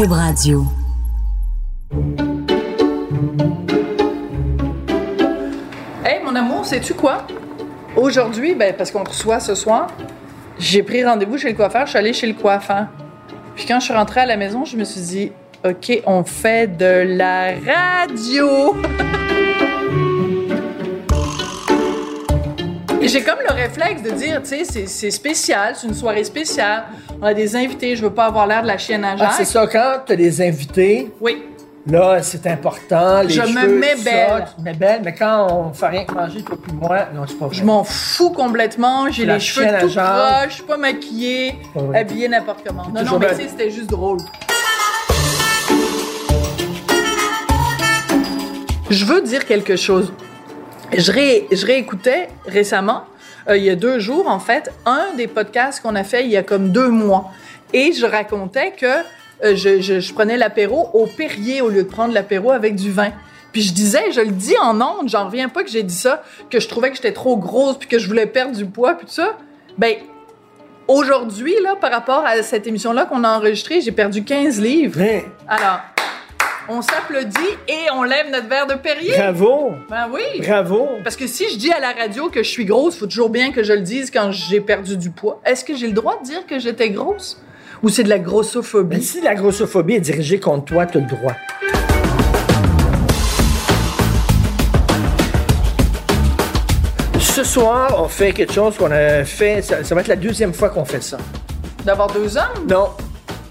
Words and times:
Radio. 0.00 0.64
Hey, 6.02 6.22
mon 6.24 6.34
amour, 6.34 6.64
sais-tu 6.64 6.94
quoi? 6.94 7.26
Aujourd'hui, 7.94 8.54
ben, 8.54 8.74
parce 8.74 8.90
qu'on 8.90 9.04
reçoit 9.04 9.38
ce 9.38 9.54
soir, 9.54 9.88
j'ai 10.58 10.82
pris 10.82 11.04
rendez-vous 11.04 11.36
chez 11.36 11.50
le 11.50 11.54
coiffeur, 11.54 11.84
je 11.84 11.90
suis 11.90 11.98
allée 11.98 12.14
chez 12.14 12.26
le 12.26 12.32
coiffeur. 12.32 12.86
Puis 13.54 13.66
quand 13.66 13.80
je 13.80 13.84
suis 13.84 13.92
rentrée 13.92 14.20
à 14.20 14.26
la 14.26 14.38
maison, 14.38 14.64
je 14.64 14.78
me 14.78 14.84
suis 14.84 15.02
dit, 15.02 15.32
OK, 15.62 16.00
on 16.06 16.24
fait 16.24 16.74
de 16.78 17.04
la 17.18 17.50
radio. 17.50 18.74
J'ai 23.02 23.22
comme 23.22 23.40
le 23.46 23.52
réflexe 23.52 24.00
de 24.02 24.10
dire, 24.12 24.40
tu 24.42 24.64
sais, 24.64 24.86
c'est 24.86 25.10
spécial, 25.10 25.74
c'est 25.76 25.86
une 25.86 25.94
soirée 25.94 26.24
spéciale. 26.24 26.84
On 27.22 27.26
a 27.26 27.34
des 27.34 27.54
invités, 27.54 27.94
je 27.94 28.02
veux 28.02 28.10
pas 28.12 28.24
avoir 28.24 28.48
l'air 28.48 28.62
de 28.62 28.66
la 28.66 28.78
chienne 28.78 29.04
à 29.04 29.14
Ah, 29.20 29.30
c'est 29.36 29.44
ça, 29.44 29.64
quand 29.68 29.98
tu 30.06 30.12
as 30.12 30.16
des 30.16 30.42
invités, 30.42 31.08
Oui. 31.20 31.40
là, 31.86 32.20
c'est 32.20 32.44
important. 32.48 33.22
Les 33.22 33.28
Je 33.30 33.42
me 33.42 33.78
mets 33.78 33.94
belle. 33.94 34.28
Ça, 34.28 34.54
tu 34.56 34.62
mets 34.64 34.74
belle, 34.74 35.02
mais 35.04 35.14
quand 35.14 35.46
on 35.52 35.72
fait 35.72 35.86
rien 35.86 36.04
que 36.04 36.14
manger, 36.14 36.42
toi 36.42 36.56
puis 36.60 36.72
moi, 36.72 37.06
non, 37.14 37.22
c'est 37.28 37.38
pas 37.38 37.46
vrai. 37.46 37.54
Je 37.54 37.62
m'en 37.62 37.84
fous 37.84 38.30
complètement. 38.30 39.08
J'ai 39.08 39.24
les 39.24 39.38
cheveux 39.38 39.66
tout 39.82 39.88
jambe. 39.88 40.04
croches, 40.04 40.48
je 40.48 40.54
suis 40.54 40.62
pas 40.64 40.76
maquillée, 40.76 41.54
pas 41.72 41.96
habillée 41.96 42.26
n'importe 42.26 42.64
comment. 42.66 42.88
Non, 42.92 43.04
non, 43.04 43.18
mais 43.20 43.26
belle. 43.28 43.36
tu 43.36 43.42
sais, 43.44 43.48
c'était 43.50 43.70
juste 43.70 43.90
drôle. 43.90 44.18
Je 48.90 49.04
veux 49.04 49.22
dire 49.22 49.46
quelque 49.46 49.76
chose. 49.76 50.12
Je, 50.92 51.12
ré- 51.12 51.46
je 51.52 51.64
réécoutais 51.64 52.28
récemment, 52.46 53.04
euh, 53.48 53.56
il 53.56 53.64
y 53.64 53.70
a 53.70 53.76
deux 53.76 53.98
jours 53.98 54.28
en 54.28 54.38
fait, 54.38 54.70
un 54.86 55.12
des 55.16 55.26
podcasts 55.26 55.80
qu'on 55.82 55.94
a 55.94 56.04
fait 56.04 56.24
il 56.24 56.30
y 56.30 56.36
a 56.36 56.42
comme 56.42 56.70
deux 56.70 56.88
mois. 56.88 57.30
Et 57.72 57.92
je 57.92 58.04
racontais 58.06 58.72
que 58.72 58.86
euh, 58.86 59.56
je, 59.56 59.80
je- 59.80 60.00
je 60.00 60.14
prenais 60.14 60.36
l'apéro 60.36 60.90
au 60.92 61.06
Perrier 61.06 61.60
au 61.62 61.68
lieu 61.70 61.82
de 61.82 61.88
prendre 61.88 62.12
l'apéro 62.14 62.50
avec 62.52 62.74
du 62.76 62.90
vin. 62.92 63.10
Puis 63.52 63.62
je 63.62 63.72
disais, 63.74 64.12
je 64.12 64.20
le 64.20 64.30
dis 64.30 64.54
en 64.62 64.80
ondes, 64.80 65.08
j'en 65.08 65.26
reviens 65.26 65.48
pas 65.48 65.62
que 65.62 65.70
j'ai 65.70 65.82
dit 65.82 65.94
ça, 65.94 66.22
que 66.50 66.58
je 66.60 66.68
trouvais 66.68 66.90
que 66.90 66.96
j'étais 66.96 67.12
trop 67.12 67.36
grosse 67.36 67.76
puis 67.78 67.88
que 67.88 67.98
je 67.98 68.06
voulais 68.08 68.26
perdre 68.26 68.56
du 68.56 68.64
poids 68.66 68.94
puis 68.94 69.06
tout 69.06 69.12
ça. 69.12 69.36
Ben 69.76 69.94
aujourd'hui 70.88 71.54
là, 71.62 71.76
par 71.76 71.90
rapport 71.90 72.24
à 72.26 72.42
cette 72.42 72.66
émission 72.66 72.92
là 72.92 73.04
qu'on 73.06 73.24
a 73.24 73.36
enregistrée, 73.36 73.80
j'ai 73.80 73.92
perdu 73.92 74.24
15 74.24 74.60
livres. 74.60 75.00
Alors, 75.48 75.80
on 76.68 76.82
s'applaudit 76.82 77.38
et 77.68 77.90
on 77.94 78.02
lève 78.02 78.30
notre 78.30 78.48
verre 78.48 78.66
de 78.66 78.74
Perrier. 78.74 79.14
Bravo! 79.16 79.72
Ben 79.88 80.08
oui. 80.12 80.22
Bravo! 80.40 80.88
Parce 81.02 81.16
que 81.16 81.26
si 81.26 81.44
je 81.50 81.56
dis 81.56 81.72
à 81.72 81.80
la 81.80 81.92
radio 81.92 82.28
que 82.28 82.42
je 82.42 82.48
suis 82.48 82.64
grosse, 82.64 82.96
faut 82.96 83.06
toujours 83.06 83.30
bien 83.30 83.52
que 83.52 83.62
je 83.62 83.72
le 83.72 83.80
dise 83.80 84.10
quand 84.10 84.30
j'ai 84.30 84.60
perdu 84.60 84.96
du 84.96 85.10
poids. 85.10 85.40
Est-ce 85.44 85.64
que 85.64 85.74
j'ai 85.74 85.86
le 85.86 85.92
droit 85.92 86.18
de 86.20 86.24
dire 86.24 86.46
que 86.46 86.58
j'étais 86.58 86.90
grosse? 86.90 87.42
Ou 87.82 87.88
c'est 87.88 88.04
de 88.04 88.08
la 88.08 88.18
grossophobie? 88.18 89.02
si 89.02 89.20
la 89.20 89.34
grossophobie 89.34 89.94
est 89.94 90.00
dirigée 90.00 90.38
contre 90.38 90.66
toi, 90.66 90.86
tu 90.86 90.98
as 90.98 91.00
le 91.00 91.06
droit. 91.06 91.34
Ce 97.18 97.44
soir, 97.44 97.94
on 97.98 98.08
fait 98.08 98.32
quelque 98.32 98.52
chose 98.52 98.76
qu'on 98.76 98.90
a 98.90 99.24
fait. 99.24 99.62
Ça, 99.62 99.82
ça 99.82 99.94
va 99.94 100.02
être 100.02 100.08
la 100.08 100.16
deuxième 100.16 100.52
fois 100.52 100.68
qu'on 100.68 100.84
fait 100.84 101.02
ça. 101.02 101.18
D'avoir 101.84 102.12
deux 102.12 102.36
hommes? 102.36 102.66
Non, 102.68 102.90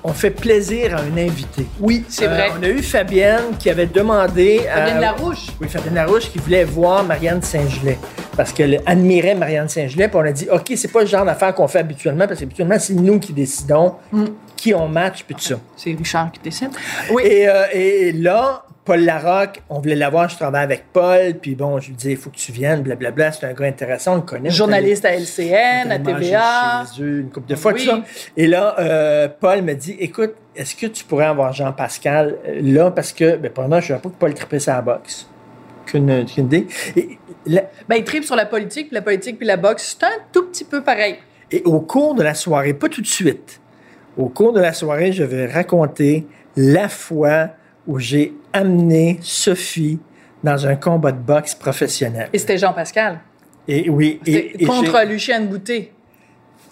on 0.03 0.13
fait 0.13 0.31
plaisir 0.31 0.95
à 0.97 1.01
un 1.01 1.17
invité. 1.17 1.65
Oui, 1.79 2.03
c'est 2.09 2.25
Euh, 2.25 2.29
vrai. 2.29 2.49
On 2.59 2.63
a 2.63 2.67
eu 2.69 2.81
Fabienne 2.81 3.55
qui 3.59 3.69
avait 3.69 3.85
demandé. 3.85 4.61
à- 4.67 4.77
Fabienne 4.79 5.01
Larouche. 5.01 5.47
Oui, 5.59 5.67
Fabienne 5.69 5.95
Larouche 5.95 6.29
qui 6.31 6.39
voulait 6.39 6.63
voir 6.63 7.03
Marianne 7.03 7.41
Saint-Gelais. 7.41 7.97
Parce 8.35 8.51
qu'elle 8.53 8.81
admirait 8.85 9.35
Marianne 9.35 9.69
Saint-Gelais. 9.69 10.07
Puis 10.07 10.17
on 10.17 10.21
a 10.25 10.31
dit, 10.31 10.47
OK, 10.51 10.71
c'est 10.75 10.91
pas 10.91 11.01
le 11.01 11.05
genre 11.07 11.25
d'affaire 11.25 11.53
qu'on 11.53 11.67
fait 11.67 11.79
habituellement, 11.79 12.27
parce 12.27 12.39
qu'habituellement, 12.39 12.79
c'est 12.79 12.93
nous 12.93 13.19
qui 13.19 13.33
décidons 13.33 13.95
Mm. 14.11 14.25
qui 14.55 14.73
on 14.73 14.87
match, 14.87 15.23
puis 15.25 15.35
tout 15.35 15.41
ça. 15.41 15.55
C'est 15.75 15.89
Richard 15.91 16.31
qui 16.31 16.39
décide. 16.39 16.69
Oui. 17.11 17.23
Et, 17.25 17.47
euh, 17.47 17.63
et 17.73 18.11
là, 18.13 18.63
Paul 18.83 19.01
Larocque, 19.01 19.61
on 19.69 19.79
voulait 19.79 19.95
l'avoir, 19.95 20.27
je 20.27 20.35
travaille 20.37 20.63
avec 20.63 20.85
Paul, 20.91 21.35
puis 21.39 21.53
bon, 21.53 21.79
je 21.79 21.89
lui 21.89 21.95
disais, 21.95 22.11
il 22.11 22.17
faut 22.17 22.31
que 22.31 22.35
tu 22.37 22.51
viennes, 22.51 22.81
blablabla. 22.81 23.31
C'est 23.31 23.45
un 23.45 23.53
gars 23.53 23.65
intéressant, 23.67 24.13
on 24.13 24.15
le 24.15 24.21
connaît. 24.23 24.49
Journaliste 24.49 25.05
à 25.05 25.13
LCN, 25.13 25.91
à 25.91 25.99
TVA. 25.99 26.85
Chez 26.95 27.03
eux 27.03 27.19
une 27.19 27.29
couple 27.29 27.47
de 27.49 27.55
fois, 27.55 27.73
Oui. 27.73 27.85
tout 27.85 27.91
ça. 27.91 28.01
Et 28.35 28.47
là, 28.47 28.75
euh, 28.79 29.27
Paul 29.39 29.61
me 29.61 29.73
dit, 29.75 29.95
écoute, 29.99 30.33
est-ce 30.55 30.75
que 30.75 30.87
tu 30.87 31.03
pourrais 31.03 31.25
avoir 31.27 31.53
Jean-Pascal 31.53 32.37
euh, 32.47 32.59
là? 32.63 32.89
Parce 32.89 33.13
que, 33.13 33.35
ben, 33.37 33.51
moi, 33.55 33.67
je 33.81 33.85
ne 33.85 33.87
savais 33.89 33.99
pas 34.01 34.09
que 34.09 34.15
Paul 34.15 34.33
tripait 34.33 34.59
sa 34.59 34.81
boxe. 34.81 35.27
Qu'une 35.85 36.25
qu'une 36.25 36.45
idée. 36.45 36.67
Et, 36.95 37.19
la- 37.45 37.63
Ben, 37.87 37.97
il 37.97 38.03
tripe 38.03 38.23
sur 38.23 38.35
la 38.35 38.47
politique, 38.47 38.87
puis 38.87 38.95
la 38.95 39.01
politique 39.03 39.37
puis 39.37 39.47
la 39.47 39.57
boxe, 39.57 39.95
c'est 39.99 40.05
un 40.07 40.19
tout 40.31 40.47
petit 40.47 40.63
peu 40.63 40.81
pareil. 40.81 41.17
et 41.51 41.61
au 41.65 41.81
cours 41.81 42.15
de 42.15 42.23
la 42.23 42.33
soirée, 42.33 42.73
pas 42.73 42.89
tout 42.89 43.01
de 43.01 43.07
suite, 43.07 43.59
au 44.17 44.27
cours 44.29 44.53
de 44.53 44.59
la 44.61 44.73
soirée, 44.73 45.11
je 45.11 45.23
vais 45.23 45.45
raconter 45.45 46.25
la 46.55 46.87
fois 46.89 47.49
où 47.87 47.99
j'ai 47.99 48.33
amené 48.53 49.19
Sophie 49.21 49.99
dans 50.43 50.67
un 50.67 50.75
combat 50.75 51.11
de 51.11 51.19
boxe 51.19 51.55
professionnel. 51.55 52.29
Et 52.33 52.37
c'était 52.37 52.57
Jean-Pascal. 52.57 53.19
Et 53.67 53.89
oui, 53.89 54.19
et, 54.25 54.65
contre 54.65 55.05
Lucienne 55.05 55.47
Boutet. 55.47 55.91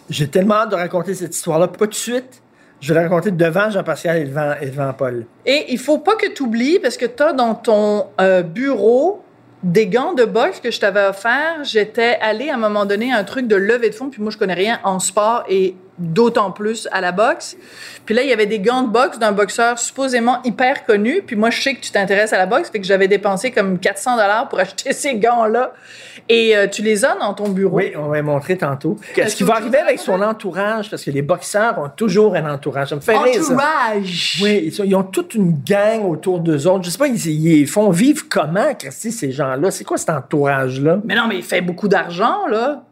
j'ai 0.09 0.28
tellement 0.28 0.56
hâte 0.56 0.72
de 0.72 0.75
raconter 0.75 1.14
cette 1.14 1.36
histoire-là, 1.36 1.68
pas 1.68 1.78
tout 1.78 1.88
de 1.88 1.94
suite. 1.94 2.42
Je 2.81 2.94
vais 2.94 3.00
la 3.00 3.08
raconter 3.08 3.31
devant 3.31 3.70
Jean-Pascal 3.70 4.18
et 4.18 4.25
devant, 4.25 4.53
et 4.59 4.66
devant 4.68 4.94
Paul. 4.94 5.25
Et 5.46 5.66
il 5.70 5.78
faut 5.78 6.00
pas 6.00 6.16
que 6.16 6.31
tu 6.31 6.44
oublies, 6.44 6.80
parce 6.80 6.97
que 6.97 7.06
tu 7.06 7.22
as 7.22 7.34
dans 7.34 7.53
ton 7.53 8.08
euh, 8.20 8.41
bureau 8.41 9.22
des 9.62 9.88
gants 9.88 10.14
de 10.14 10.24
boxe 10.24 10.62
que 10.62 10.72
je 10.72 10.80
t'avais 10.80 11.06
offert. 11.06 11.64
J'étais 11.64 12.18
allée 12.22 12.50
à 12.50 12.56
un 12.56 12.58
moment 12.58 12.86
donné 12.86 13.12
à 13.12 13.18
un 13.18 13.24
truc 13.24 13.47
de 13.47 13.56
levée 13.56 13.90
de 13.90 13.96
fond, 13.96 14.09
puis 14.09 14.22
moi, 14.22 14.31
je 14.31 14.38
connais 14.38 14.53
rien 14.53 14.80
en 14.84 15.00
sport 15.00 15.44
et 15.50 15.76
d'autant 16.00 16.52
plus 16.52 16.88
à 16.92 17.02
la 17.02 17.12
boxe. 17.12 17.58
Puis 18.06 18.16
là, 18.16 18.24
il 18.24 18.30
y 18.30 18.34
avait 18.34 18.46
des 18.46 18.60
gants 18.60 18.84
de 18.84 18.90
boxe 18.90 19.20
d'un 19.20 19.32
boxeur 19.32 19.78
supposément 19.78 20.42
hyper 20.44 20.86
connu. 20.86 21.22
Puis 21.22 21.36
moi, 21.36 21.50
je 21.50 21.62
sais 21.62 21.76
que 21.76 21.82
tu 21.82 21.92
t'intéresses 21.92 22.34
à 22.34 22.38
la 22.38 22.46
boxe, 22.46 22.70
fait 22.70 22.80
que 22.80 22.86
j'avais 22.86 23.08
dépensé 23.08 23.52
comme 23.52 23.80
400 23.80 24.16
dollars 24.16 24.50
pour 24.50 24.59
acheter 24.59 24.94
ces 24.94 25.16
gants-là. 25.16 25.74
Et 26.28 26.56
euh, 26.56 26.68
tu 26.68 26.84
les 26.84 27.06
as 27.06 27.16
dans 27.16 27.34
ton 27.34 27.50
bureau? 27.50 27.78
Oui, 27.78 27.94
on 27.98 28.08
va 28.08 28.18
les 28.18 28.22
montrer 28.22 28.56
tantôt. 28.56 28.98
Est-ce 29.16 29.22
Est-ce 29.22 29.36
qu'il 29.36 29.46
que 29.48 29.52
va 29.52 29.58
arriver 29.58 29.80
avec 29.80 30.00
son 30.00 30.22
entourage? 30.22 30.90
Parce 30.90 31.04
que 31.04 31.09
les 31.12 31.24
boxeurs 31.24 31.80
ont 31.80 31.90
toujours 31.90 32.36
un 32.36 32.52
entourage. 32.54 32.90
Ça 32.90 32.96
me 32.96 33.02
fait 33.02 33.18
rire. 33.18 33.42
Entourage! 33.42 34.40
Oui, 34.42 34.72
ils 34.86 34.96
ont 34.96 35.04
toute 35.04 35.34
une 35.34 35.59
gang 35.64 36.06
autour 36.06 36.40
d'eux 36.40 36.68
autres. 36.68 36.84
Je 36.84 36.92
sais 36.92 36.98
pas, 37.00 37.08
ils, 37.08 37.28
ils 37.28 37.68
font 37.68 37.90
vivre 37.90 38.26
comment, 38.30 38.74
Christy, 38.76 39.12
ces 39.12 39.32
gens-là? 39.32 39.72
C'est 39.72 39.84
quoi 39.84 39.98
cet 39.98 40.12
entourage-là? 40.12 41.00
Mais 41.04 41.16
non, 41.16 41.28
mais 41.28 41.38
il 41.38 41.44
fait 41.44 41.62
beaucoup 41.62 41.88
d'argent, 41.88 42.46
là. 42.48 42.84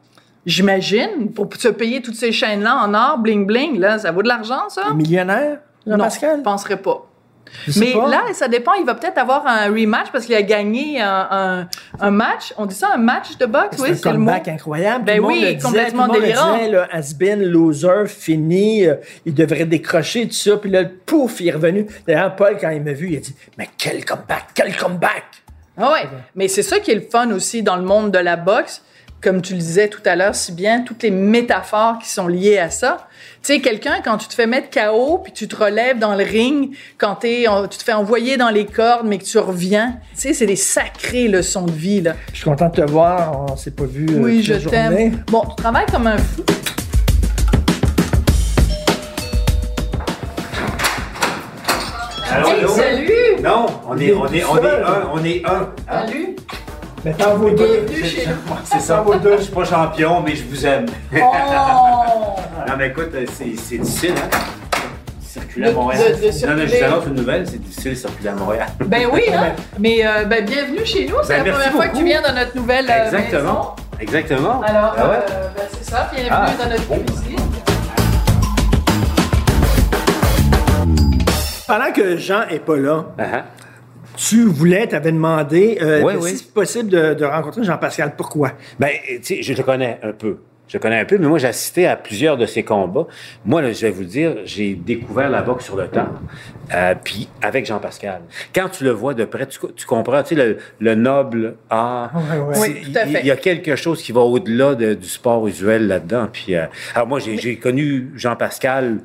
J'imagine. 0.47 1.31
Pour 1.35 1.49
se 1.57 1.67
payer 1.67 2.01
toutes 2.01 2.15
ces 2.15 2.31
chaînes-là 2.31 2.75
en 2.83 2.93
or, 2.93 3.19
bling-bling, 3.21 3.77
là, 3.79 3.99
ça 3.99 4.11
vaut 4.11 4.23
de 4.23 4.27
l'argent, 4.29 4.69
ça? 4.69 4.83
Les 4.89 4.95
millionnaires, 4.95 5.57
Non, 5.85 5.97
Jean-Pascal? 5.97 6.37
je 6.39 6.41
penserais 6.43 6.77
pas. 6.77 7.03
Mais 7.77 7.93
pas. 7.93 8.09
là, 8.09 8.21
ça 8.33 8.47
dépend. 8.49 8.73
Il 8.73 8.85
va 8.85 8.95
peut-être 8.95 9.17
avoir 9.17 9.45
un 9.47 9.67
rematch 9.67 10.07
parce 10.11 10.25
qu'il 10.25 10.35
a 10.35 10.41
gagné 10.41 11.01
un, 11.01 11.27
un- 11.31 11.67
un 11.99 12.11
match. 12.11 12.53
On 12.57 12.65
dit 12.65 12.75
ça, 12.75 12.89
un 12.93 12.97
match 12.97 13.37
de 13.37 13.45
boxe? 13.45 13.77
Oui, 13.79 13.89
c'est 13.95 14.05
le 14.11 14.17
mot. 14.17 14.25
comeback 14.25 14.47
incroyable. 14.49 15.05
Ben 15.05 15.17
Tout 15.19 15.27
oui, 15.27 15.41
le 15.41 15.53
disait, 15.53 15.59
complètement 15.61 16.07
tout 16.07 16.13
le 16.13 16.19
monde 16.19 16.27
délirant. 16.27 16.57
disait, 16.57 16.71
là, 16.71 16.87
has-been, 16.91 17.43
loser, 17.43 18.05
fini, 18.07 18.85
euh, 18.85 18.95
il 19.25 19.33
devrait 19.33 19.65
décrocher, 19.65 20.27
tout 20.27 20.33
ça. 20.33 20.57
Puis 20.57 20.69
là, 20.69 20.83
pouf, 21.05 21.39
il 21.39 21.47
est 21.47 21.51
revenu. 21.53 21.87
D'ailleurs, 22.05 22.35
Paul, 22.35 22.57
quand 22.59 22.69
il 22.69 22.81
m'a 22.83 22.91
vu, 22.93 23.09
il 23.11 23.17
a 23.17 23.19
dit 23.21 23.35
Mais 23.57 23.69
quel 23.77 24.03
comeback, 24.03 24.47
quel 24.53 24.75
comeback! 24.75 25.23
Ah 25.77 25.91
ouais. 25.93 26.07
Mais 26.35 26.47
c'est 26.49 26.63
ça 26.63 26.79
qui 26.79 26.91
est 26.91 26.95
le 26.95 27.01
fun 27.09 27.31
aussi 27.31 27.63
dans 27.63 27.75
le 27.77 27.83
monde 27.83 28.11
de 28.11 28.19
la 28.19 28.35
boxe. 28.35 28.81
Comme 29.21 29.41
tu 29.41 29.53
le 29.53 29.59
disais 29.59 29.87
tout 29.87 30.01
à 30.05 30.15
l'heure 30.15 30.35
si 30.35 30.51
bien, 30.51 30.81
toutes 30.81 31.01
les 31.01 31.09
métaphores 31.09 31.97
qui 31.97 32.07
sont 32.07 32.27
liées 32.27 32.59
à 32.59 32.69
ça. 32.69 33.07
Tu 33.41 33.53
sais, 33.55 33.59
quelqu'un, 33.61 33.95
quand 34.03 34.17
tu 34.17 34.27
te 34.27 34.33
fais 34.35 34.45
mettre 34.45 34.69
KO, 34.69 35.17
puis 35.17 35.33
tu 35.33 35.47
te 35.47 35.55
relèves 35.55 35.97
dans 35.97 36.13
le 36.15 36.23
ring, 36.23 36.75
quand 36.99 37.17
on- 37.25 37.67
tu 37.67 37.77
te 37.79 37.83
fais 37.83 37.93
envoyer 37.93 38.37
dans 38.37 38.49
les 38.49 38.65
cordes, 38.67 39.07
mais 39.07 39.17
que 39.17 39.23
tu 39.23 39.39
reviens, 39.39 39.97
tu 40.13 40.21
sais, 40.21 40.33
c'est 40.33 40.45
des 40.45 40.55
sacrées 40.55 41.27
leçons 41.27 41.63
de 41.65 41.71
vie, 41.71 42.01
là. 42.01 42.13
Je 42.31 42.35
suis 42.37 42.45
content 42.45 42.67
de 42.69 42.75
te 42.75 42.89
voir. 42.91 43.45
On 43.51 43.55
s'est 43.57 43.71
pas 43.71 43.85
vu. 43.85 44.05
euh, 44.07 44.19
Oui, 44.21 44.43
je 44.43 44.53
t'aime. 44.53 45.23
Bon, 45.31 45.41
tu 45.49 45.55
travailles 45.55 45.87
comme 45.91 46.05
un 46.07 46.17
fou. 46.19 46.43
Allô, 52.29 52.47
Hey, 52.49 52.59
allô? 52.59 52.67
salut! 52.69 53.41
Non, 53.41 53.65
on 53.87 53.97
est, 53.97 54.13
on 54.13 54.25
est, 54.27 54.43
on 54.43 54.57
est 54.57 54.83
un, 54.83 55.09
on 55.13 55.23
est 55.23 55.45
un. 55.45 55.69
hein? 55.89 56.05
Salut! 56.05 56.35
Mais 57.07 57.13
t'en 57.13 57.35
vaux 57.35 57.49
deux. 57.51 57.85
C'est 58.65 58.79
ça. 58.81 59.05
Je 59.37 59.41
suis 59.43 59.53
pas 59.53 59.63
champion, 59.63 60.21
mais 60.21 60.35
je 60.35 60.43
vous 60.43 60.65
aime. 60.65 60.87
Oh! 61.15 61.17
Non, 62.67 62.73
mais 62.77 62.87
écoute, 62.89 63.11
c'est 63.13 63.55
c'est 63.57 63.77
difficile, 63.77 64.13
hein? 64.17 64.37
Circuler 65.21 65.67
à 65.67 65.69
De- 65.69 65.75
Montréal. 65.75 66.01
de- 66.03 66.07
non, 66.11 66.17
mais 66.19 66.27
je 66.27 66.31
circuler. 66.31 66.67
vous 66.67 66.83
annonce 66.83 67.05
une 67.07 67.13
nouvelle, 67.15 67.47
c'est 67.47 67.61
difficile 67.61 67.91
de 67.91 67.95
circuler 67.95 68.29
à 68.29 68.33
Montréal. 68.33 68.67
Ben 68.85 69.07
oui, 69.13 69.21
hein? 69.33 69.53
Mais 69.79 70.05
euh, 70.05 70.25
ben, 70.25 70.43
bienvenue 70.43 70.85
chez 70.85 71.05
nous. 71.07 71.15
C'est 71.23 71.37
Ben, 71.37 71.45
la 71.45 71.51
première 71.53 71.71
fois 71.71 71.87
que 71.87 71.95
tu 71.97 72.03
viens 72.03 72.21
dans 72.21 72.33
notre 72.35 72.55
nouvelle 72.57 72.89
euh, 72.89 73.05
Exactement. 73.05 73.75
Exactement. 74.01 74.59
maison. 74.59 74.75
Alors, 74.75 74.95
Ah 74.97 75.07
ouais? 75.09 75.15
euh, 75.31 75.47
ben, 75.55 75.63
c'est 75.71 75.89
ça. 75.89 76.09
Bienvenue 76.13 76.29
Ah, 76.33 76.49
dans 76.61 76.69
notre 76.69 76.85
bon. 76.87 76.99
cuisine. 76.99 77.39
Pendant 81.67 81.91
que 81.93 82.17
Jean 82.17 82.41
est 82.49 82.59
pas 82.59 82.75
là, 82.77 83.05
ah. 83.19 83.23
Tu 84.17 84.43
voulais, 84.43 84.87
tu 84.87 84.95
avais 84.95 85.11
demandé 85.13 85.77
euh, 85.81 86.01
Ouais, 86.01 86.19
si 86.21 86.37
c'est 86.39 86.53
possible 86.53 86.89
de, 86.89 87.13
de 87.13 87.23
rencontrer 87.25 87.63
Jean-Pascal. 87.63 88.13
Pourquoi? 88.17 88.51
Ben, 88.79 88.89
tu 89.07 89.23
sais, 89.23 89.41
je 89.43 89.53
le 89.53 89.63
connais 89.63 89.99
un 90.03 90.11
peu. 90.11 90.37
Je 90.67 90.77
le 90.77 90.81
connais 90.81 90.99
un 90.99 91.05
peu, 91.05 91.17
mais 91.17 91.27
moi, 91.27 91.37
j'ai 91.37 91.47
assisté 91.47 91.87
à 91.87 91.95
plusieurs 91.95 92.35
de 92.35 92.45
ses 92.45 92.63
combats. 92.63 93.07
Moi, 93.45 93.61
là, 93.61 93.71
je 93.71 93.79
vais 93.83 93.89
vous 93.91 94.01
le 94.01 94.07
dire, 94.07 94.35
j'ai 94.43 94.73
découvert 94.75 95.29
la 95.29 95.41
boxe 95.41 95.63
sur 95.63 95.77
le 95.77 95.87
tard, 95.87 96.11
euh, 96.75 96.93
puis 97.01 97.29
avec 97.41 97.65
Jean-Pascal. 97.65 98.19
Quand 98.53 98.67
tu 98.67 98.83
le 98.83 98.89
vois 98.89 99.13
de 99.13 99.23
près, 99.23 99.45
tu, 99.47 99.59
co- 99.59 99.71
tu 99.73 99.85
comprends, 99.85 100.21
tu 100.23 100.35
sais, 100.35 100.43
le, 100.43 100.57
le 100.81 100.95
noble 100.95 101.55
art. 101.69 102.11
Ouais, 102.13 102.37
ouais. 102.39 102.53
c'est- 102.55 102.61
Oui, 102.61 102.81
tout 102.91 102.99
à 102.99 103.05
il- 103.05 103.11
fait. 103.13 103.19
Il 103.21 103.27
y 103.27 103.31
a 103.31 103.37
quelque 103.37 103.77
chose 103.77 104.01
qui 104.03 104.11
va 104.11 104.19
au-delà 104.19 104.75
de- 104.75 104.93
du 104.93 105.07
sport 105.07 105.47
usuel 105.47 105.87
là-dedans. 105.87 106.27
Puis, 106.33 106.53
euh, 106.53 106.65
alors 106.95 107.07
moi, 107.07 107.19
j'ai 107.19 107.55
connu 107.55 108.11
Jean-Pascal 108.15 108.97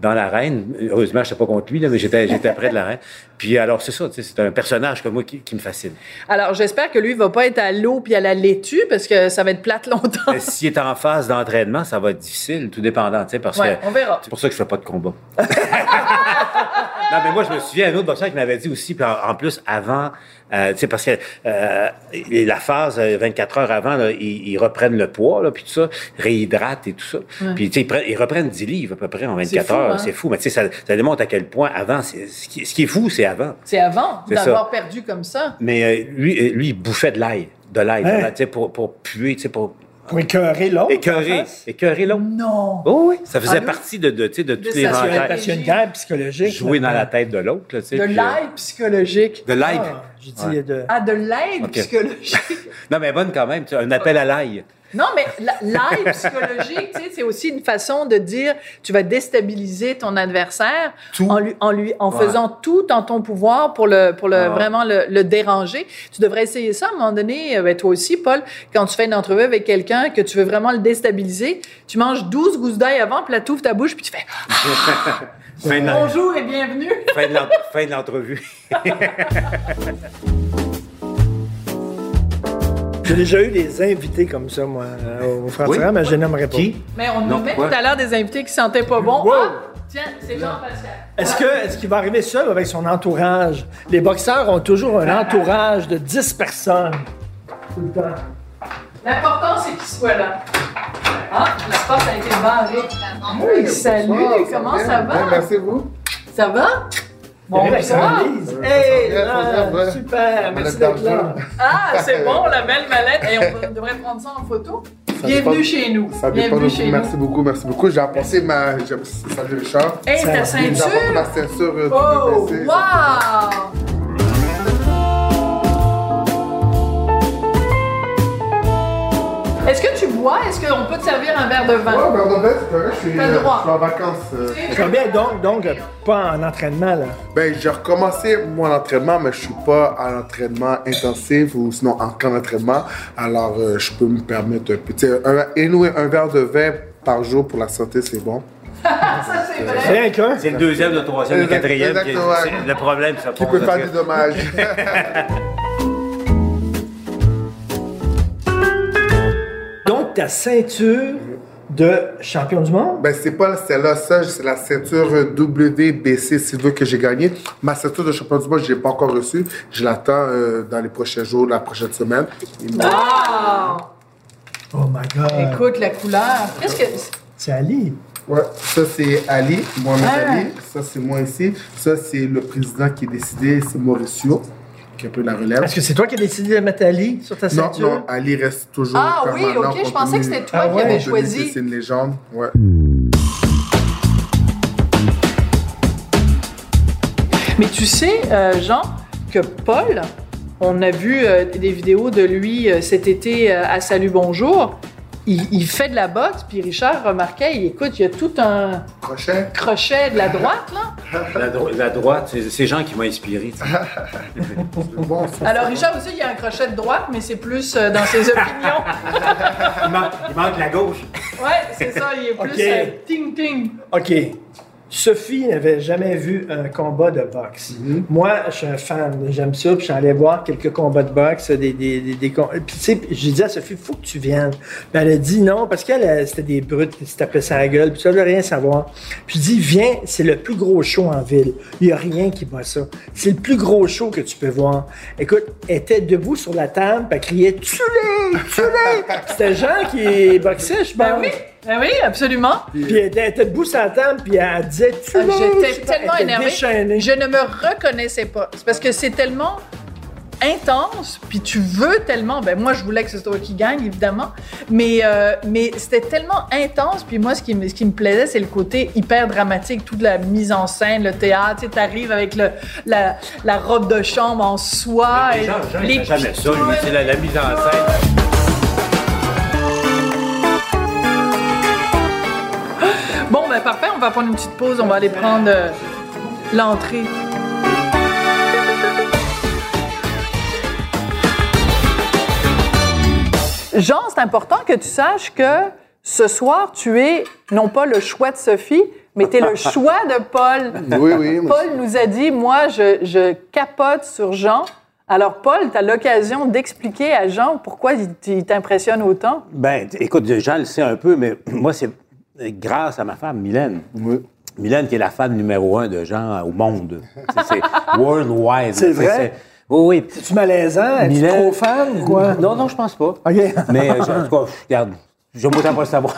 dans 0.00 0.14
l'arène. 0.14 0.66
Heureusement, 0.88 1.24
je 1.24 1.30
n'étais 1.30 1.38
pas 1.44 1.46
contre 1.46 1.72
lui, 1.72 1.80
là, 1.80 1.88
mais 1.88 1.98
j'étais 1.98 2.28
j'étais 2.28 2.52
près 2.52 2.68
de 2.68 2.74
l'arène. 2.74 2.98
Puis 3.38 3.56
alors, 3.56 3.80
c'est 3.80 3.92
ça, 3.92 4.08
c'est 4.12 4.40
un 4.40 4.50
personnage 4.50 5.02
comme 5.02 5.14
moi 5.14 5.22
qui, 5.22 5.38
qui 5.40 5.54
me 5.54 5.60
fascine. 5.60 5.92
Alors, 6.28 6.54
j'espère 6.54 6.90
que 6.90 6.98
lui 6.98 7.14
va 7.14 7.28
pas 7.30 7.46
être 7.46 7.58
à 7.58 7.70
l'eau 7.72 8.00
puis 8.00 8.14
à 8.16 8.20
la 8.20 8.34
laitue 8.34 8.82
parce 8.90 9.06
que 9.06 9.28
ça 9.28 9.44
va 9.44 9.52
être 9.52 9.62
plate 9.62 9.86
longtemps. 9.86 10.38
S'il 10.38 10.68
est 10.68 10.78
en 10.78 10.94
phase 10.96 11.28
d'entraînement, 11.28 11.84
ça 11.84 11.98
va 12.00 12.10
être 12.10 12.18
difficile, 12.18 12.68
tout 12.70 12.80
dépendant, 12.80 13.24
tu 13.24 13.30
sais, 13.30 13.38
parce 13.38 13.56
Ouais, 13.58 13.78
que 13.80 13.86
on 13.86 13.90
verra. 13.92 14.20
c'est 14.22 14.28
pour 14.30 14.40
ça 14.40 14.48
que 14.48 14.52
je 14.52 14.58
fais 14.58 14.64
pas 14.64 14.76
de 14.76 14.84
combat. 14.84 15.12
non, 15.38 17.18
mais 17.24 17.32
moi, 17.32 17.44
je 17.44 17.54
me 17.54 17.60
souviens, 17.60 17.88
un 17.90 17.94
autre 17.94 18.06
boxeur 18.06 18.28
qui 18.28 18.34
m'avait 18.34 18.58
dit 18.58 18.68
aussi, 18.68 18.94
puis 18.94 19.04
en, 19.04 19.30
en 19.30 19.34
plus, 19.34 19.62
avant, 19.66 20.10
euh, 20.52 20.72
tu 20.72 20.78
sais, 20.78 20.86
parce 20.86 21.04
que 21.04 21.18
euh, 21.46 21.88
la 22.30 22.56
phase 22.56 22.98
euh, 22.98 23.16
24 23.18 23.58
heures 23.58 23.70
avant, 23.70 23.96
là, 23.96 24.10
ils, 24.10 24.48
ils 24.48 24.58
reprennent 24.58 24.96
le 24.96 25.08
poids, 25.08 25.42
là, 25.42 25.50
puis 25.50 25.62
tout 25.62 25.70
ça, 25.70 25.88
réhydratent 26.18 26.86
et 26.86 26.92
tout 26.92 27.04
ça. 27.04 27.18
Puis, 27.54 27.68
tu 27.70 27.74
sais, 27.74 27.80
ils, 27.82 27.86
prennent- 27.86 28.04
ils 28.06 28.16
reprennent 28.16 28.48
10 28.48 28.66
livres 28.66 28.94
à 28.94 28.96
peu 28.96 29.08
près 29.08 29.26
en 29.26 29.36
24 29.36 29.66
fou, 29.66 29.74
heures. 29.74 29.92
hein? 29.94 29.98
C'est 29.98 30.12
fou, 30.12 30.28
mais 30.28 30.36
tu 30.36 30.44
sais, 30.44 30.50
ça, 30.50 30.62
ça 30.86 30.96
démontre 30.96 31.22
à 31.22 31.26
quel 31.26 31.44
point 31.46 31.70
avant, 31.74 32.02
ce 32.02 32.12
qui, 32.48 32.66
ce 32.66 32.74
qui 32.74 32.82
est 32.82 32.86
fou, 32.86 33.08
c'est 33.08 33.24
avant. 33.28 33.54
C'est 33.64 33.78
avant 33.78 34.24
C'est 34.28 34.34
d'avoir 34.34 34.68
perdu 34.70 35.02
comme 35.02 35.22
ça. 35.24 35.56
Mais 35.60 35.84
euh, 35.84 36.04
lui, 36.16 36.38
euh, 36.38 36.52
lui, 36.54 36.68
il 36.68 36.72
bouffait 36.74 37.12
de 37.12 37.20
l'ail, 37.20 37.48
de 37.72 37.80
l'ail, 37.80 38.02
de 38.02 38.08
Hein? 38.08 38.18
l'ail, 38.22 38.30
tu 38.32 38.38
sais, 38.38 38.46
pour, 38.46 38.72
pour 38.72 38.94
puer, 38.94 39.36
tu 39.36 39.42
sais, 39.42 39.48
pour 39.48 39.74
Pour 40.08 40.18
écœurer 40.18 40.70
l'autre. 40.70 40.90
écœurer, 40.90 41.38
face? 41.40 41.64
écœurer 41.66 42.06
l'autre. 42.06 42.22
Non. 42.28 42.80
Oh 42.86 43.04
oui, 43.10 43.16
ça 43.24 43.40
faisait 43.40 43.58
Ah, 43.58 43.60
nous- 43.60 43.66
partie 43.66 43.98
de, 43.98 44.10
de, 44.10 44.26
tu 44.26 44.34
sais, 44.34 44.44
de 44.44 44.54
toutes 44.56 44.74
les 44.74 44.88
rencontres. 44.88 45.28
Parce 45.28 45.40
qu'il 45.42 45.50
y 45.50 45.56
a 45.56 45.60
une 45.60 45.66
guerre 45.66 45.92
psychologique. 45.92 46.52
Jouer 46.54 46.80
dans 46.80 46.90
la 46.90 47.06
tête 47.06 47.28
de 47.30 47.38
l'autre, 47.38 47.66
là, 47.76 47.80
tu 47.82 47.86
sais. 47.88 47.96
De 47.98 48.04
puis, 48.04 48.14
l'aide 48.14 48.52
psychologique. 48.56 49.44
euh, 49.48 49.54
De 49.54 49.60
l'ail. 49.60 49.80
Ah, 49.82 50.02
J'ai 50.20 50.32
dit 50.32 50.46
Ouais. 50.46 50.62
de... 50.62 50.84
Ah, 50.88 51.00
de 51.00 51.12
l'aide 51.12 51.70
psychologique. 51.70 52.36
Non, 52.90 52.98
mais 53.00 53.12
bonne 53.12 53.30
quand 53.34 53.46
même, 53.46 53.64
tu 53.64 53.70
sais, 53.70 53.76
un 53.76 53.90
appel 53.90 54.16
à 54.16 54.24
l'ail. 54.24 54.64
Non, 54.94 55.04
mais 55.14 55.26
la- 55.40 55.58
l'aide 55.60 56.12
psychologique, 56.14 56.94
c'est 57.12 57.22
aussi 57.22 57.48
une 57.48 57.62
façon 57.62 58.06
de 58.06 58.16
dire 58.16 58.54
tu 58.82 58.92
vas 58.92 59.02
déstabiliser 59.02 59.96
ton 59.98 60.16
adversaire 60.16 60.92
Tout. 61.14 61.26
en 61.28 61.38
lui, 61.38 61.54
en 61.60 61.70
lui, 61.72 61.92
en 61.98 62.10
Ouais. 62.10 62.24
faisant 62.26 62.48
tout 62.48 62.86
en 62.90 63.02
ton 63.02 63.20
pouvoir 63.20 63.74
pour 63.74 63.86
le, 63.86 64.12
pour 64.12 64.28
le 64.28 64.36
Ouais. 64.38 64.48
vraiment 64.48 64.84
le, 64.84 65.04
le 65.10 65.24
déranger. 65.24 65.86
Tu 66.12 66.20
devrais 66.22 66.44
essayer 66.44 66.72
ça 66.72 66.86
à 66.86 66.88
un 66.90 66.92
moment 66.92 67.12
donné. 67.12 67.58
euh, 67.58 67.62
ben, 67.62 67.76
toi 67.76 67.90
aussi, 67.90 68.16
Paul, 68.16 68.42
quand 68.72 68.86
tu 68.86 68.94
fais 68.96 69.04
une 69.04 69.14
entrevue 69.14 69.42
avec 69.42 69.64
quelqu'un 69.64 70.08
que 70.10 70.20
tu 70.22 70.38
veux 70.38 70.44
vraiment 70.44 70.72
le 70.72 70.78
déstabiliser, 70.78 71.60
tu 71.86 71.98
manges 71.98 72.24
12 72.24 72.58
gousses 72.58 72.78
d'ail 72.78 73.00
avant, 73.00 73.22
puis 73.22 73.32
là, 73.34 73.40
tu 73.40 73.52
ouvres 73.52 73.62
ta 73.62 73.74
bouche, 73.74 73.94
puis 73.94 74.04
tu 74.04 74.12
fais 74.12 74.24
bonjour 75.82 76.34
et 76.36 76.42
bienvenue. 76.42 76.92
fin 77.72 77.84
de 77.84 77.90
l'entrevue. 77.90 78.40
J'ai 83.08 83.14
déjà 83.14 83.40
eu 83.42 83.48
des 83.48 83.80
invités 83.82 84.26
comme 84.26 84.50
ça, 84.50 84.66
moi, 84.66 84.84
euh, 84.84 85.46
au 85.46 85.48
France 85.48 85.68
Oui. 85.70 85.78
mais 85.94 86.04
je 86.04 86.14
n'aimerais 86.14 86.46
pas. 86.46 86.56
Qui? 86.58 86.76
Mais 86.94 87.08
on 87.08 87.22
nous 87.22 87.38
met 87.38 87.54
tout 87.54 87.62
à 87.62 87.80
l'heure 87.80 87.96
des 87.96 88.12
invités 88.12 88.44
qui 88.44 88.52
sentaient 88.52 88.82
pas 88.82 89.00
bon. 89.00 89.22
Wow. 89.24 89.32
Ah, 89.34 89.48
tiens, 89.88 90.02
c'est 90.20 90.38
Jean-Pascal. 90.38 90.90
Est-ce 91.16 91.36
que 91.36 91.64
est-ce 91.64 91.78
qu'il 91.78 91.88
va 91.88 91.96
arriver 91.96 92.20
seul 92.20 92.50
avec 92.50 92.66
son 92.66 92.84
entourage? 92.84 93.64
Les 93.88 94.02
boxeurs 94.02 94.50
ont 94.50 94.60
toujours 94.60 95.00
un 95.00 95.20
entourage 95.20 95.88
de 95.88 95.96
10 95.96 96.34
personnes. 96.34 96.92
Tout 97.74 97.80
le 97.80 97.88
temps. 97.92 98.14
L'important, 99.06 99.56
c'est 99.56 99.70
qu'il 99.70 99.86
soit 99.86 100.14
là. 100.14 100.44
Ah, 101.32 101.46
la 101.70 101.78
porte 101.86 102.08
a 102.08 102.16
été 102.16 102.28
barrée. 102.42 102.88
Oui, 103.40 103.66
salut, 103.68 104.12
comment 104.52 104.78
ça 104.78 105.00
va? 105.00 105.14
Bien, 105.14 105.26
merci 105.30 105.56
vous? 105.56 105.90
Ça 106.34 106.48
va? 106.48 106.66
Bon, 107.48 107.64
valise. 107.64 107.90
Hey, 108.62 109.10
bien, 109.10 109.26
ah, 109.26 109.42
ça 109.56 109.62
va 109.70 109.84
bien. 109.84 109.90
super, 109.92 110.52
merci 110.54 110.76
d'être 110.76 111.02
là. 111.02 111.34
Ah, 111.58 111.92
c'est 112.04 112.24
bon, 112.24 112.44
la 112.44 112.62
belle 112.62 112.84
mallette. 112.90 113.22
Et 113.32 113.38
on 113.38 113.58
va- 113.60 113.66
devrait 113.68 113.94
prendre 113.96 114.20
ça 114.20 114.34
en 114.38 114.44
photo. 114.44 114.82
Ça 115.20 115.26
Bienvenue 115.26 115.64
chez 115.64 115.92
nous. 115.92 116.10
Ça 116.20 116.30
Bienvenue 116.30 116.68
chez. 116.70 116.90
Merci 116.90 117.16
nous. 117.16 117.26
beaucoup, 117.26 117.42
merci 117.42 117.66
beaucoup. 117.66 117.90
J'ai 117.90 118.00
apporté 118.00 118.40
ma. 118.42 118.78
j'ai- 118.78 118.94
Salut 119.34 119.58
Richard. 119.58 119.94
Hey, 120.06 120.22
ta 120.24 120.44
Ça- 120.44 120.58
J'ai 120.58 120.66
apporté 120.66 120.80
ceinture. 120.82 121.14
ma 121.14 121.24
ceinture? 121.24 121.74
euh, 121.76 121.88
Oh, 121.90 122.48
wow! 122.66 123.77
Bois? 130.28 130.38
Est-ce 130.48 130.60
qu'on 130.60 130.84
peut 130.92 130.98
te 130.98 131.04
servir 131.04 131.30
un 131.38 131.48
verre 131.48 131.66
de 131.66 131.72
Ouais, 131.72 131.78
vin? 131.82 131.92
ben 131.92 132.20
on 132.26 132.30
devrait, 132.30 132.54
c'est 132.60 132.70
correct. 132.76 132.94
Je 133.02 133.08
suis, 133.08 133.18
euh, 133.20 133.38
droit. 133.40 133.56
je 133.58 133.62
suis 133.62 133.70
en 133.70 133.78
vacances. 133.78 134.16
euh. 134.34 134.48
Combien 134.76 135.06
donc, 135.08 135.40
donc, 135.42 135.66
pas 136.04 136.32
en 136.36 136.42
entraînement, 136.42 136.94
là? 136.94 137.06
Ben, 137.34 137.54
j'ai 137.58 137.68
recommencé 137.70 138.36
mon 138.56 138.70
entraînement, 138.72 139.18
mais 139.20 139.32
je 139.32 139.40
suis 139.40 139.54
pas 139.64 139.94
à 139.98 140.10
l'entraînement 140.10 140.78
intensif 140.86 141.54
ou 141.54 141.70
sinon 141.72 141.92
en 142.00 142.10
camp 142.10 142.30
d'entraînement. 142.30 142.84
Alors, 143.16 143.56
euh, 143.58 143.78
je 143.78 143.92
peux 143.92 144.06
me 144.06 144.20
permettre 144.20 144.72
un 144.72 144.76
petit. 144.76 145.06
Un, 145.06 145.46
anyway, 145.56 145.92
un 145.96 146.06
verre 146.08 146.28
de 146.28 146.40
vin 146.40 146.72
par 147.04 147.22
jour 147.24 147.46
pour 147.46 147.58
la 147.58 147.68
santé, 147.68 148.00
c'est 148.02 148.22
bon. 148.22 148.42
Ça, 148.84 148.92
c'est 149.56 149.64
vrai. 149.64 150.00
Rien 150.00 150.10
qu'un? 150.10 150.38
C'est 150.38 150.50
le 150.50 150.58
deuxième, 150.58 150.92
le 150.92 151.04
troisième, 151.04 151.40
le 151.40 151.46
quatrième. 151.46 151.92
qui 151.94 152.10
exactement. 152.10 152.32
le 152.66 152.74
problème, 152.74 153.16
ça 153.22 153.30
Qui 153.32 153.44
peut 153.46 153.58
faire 153.60 153.76
des 153.76 153.92
dommages. 153.92 154.34
ta 160.18 160.26
ceinture 160.26 161.14
de 161.70 161.92
champion 162.20 162.60
du 162.60 162.72
monde? 162.72 163.02
Ben, 163.02 163.14
c'est 163.14 163.30
pas 163.30 163.56
celle-là, 163.56 163.94
ça, 163.94 164.24
c'est 164.24 164.42
la 164.42 164.56
ceinture 164.56 165.06
WBC 165.36 166.40
Silver 166.40 166.74
que 166.74 166.84
j'ai 166.84 166.98
gagnée. 166.98 167.30
Ma 167.62 167.76
ceinture 167.76 168.04
de 168.04 168.10
champion 168.10 168.38
du 168.38 168.48
monde, 168.48 168.58
je 168.64 168.72
l'ai 168.74 168.80
pas 168.80 168.88
encore 168.88 169.12
reçue. 169.12 169.44
Je 169.70 169.84
l'attends 169.84 170.12
euh, 170.28 170.62
dans 170.68 170.80
les 170.80 170.88
prochains 170.88 171.22
jours, 171.22 171.46
la 171.46 171.60
prochaine 171.60 171.92
semaine. 171.92 172.26
Ah! 172.80 173.76
Oh 174.74 174.78
my 174.92 175.06
God! 175.14 175.52
Écoute 175.54 175.78
la 175.78 175.90
couleur. 175.90 176.48
Qu'est-ce 176.60 176.74
que. 176.76 176.84
C'est? 177.36 177.52
Ali. 177.52 177.92
Ouais, 178.26 178.40
ça 178.56 178.82
c'est 178.84 179.22
Ali, 179.28 179.60
Mohamed 179.84 180.04
Ah. 180.04 180.32
Ali. 180.32 180.46
Ça 180.72 180.80
c'est 180.82 180.98
moi 180.98 181.20
ici. 181.20 181.54
Ça 181.76 181.96
c'est 181.96 182.26
le 182.26 182.40
président 182.40 182.88
qui 182.90 183.04
est 183.04 183.08
décidé, 183.08 183.60
c'est 183.60 183.78
Mauricio, 183.78 184.42
qui 184.98 185.06
a 185.06 185.10
pris 185.10 185.22
la 185.22 185.34
relève. 185.36 185.62
Est-ce 185.62 185.74
que 185.76 185.80
c'est 185.80 185.94
toi 185.94 186.06
qui 186.06 186.16
as 186.16 186.18
décidé 186.18 186.56
de 186.56 186.60
mettre 186.60 186.84
Ali 186.84 187.20
sur 187.22 187.36
ta 187.38 187.46
Non, 187.46 187.52
ceinture? 187.54 187.88
non, 187.88 188.04
Ali 188.08 188.36
reste 188.36 188.68
toujours. 188.72 188.98
Ah 189.00 189.24
oui, 189.32 189.42
ok, 189.56 189.76
je 189.86 189.90
pensais 189.90 190.18
que 190.18 190.24
c'était 190.24 190.44
toi 190.44 190.60
Ah 190.64 190.68
qui 190.68 190.74
ouais? 190.74 190.82
avais 190.82 191.00
choisi. 191.00 191.50
C'est 191.52 191.60
une 191.60 191.70
légende, 191.70 192.14
ouais. 192.34 192.48
Mais 197.58 197.66
tu 197.66 197.86
sais, 197.86 198.20
euh, 198.30 198.60
Jean, 198.60 198.82
que 199.32 199.40
Paul, 199.40 200.02
on 200.60 200.80
a 200.82 200.90
vu 200.90 201.20
euh, 201.24 201.44
des 201.44 201.70
vidéos 201.72 202.10
de 202.10 202.22
lui 202.22 202.70
euh, 202.70 202.80
cet 202.80 203.08
été 203.08 203.52
euh, 203.52 203.62
à 203.68 203.80
Salut 203.80 204.10
Bonjour. 204.10 204.78
Il, 205.30 205.46
il 205.52 205.66
fait 205.68 205.90
de 205.90 205.94
la 205.94 206.08
boxe, 206.08 206.42
puis 206.48 206.62
Richard 206.62 207.04
remarquait, 207.04 207.54
il 207.54 207.66
écoute, 207.66 207.98
il 207.98 208.02
y 208.02 208.04
a 208.06 208.08
tout 208.08 208.32
un 208.38 208.82
Crochet. 209.02 209.48
crochet 209.52 210.10
de 210.10 210.16
la 210.16 210.28
droite, 210.38 210.72
là. 210.72 211.20
La, 211.38 211.48
dro- 211.50 211.68
la 211.70 211.90
droite, 211.90 212.34
c'est 212.50 212.66
Jean 212.66 212.82
qui 212.82 212.94
m'a 212.94 213.04
inspiré. 213.04 213.52
bon. 214.96 215.26
Alors, 215.44 215.66
Richard 215.66 215.96
aussi, 215.96 216.10
il 216.12 216.18
y 216.18 216.22
a 216.22 216.30
un 216.30 216.34
crochet 216.34 216.68
de 216.68 216.76
droite, 216.76 217.08
mais 217.12 217.20
c'est 217.20 217.36
plus 217.36 217.76
euh, 217.76 217.90
dans 217.90 218.04
ses 218.06 218.20
opinions. 218.28 218.82
il, 219.84 219.90
manque, 219.90 220.12
il 220.30 220.36
manque 220.36 220.58
la 220.58 220.68
gauche. 220.70 220.98
Ouais, 221.42 221.50
c'est 221.76 221.92
ça, 221.92 222.10
il 222.20 222.28
est 222.28 222.34
plus 222.34 222.50
Ok. 222.52 222.58
euh, 222.60 222.84
ting-ting. 223.06 223.70
OK. 223.92 224.12
Sophie 224.90 225.46
n'avait 225.46 225.80
jamais 225.80 226.16
vu 226.16 226.46
un 226.48 226.68
combat 226.68 227.10
de 227.10 227.20
boxe. 227.20 227.74
Moi, 228.08 228.44
je 228.48 228.56
suis 228.56 228.66
un 228.66 228.78
fan, 228.78 229.26
j'aime 229.28 229.54
ça, 229.54 229.70
puis 229.70 229.80
je 229.80 229.84
suis 229.84 229.92
allé 229.92 230.12
voir 230.12 230.44
quelques 230.44 230.72
combats 230.72 231.02
de 231.02 231.12
boxe, 231.12 231.50
des, 231.50 231.72
des, 231.72 232.00
des, 232.00 232.16
Puis 232.16 232.32
tu 232.66 232.74
sais, 232.78 233.00
j'ai 233.10 233.32
dit 233.32 233.42
à 233.42 233.48
Sophie, 233.48 233.76
faut 233.76 233.92
que 233.92 234.04
tu 234.04 234.18
viennes. 234.18 234.52
Puis 234.52 235.02
elle 235.02 235.12
a 235.12 235.16
dit 235.16 235.42
non, 235.42 235.66
parce 235.66 235.84
qu'elle, 235.84 236.02
elle, 236.02 236.26
c'était 236.26 236.42
des 236.42 236.60
brutes 236.62 236.96
qui 236.96 237.04
se 237.04 237.16
tapaient 237.16 237.40
la 237.50 237.68
gueule, 237.68 237.92
puis 237.92 238.00
ça, 238.00 238.08
elle 238.08 238.16
veut 238.16 238.22
rien 238.22 238.42
savoir. 238.42 238.90
Puis 239.26 239.38
je 239.38 239.44
dis, 239.44 239.60
viens, 239.60 239.96
c'est 240.04 240.24
le 240.24 240.36
plus 240.36 240.54
gros 240.56 240.82
show 240.82 241.04
en 241.04 241.22
ville. 241.22 241.52
Il 241.80 241.88
n'y 241.88 241.92
a 241.92 241.96
rien 241.96 242.30
qui 242.30 242.44
bat 242.46 242.62
ça. 242.62 242.86
C'est 243.12 243.30
le 243.30 243.36
plus 243.36 243.56
gros 243.56 243.86
show 243.86 244.10
que 244.10 244.22
tu 244.22 244.36
peux 244.36 244.48
voir. 244.48 244.86
Écoute, 245.18 245.44
elle 245.68 245.76
était 245.76 246.00
debout 246.00 246.36
sur 246.36 246.54
la 246.54 246.68
table, 246.68 247.06
puis 247.10 247.18
elle 247.18 247.20
criait, 247.20 247.52
tue-les! 247.52 248.32
l'as, 248.32 248.40
tu 248.54 248.60
l'as. 248.62 249.26
C'était 249.26 249.54
Jean 249.54 249.88
qui 249.90 250.38
boxait, 250.38 250.84
je 250.84 250.90
pense. 250.90 250.96
Ben 250.96 251.16
oui, 251.20 251.28
ben 251.68 251.78
oui, 251.80 251.90
absolument. 252.02 252.62
Puis 252.72 252.84
elle 252.90 252.96
était, 253.06 253.20
elle 253.20 253.28
était 253.30 253.44
debout 253.44 253.64
sur 253.66 253.78
la 253.78 253.90
table, 253.90 254.20
puis 254.24 254.36
elle 254.36 254.66
disait 254.68 254.92
tu 255.04 255.16
Ah. 255.16 255.20
J'étais 255.60 255.82
tellement 255.84 256.16
énervée. 256.16 256.46
déchaînée. 256.46 256.98
Je 257.00 257.12
ne 257.12 257.26
me 257.26 257.38
reconnaissais 257.40 258.24
pas. 258.24 258.50
C'est 258.56 258.64
parce 258.64 258.80
que 258.80 258.90
c'est 258.90 259.10
tellement 259.10 259.58
intense, 260.40 261.20
puis 261.28 261.40
tu 261.40 261.58
veux 261.58 261.98
tellement. 262.06 262.40
Ben 262.40 262.58
moi, 262.58 262.72
je 262.72 262.84
voulais 262.84 263.02
que 263.04 263.10
ce 263.10 263.18
soit 263.18 263.32
toi 263.32 263.40
qui 263.40 263.54
gagne, 263.54 263.84
évidemment, 263.84 264.30
mais 264.70 265.00
euh, 265.04 265.34
mais 265.46 265.72
c'était 265.76 266.00
tellement 266.00 266.46
intense. 266.52 267.02
Puis 267.04 267.18
moi, 267.18 267.34
ce 267.34 267.42
qui 267.42 267.54
me 267.54 267.68
ce 267.68 267.74
qui 267.74 267.84
me 267.84 267.90
plaisait, 267.92 268.26
c'est 268.26 268.38
le 268.38 268.46
côté 268.46 268.90
hyper 268.94 269.26
dramatique, 269.26 269.84
toute 269.84 270.00
la 270.00 270.16
mise 270.18 270.52
en 270.52 270.66
scène, 270.68 271.02
le 271.02 271.12
théâtre. 271.12 271.56
Tu 271.60 271.66
sais, 271.66 271.70
t'arrives 271.72 272.12
avec 272.12 272.34
le 272.36 272.50
la, 272.86 273.16
la 273.44 273.58
robe 273.58 273.92
de 273.92 274.02
chambre 274.02 274.44
en 274.44 274.56
soie, 274.56 275.30
Les 275.34 275.42
et 275.42 275.46
gens, 275.46 275.52
Jean, 275.72 275.80
il 275.82 275.88
les 275.88 275.98
fait 275.98 276.04
jamais 276.04 276.32
ça, 276.34 276.50
lui. 276.50 276.92
la, 276.92 277.02
la 277.02 277.16
mise 277.16 277.36
en 277.36 277.56
scène. 277.70 278.47
Bon, 283.30 283.46
ben 283.46 283.60
parfait, 283.60 283.88
on 283.94 283.98
va 283.98 284.10
prendre 284.10 284.28
une 284.28 284.34
petite 284.34 284.56
pause, 284.56 284.80
on 284.80 284.86
va 284.86 284.94
aller 284.94 285.10
prendre 285.10 285.48
euh, 285.48 285.68
l'entrée. 286.54 287.02
Jean, 293.74 294.00
c'est 294.08 294.20
important 294.20 294.60
que 294.66 294.72
tu 294.72 294.88
saches 294.88 295.34
que 295.34 295.42
ce 296.02 296.26
soir, 296.26 296.72
tu 296.72 296.98
es 296.98 297.24
non 297.50 297.68
pas 297.68 297.84
le 297.84 298.00
choix 298.00 298.30
de 298.30 298.38
Sophie, 298.38 298.82
mais 299.14 299.28
tu 299.28 299.36
es 299.36 299.40
le 299.40 299.54
choix 299.56 300.06
de 300.06 300.22
Paul. 300.22 300.72
Oui, 300.98 301.12
oui. 301.18 301.46
Paul 301.46 301.76
nous 301.76 301.98
a 301.98 302.06
dit, 302.06 302.30
moi, 302.30 302.68
je, 302.68 302.96
je 303.02 303.34
capote 303.52 304.04
sur 304.04 304.32
Jean. 304.32 304.64
Alors, 305.06 305.42
Paul, 305.42 305.70
tu 305.70 305.76
as 305.76 305.82
l'occasion 305.82 306.46
d'expliquer 306.46 307.12
à 307.12 307.28
Jean 307.28 307.58
pourquoi 307.58 307.92
il, 307.92 308.44
t'impressionne 308.46 309.02
autant? 309.02 309.44
Ben, 309.52 309.86
écoute, 310.00 310.24
Jean 310.38 310.56
le 310.56 310.64
sait 310.64 310.80
un 310.80 310.96
peu, 310.96 311.14
mais 311.14 311.34
moi, 311.52 311.74
c'est 311.74 311.90
grâce 312.40 312.98
à 312.98 313.04
ma 313.04 313.16
femme, 313.16 313.38
Mylène. 313.40 313.80
Oui. 313.94 314.20
Mylène, 314.58 314.88
qui 314.88 314.94
est 314.96 314.98
la 314.98 315.10
fan 315.10 315.36
numéro 315.36 315.78
un 315.78 315.88
de 315.88 316.04
Jean 316.04 316.42
au 316.42 316.50
monde. 316.52 317.00
C'est- 317.48 317.60
worldwide. 317.98 318.74
C'est 318.74 318.90
vrai? 318.92 319.32
Oui, 319.68 319.80
oui. 320.00 320.06
C'est-tu 320.08 320.34
malaisant? 320.34 320.98
Es-tu 320.98 321.14
Mylène- 321.14 321.40
trop 321.42 321.52
fan 321.52 321.88
ou 322.00 322.04
quoi? 322.04 322.34
Non, 322.34 322.56
non, 322.56 322.68
je 322.68 322.74
pense 322.76 322.94
pas. 322.94 323.04
OK. 323.10 323.20
Mais, 323.24 323.90
euh, 323.90 323.94
je- 324.04 324.12
en 324.12 324.24
tout 324.24 324.30
cas, 324.30 324.46
je- 324.50 324.64
regarde, 324.68 324.90
je 325.34 325.46
autant 325.46 325.74
pas 325.74 325.80
le 325.80 325.86
savoir. 325.86 326.14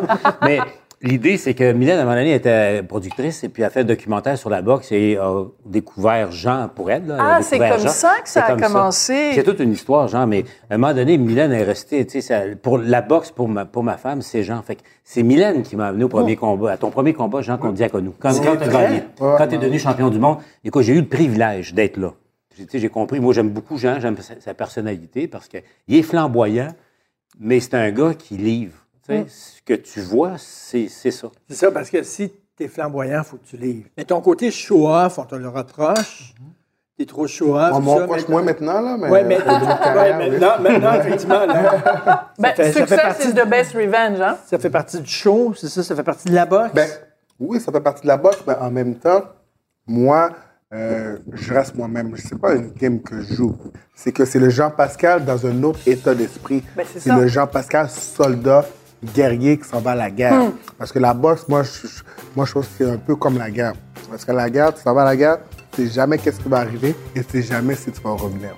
Mais 0.42 0.58
l'idée, 1.04 1.36
c'est 1.36 1.54
que 1.54 1.72
Mylène, 1.72 1.98
à 1.98 2.02
un 2.02 2.04
moment 2.04 2.16
donné, 2.16 2.34
était 2.34 2.82
productrice 2.82 3.44
et 3.44 3.48
puis 3.48 3.62
a 3.62 3.70
fait 3.70 3.80
un 3.80 3.84
documentaire 3.84 4.36
sur 4.36 4.50
la 4.50 4.62
boxe 4.62 4.90
et 4.90 5.16
a 5.16 5.44
découvert 5.64 6.32
Jean 6.32 6.68
pour 6.74 6.90
elle. 6.90 7.06
là. 7.06 7.16
Ah, 7.20 7.42
c'est 7.42 7.58
comme 7.58 7.78
Jean. 7.78 7.88
ça 7.88 8.14
que 8.22 8.28
ça 8.28 8.44
a 8.44 8.50
comme 8.50 8.60
commencé. 8.60 9.32
C'est 9.34 9.42
toute 9.44 9.60
une 9.60 9.72
histoire, 9.72 10.08
Jean, 10.08 10.26
mais 10.26 10.44
à 10.70 10.74
un 10.74 10.78
moment 10.78 10.94
donné, 10.94 11.18
Mylène 11.18 11.52
est 11.52 11.62
restée, 11.62 12.06
tu 12.06 12.20
sais, 12.20 12.56
pour 12.60 12.78
la 12.78 13.02
boxe, 13.02 13.30
pour 13.30 13.48
ma, 13.48 13.64
pour 13.64 13.84
ma 13.84 13.96
femme, 13.96 14.22
c'est 14.22 14.42
Jean. 14.42 14.62
Fait 14.62 14.76
que 14.76 14.82
c'est 15.04 15.22
Mylène 15.22 15.62
qui 15.62 15.76
m'a 15.76 15.88
amené 15.88 16.04
au 16.04 16.08
premier 16.08 16.36
combat, 16.36 16.72
à 16.72 16.76
ton 16.76 16.90
premier 16.90 17.12
combat, 17.12 17.42
Jean, 17.42 17.58
contre 17.58 17.74
Diaconou. 17.74 18.14
Quand, 18.18 18.32
quand 18.42 18.56
tu 18.56 18.70
gagné, 18.70 19.02
quand 19.18 19.46
tu 19.46 19.54
es 19.54 19.58
devenu 19.58 19.78
champion 19.78 20.10
du 20.10 20.18
monde, 20.18 20.38
écoute, 20.64 20.82
j'ai 20.82 20.94
eu 20.94 21.00
le 21.00 21.08
privilège 21.08 21.74
d'être 21.74 21.96
là. 21.98 22.12
J'ai 22.72 22.88
compris, 22.88 23.18
moi, 23.20 23.34
j'aime 23.34 23.50
beaucoup 23.50 23.76
Jean, 23.78 23.98
j'aime 24.00 24.16
sa, 24.18 24.40
sa 24.40 24.54
personnalité 24.54 25.26
parce 25.26 25.48
qu'il 25.48 25.62
est 25.88 26.02
flamboyant, 26.02 26.68
mais 27.38 27.58
c'est 27.60 27.74
un 27.74 27.90
gars 27.90 28.14
qui 28.14 28.36
livre. 28.36 28.83
Tu 29.08 29.14
sais, 29.14 29.26
Ce 29.28 29.62
que 29.62 29.74
tu 29.74 30.00
vois, 30.00 30.32
c'est 30.38 30.88
c'est 30.88 31.10
ça. 31.10 31.28
C'est 31.48 31.56
ça, 31.56 31.70
parce 31.70 31.90
que 31.90 32.02
si 32.02 32.32
t'es 32.56 32.68
flamboyant, 32.68 33.22
faut 33.24 33.36
que 33.36 33.44
tu 33.46 33.56
livres. 33.56 33.88
Mais 33.96 34.04
ton 34.04 34.20
côté 34.20 34.50
show-off, 34.50 35.18
on 35.18 35.24
te 35.24 35.34
le 35.34 35.48
reproche. 35.48 36.34
T'es 36.96 37.06
trop 37.06 37.26
show-off. 37.26 37.70
On 37.72 37.76
tout 37.78 37.82
m'en 37.82 37.94
reproche 37.96 38.22
mais- 38.28 38.32
moins 38.34 38.42
maintenant, 38.42 38.80
là, 38.80 38.96
mais... 38.96 39.10
Ouais, 39.10 39.24
mais, 39.24 39.38
ouais, 39.38 39.42
carrière, 39.44 40.18
oui. 40.20 40.30
maintenant, 40.30 40.60
maintenant, 40.62 40.92
effectivement, 40.94 41.44
là, 41.46 42.30
Ben, 42.38 42.54
fait- 42.54 42.72
ça 42.72 42.72
fait 42.72 42.80
success 42.80 43.00
partie 43.02 43.28
is 43.28 43.34
the 43.34 43.48
best 43.48 43.72
revenge, 43.74 44.20
hein? 44.20 44.38
ça 44.46 44.58
fait 44.60 44.70
partie 44.70 45.00
du 45.00 45.10
show, 45.10 45.52
c'est 45.56 45.68
ça, 45.68 45.82
ça 45.82 45.96
fait 45.96 46.04
partie 46.04 46.28
de 46.28 46.34
la 46.34 46.46
boxe. 46.46 46.72
Ben, 46.72 46.88
oui, 47.40 47.60
ça 47.60 47.72
fait 47.72 47.80
partie 47.80 48.02
de 48.02 48.06
la 48.06 48.16
boxe, 48.16 48.38
mais 48.46 48.54
en 48.54 48.70
même 48.70 48.94
temps, 48.94 49.22
moi, 49.88 50.30
euh, 50.72 51.18
je 51.32 51.52
reste 51.52 51.74
moi-même. 51.74 52.14
C'est 52.16 52.38
pas 52.38 52.54
une 52.54 52.70
game 52.70 53.02
que 53.02 53.20
je 53.20 53.34
joue. 53.34 53.56
C'est 53.96 54.12
que 54.12 54.24
c'est 54.24 54.38
le 54.38 54.48
Jean-Pascal 54.50 55.24
dans 55.24 55.46
un 55.46 55.62
autre 55.64 55.80
état 55.86 56.14
d'esprit. 56.14 56.62
Ben, 56.76 56.86
c'est 56.96 57.12
le 57.12 57.26
Jean-Pascal 57.26 57.90
soldat, 57.90 58.64
guerrier 59.14 59.58
qui 59.58 59.68
s'en 59.68 59.80
va 59.80 59.92
à 59.92 59.94
la 59.94 60.10
guerre. 60.10 60.34
Hmm. 60.34 60.52
Parce 60.78 60.92
que 60.92 60.98
la 60.98 61.14
boxe, 61.14 61.46
moi, 61.48 61.62
je, 61.62 61.88
moi, 62.36 62.44
je 62.46 62.50
trouve 62.52 62.64
que 62.66 62.70
c'est 62.78 62.90
un 62.90 62.96
peu 62.98 63.16
comme 63.16 63.38
la 63.38 63.50
guerre. 63.50 63.74
Parce 64.10 64.24
que 64.24 64.32
la 64.32 64.48
guerre, 64.50 64.74
tu 64.74 64.82
s'en 64.82 64.94
vas 64.94 65.02
à 65.02 65.06
la 65.06 65.16
guerre, 65.16 65.38
tu 65.72 65.86
sais 65.86 65.92
jamais 65.92 66.18
qu'est-ce 66.18 66.40
qui 66.40 66.48
va 66.48 66.58
arriver 66.58 66.94
et 67.14 67.24
tu 67.24 67.42
sais 67.42 67.48
jamais 67.54 67.74
si 67.74 67.90
tu 67.90 68.00
vas 68.02 68.12
revenir. 68.12 68.50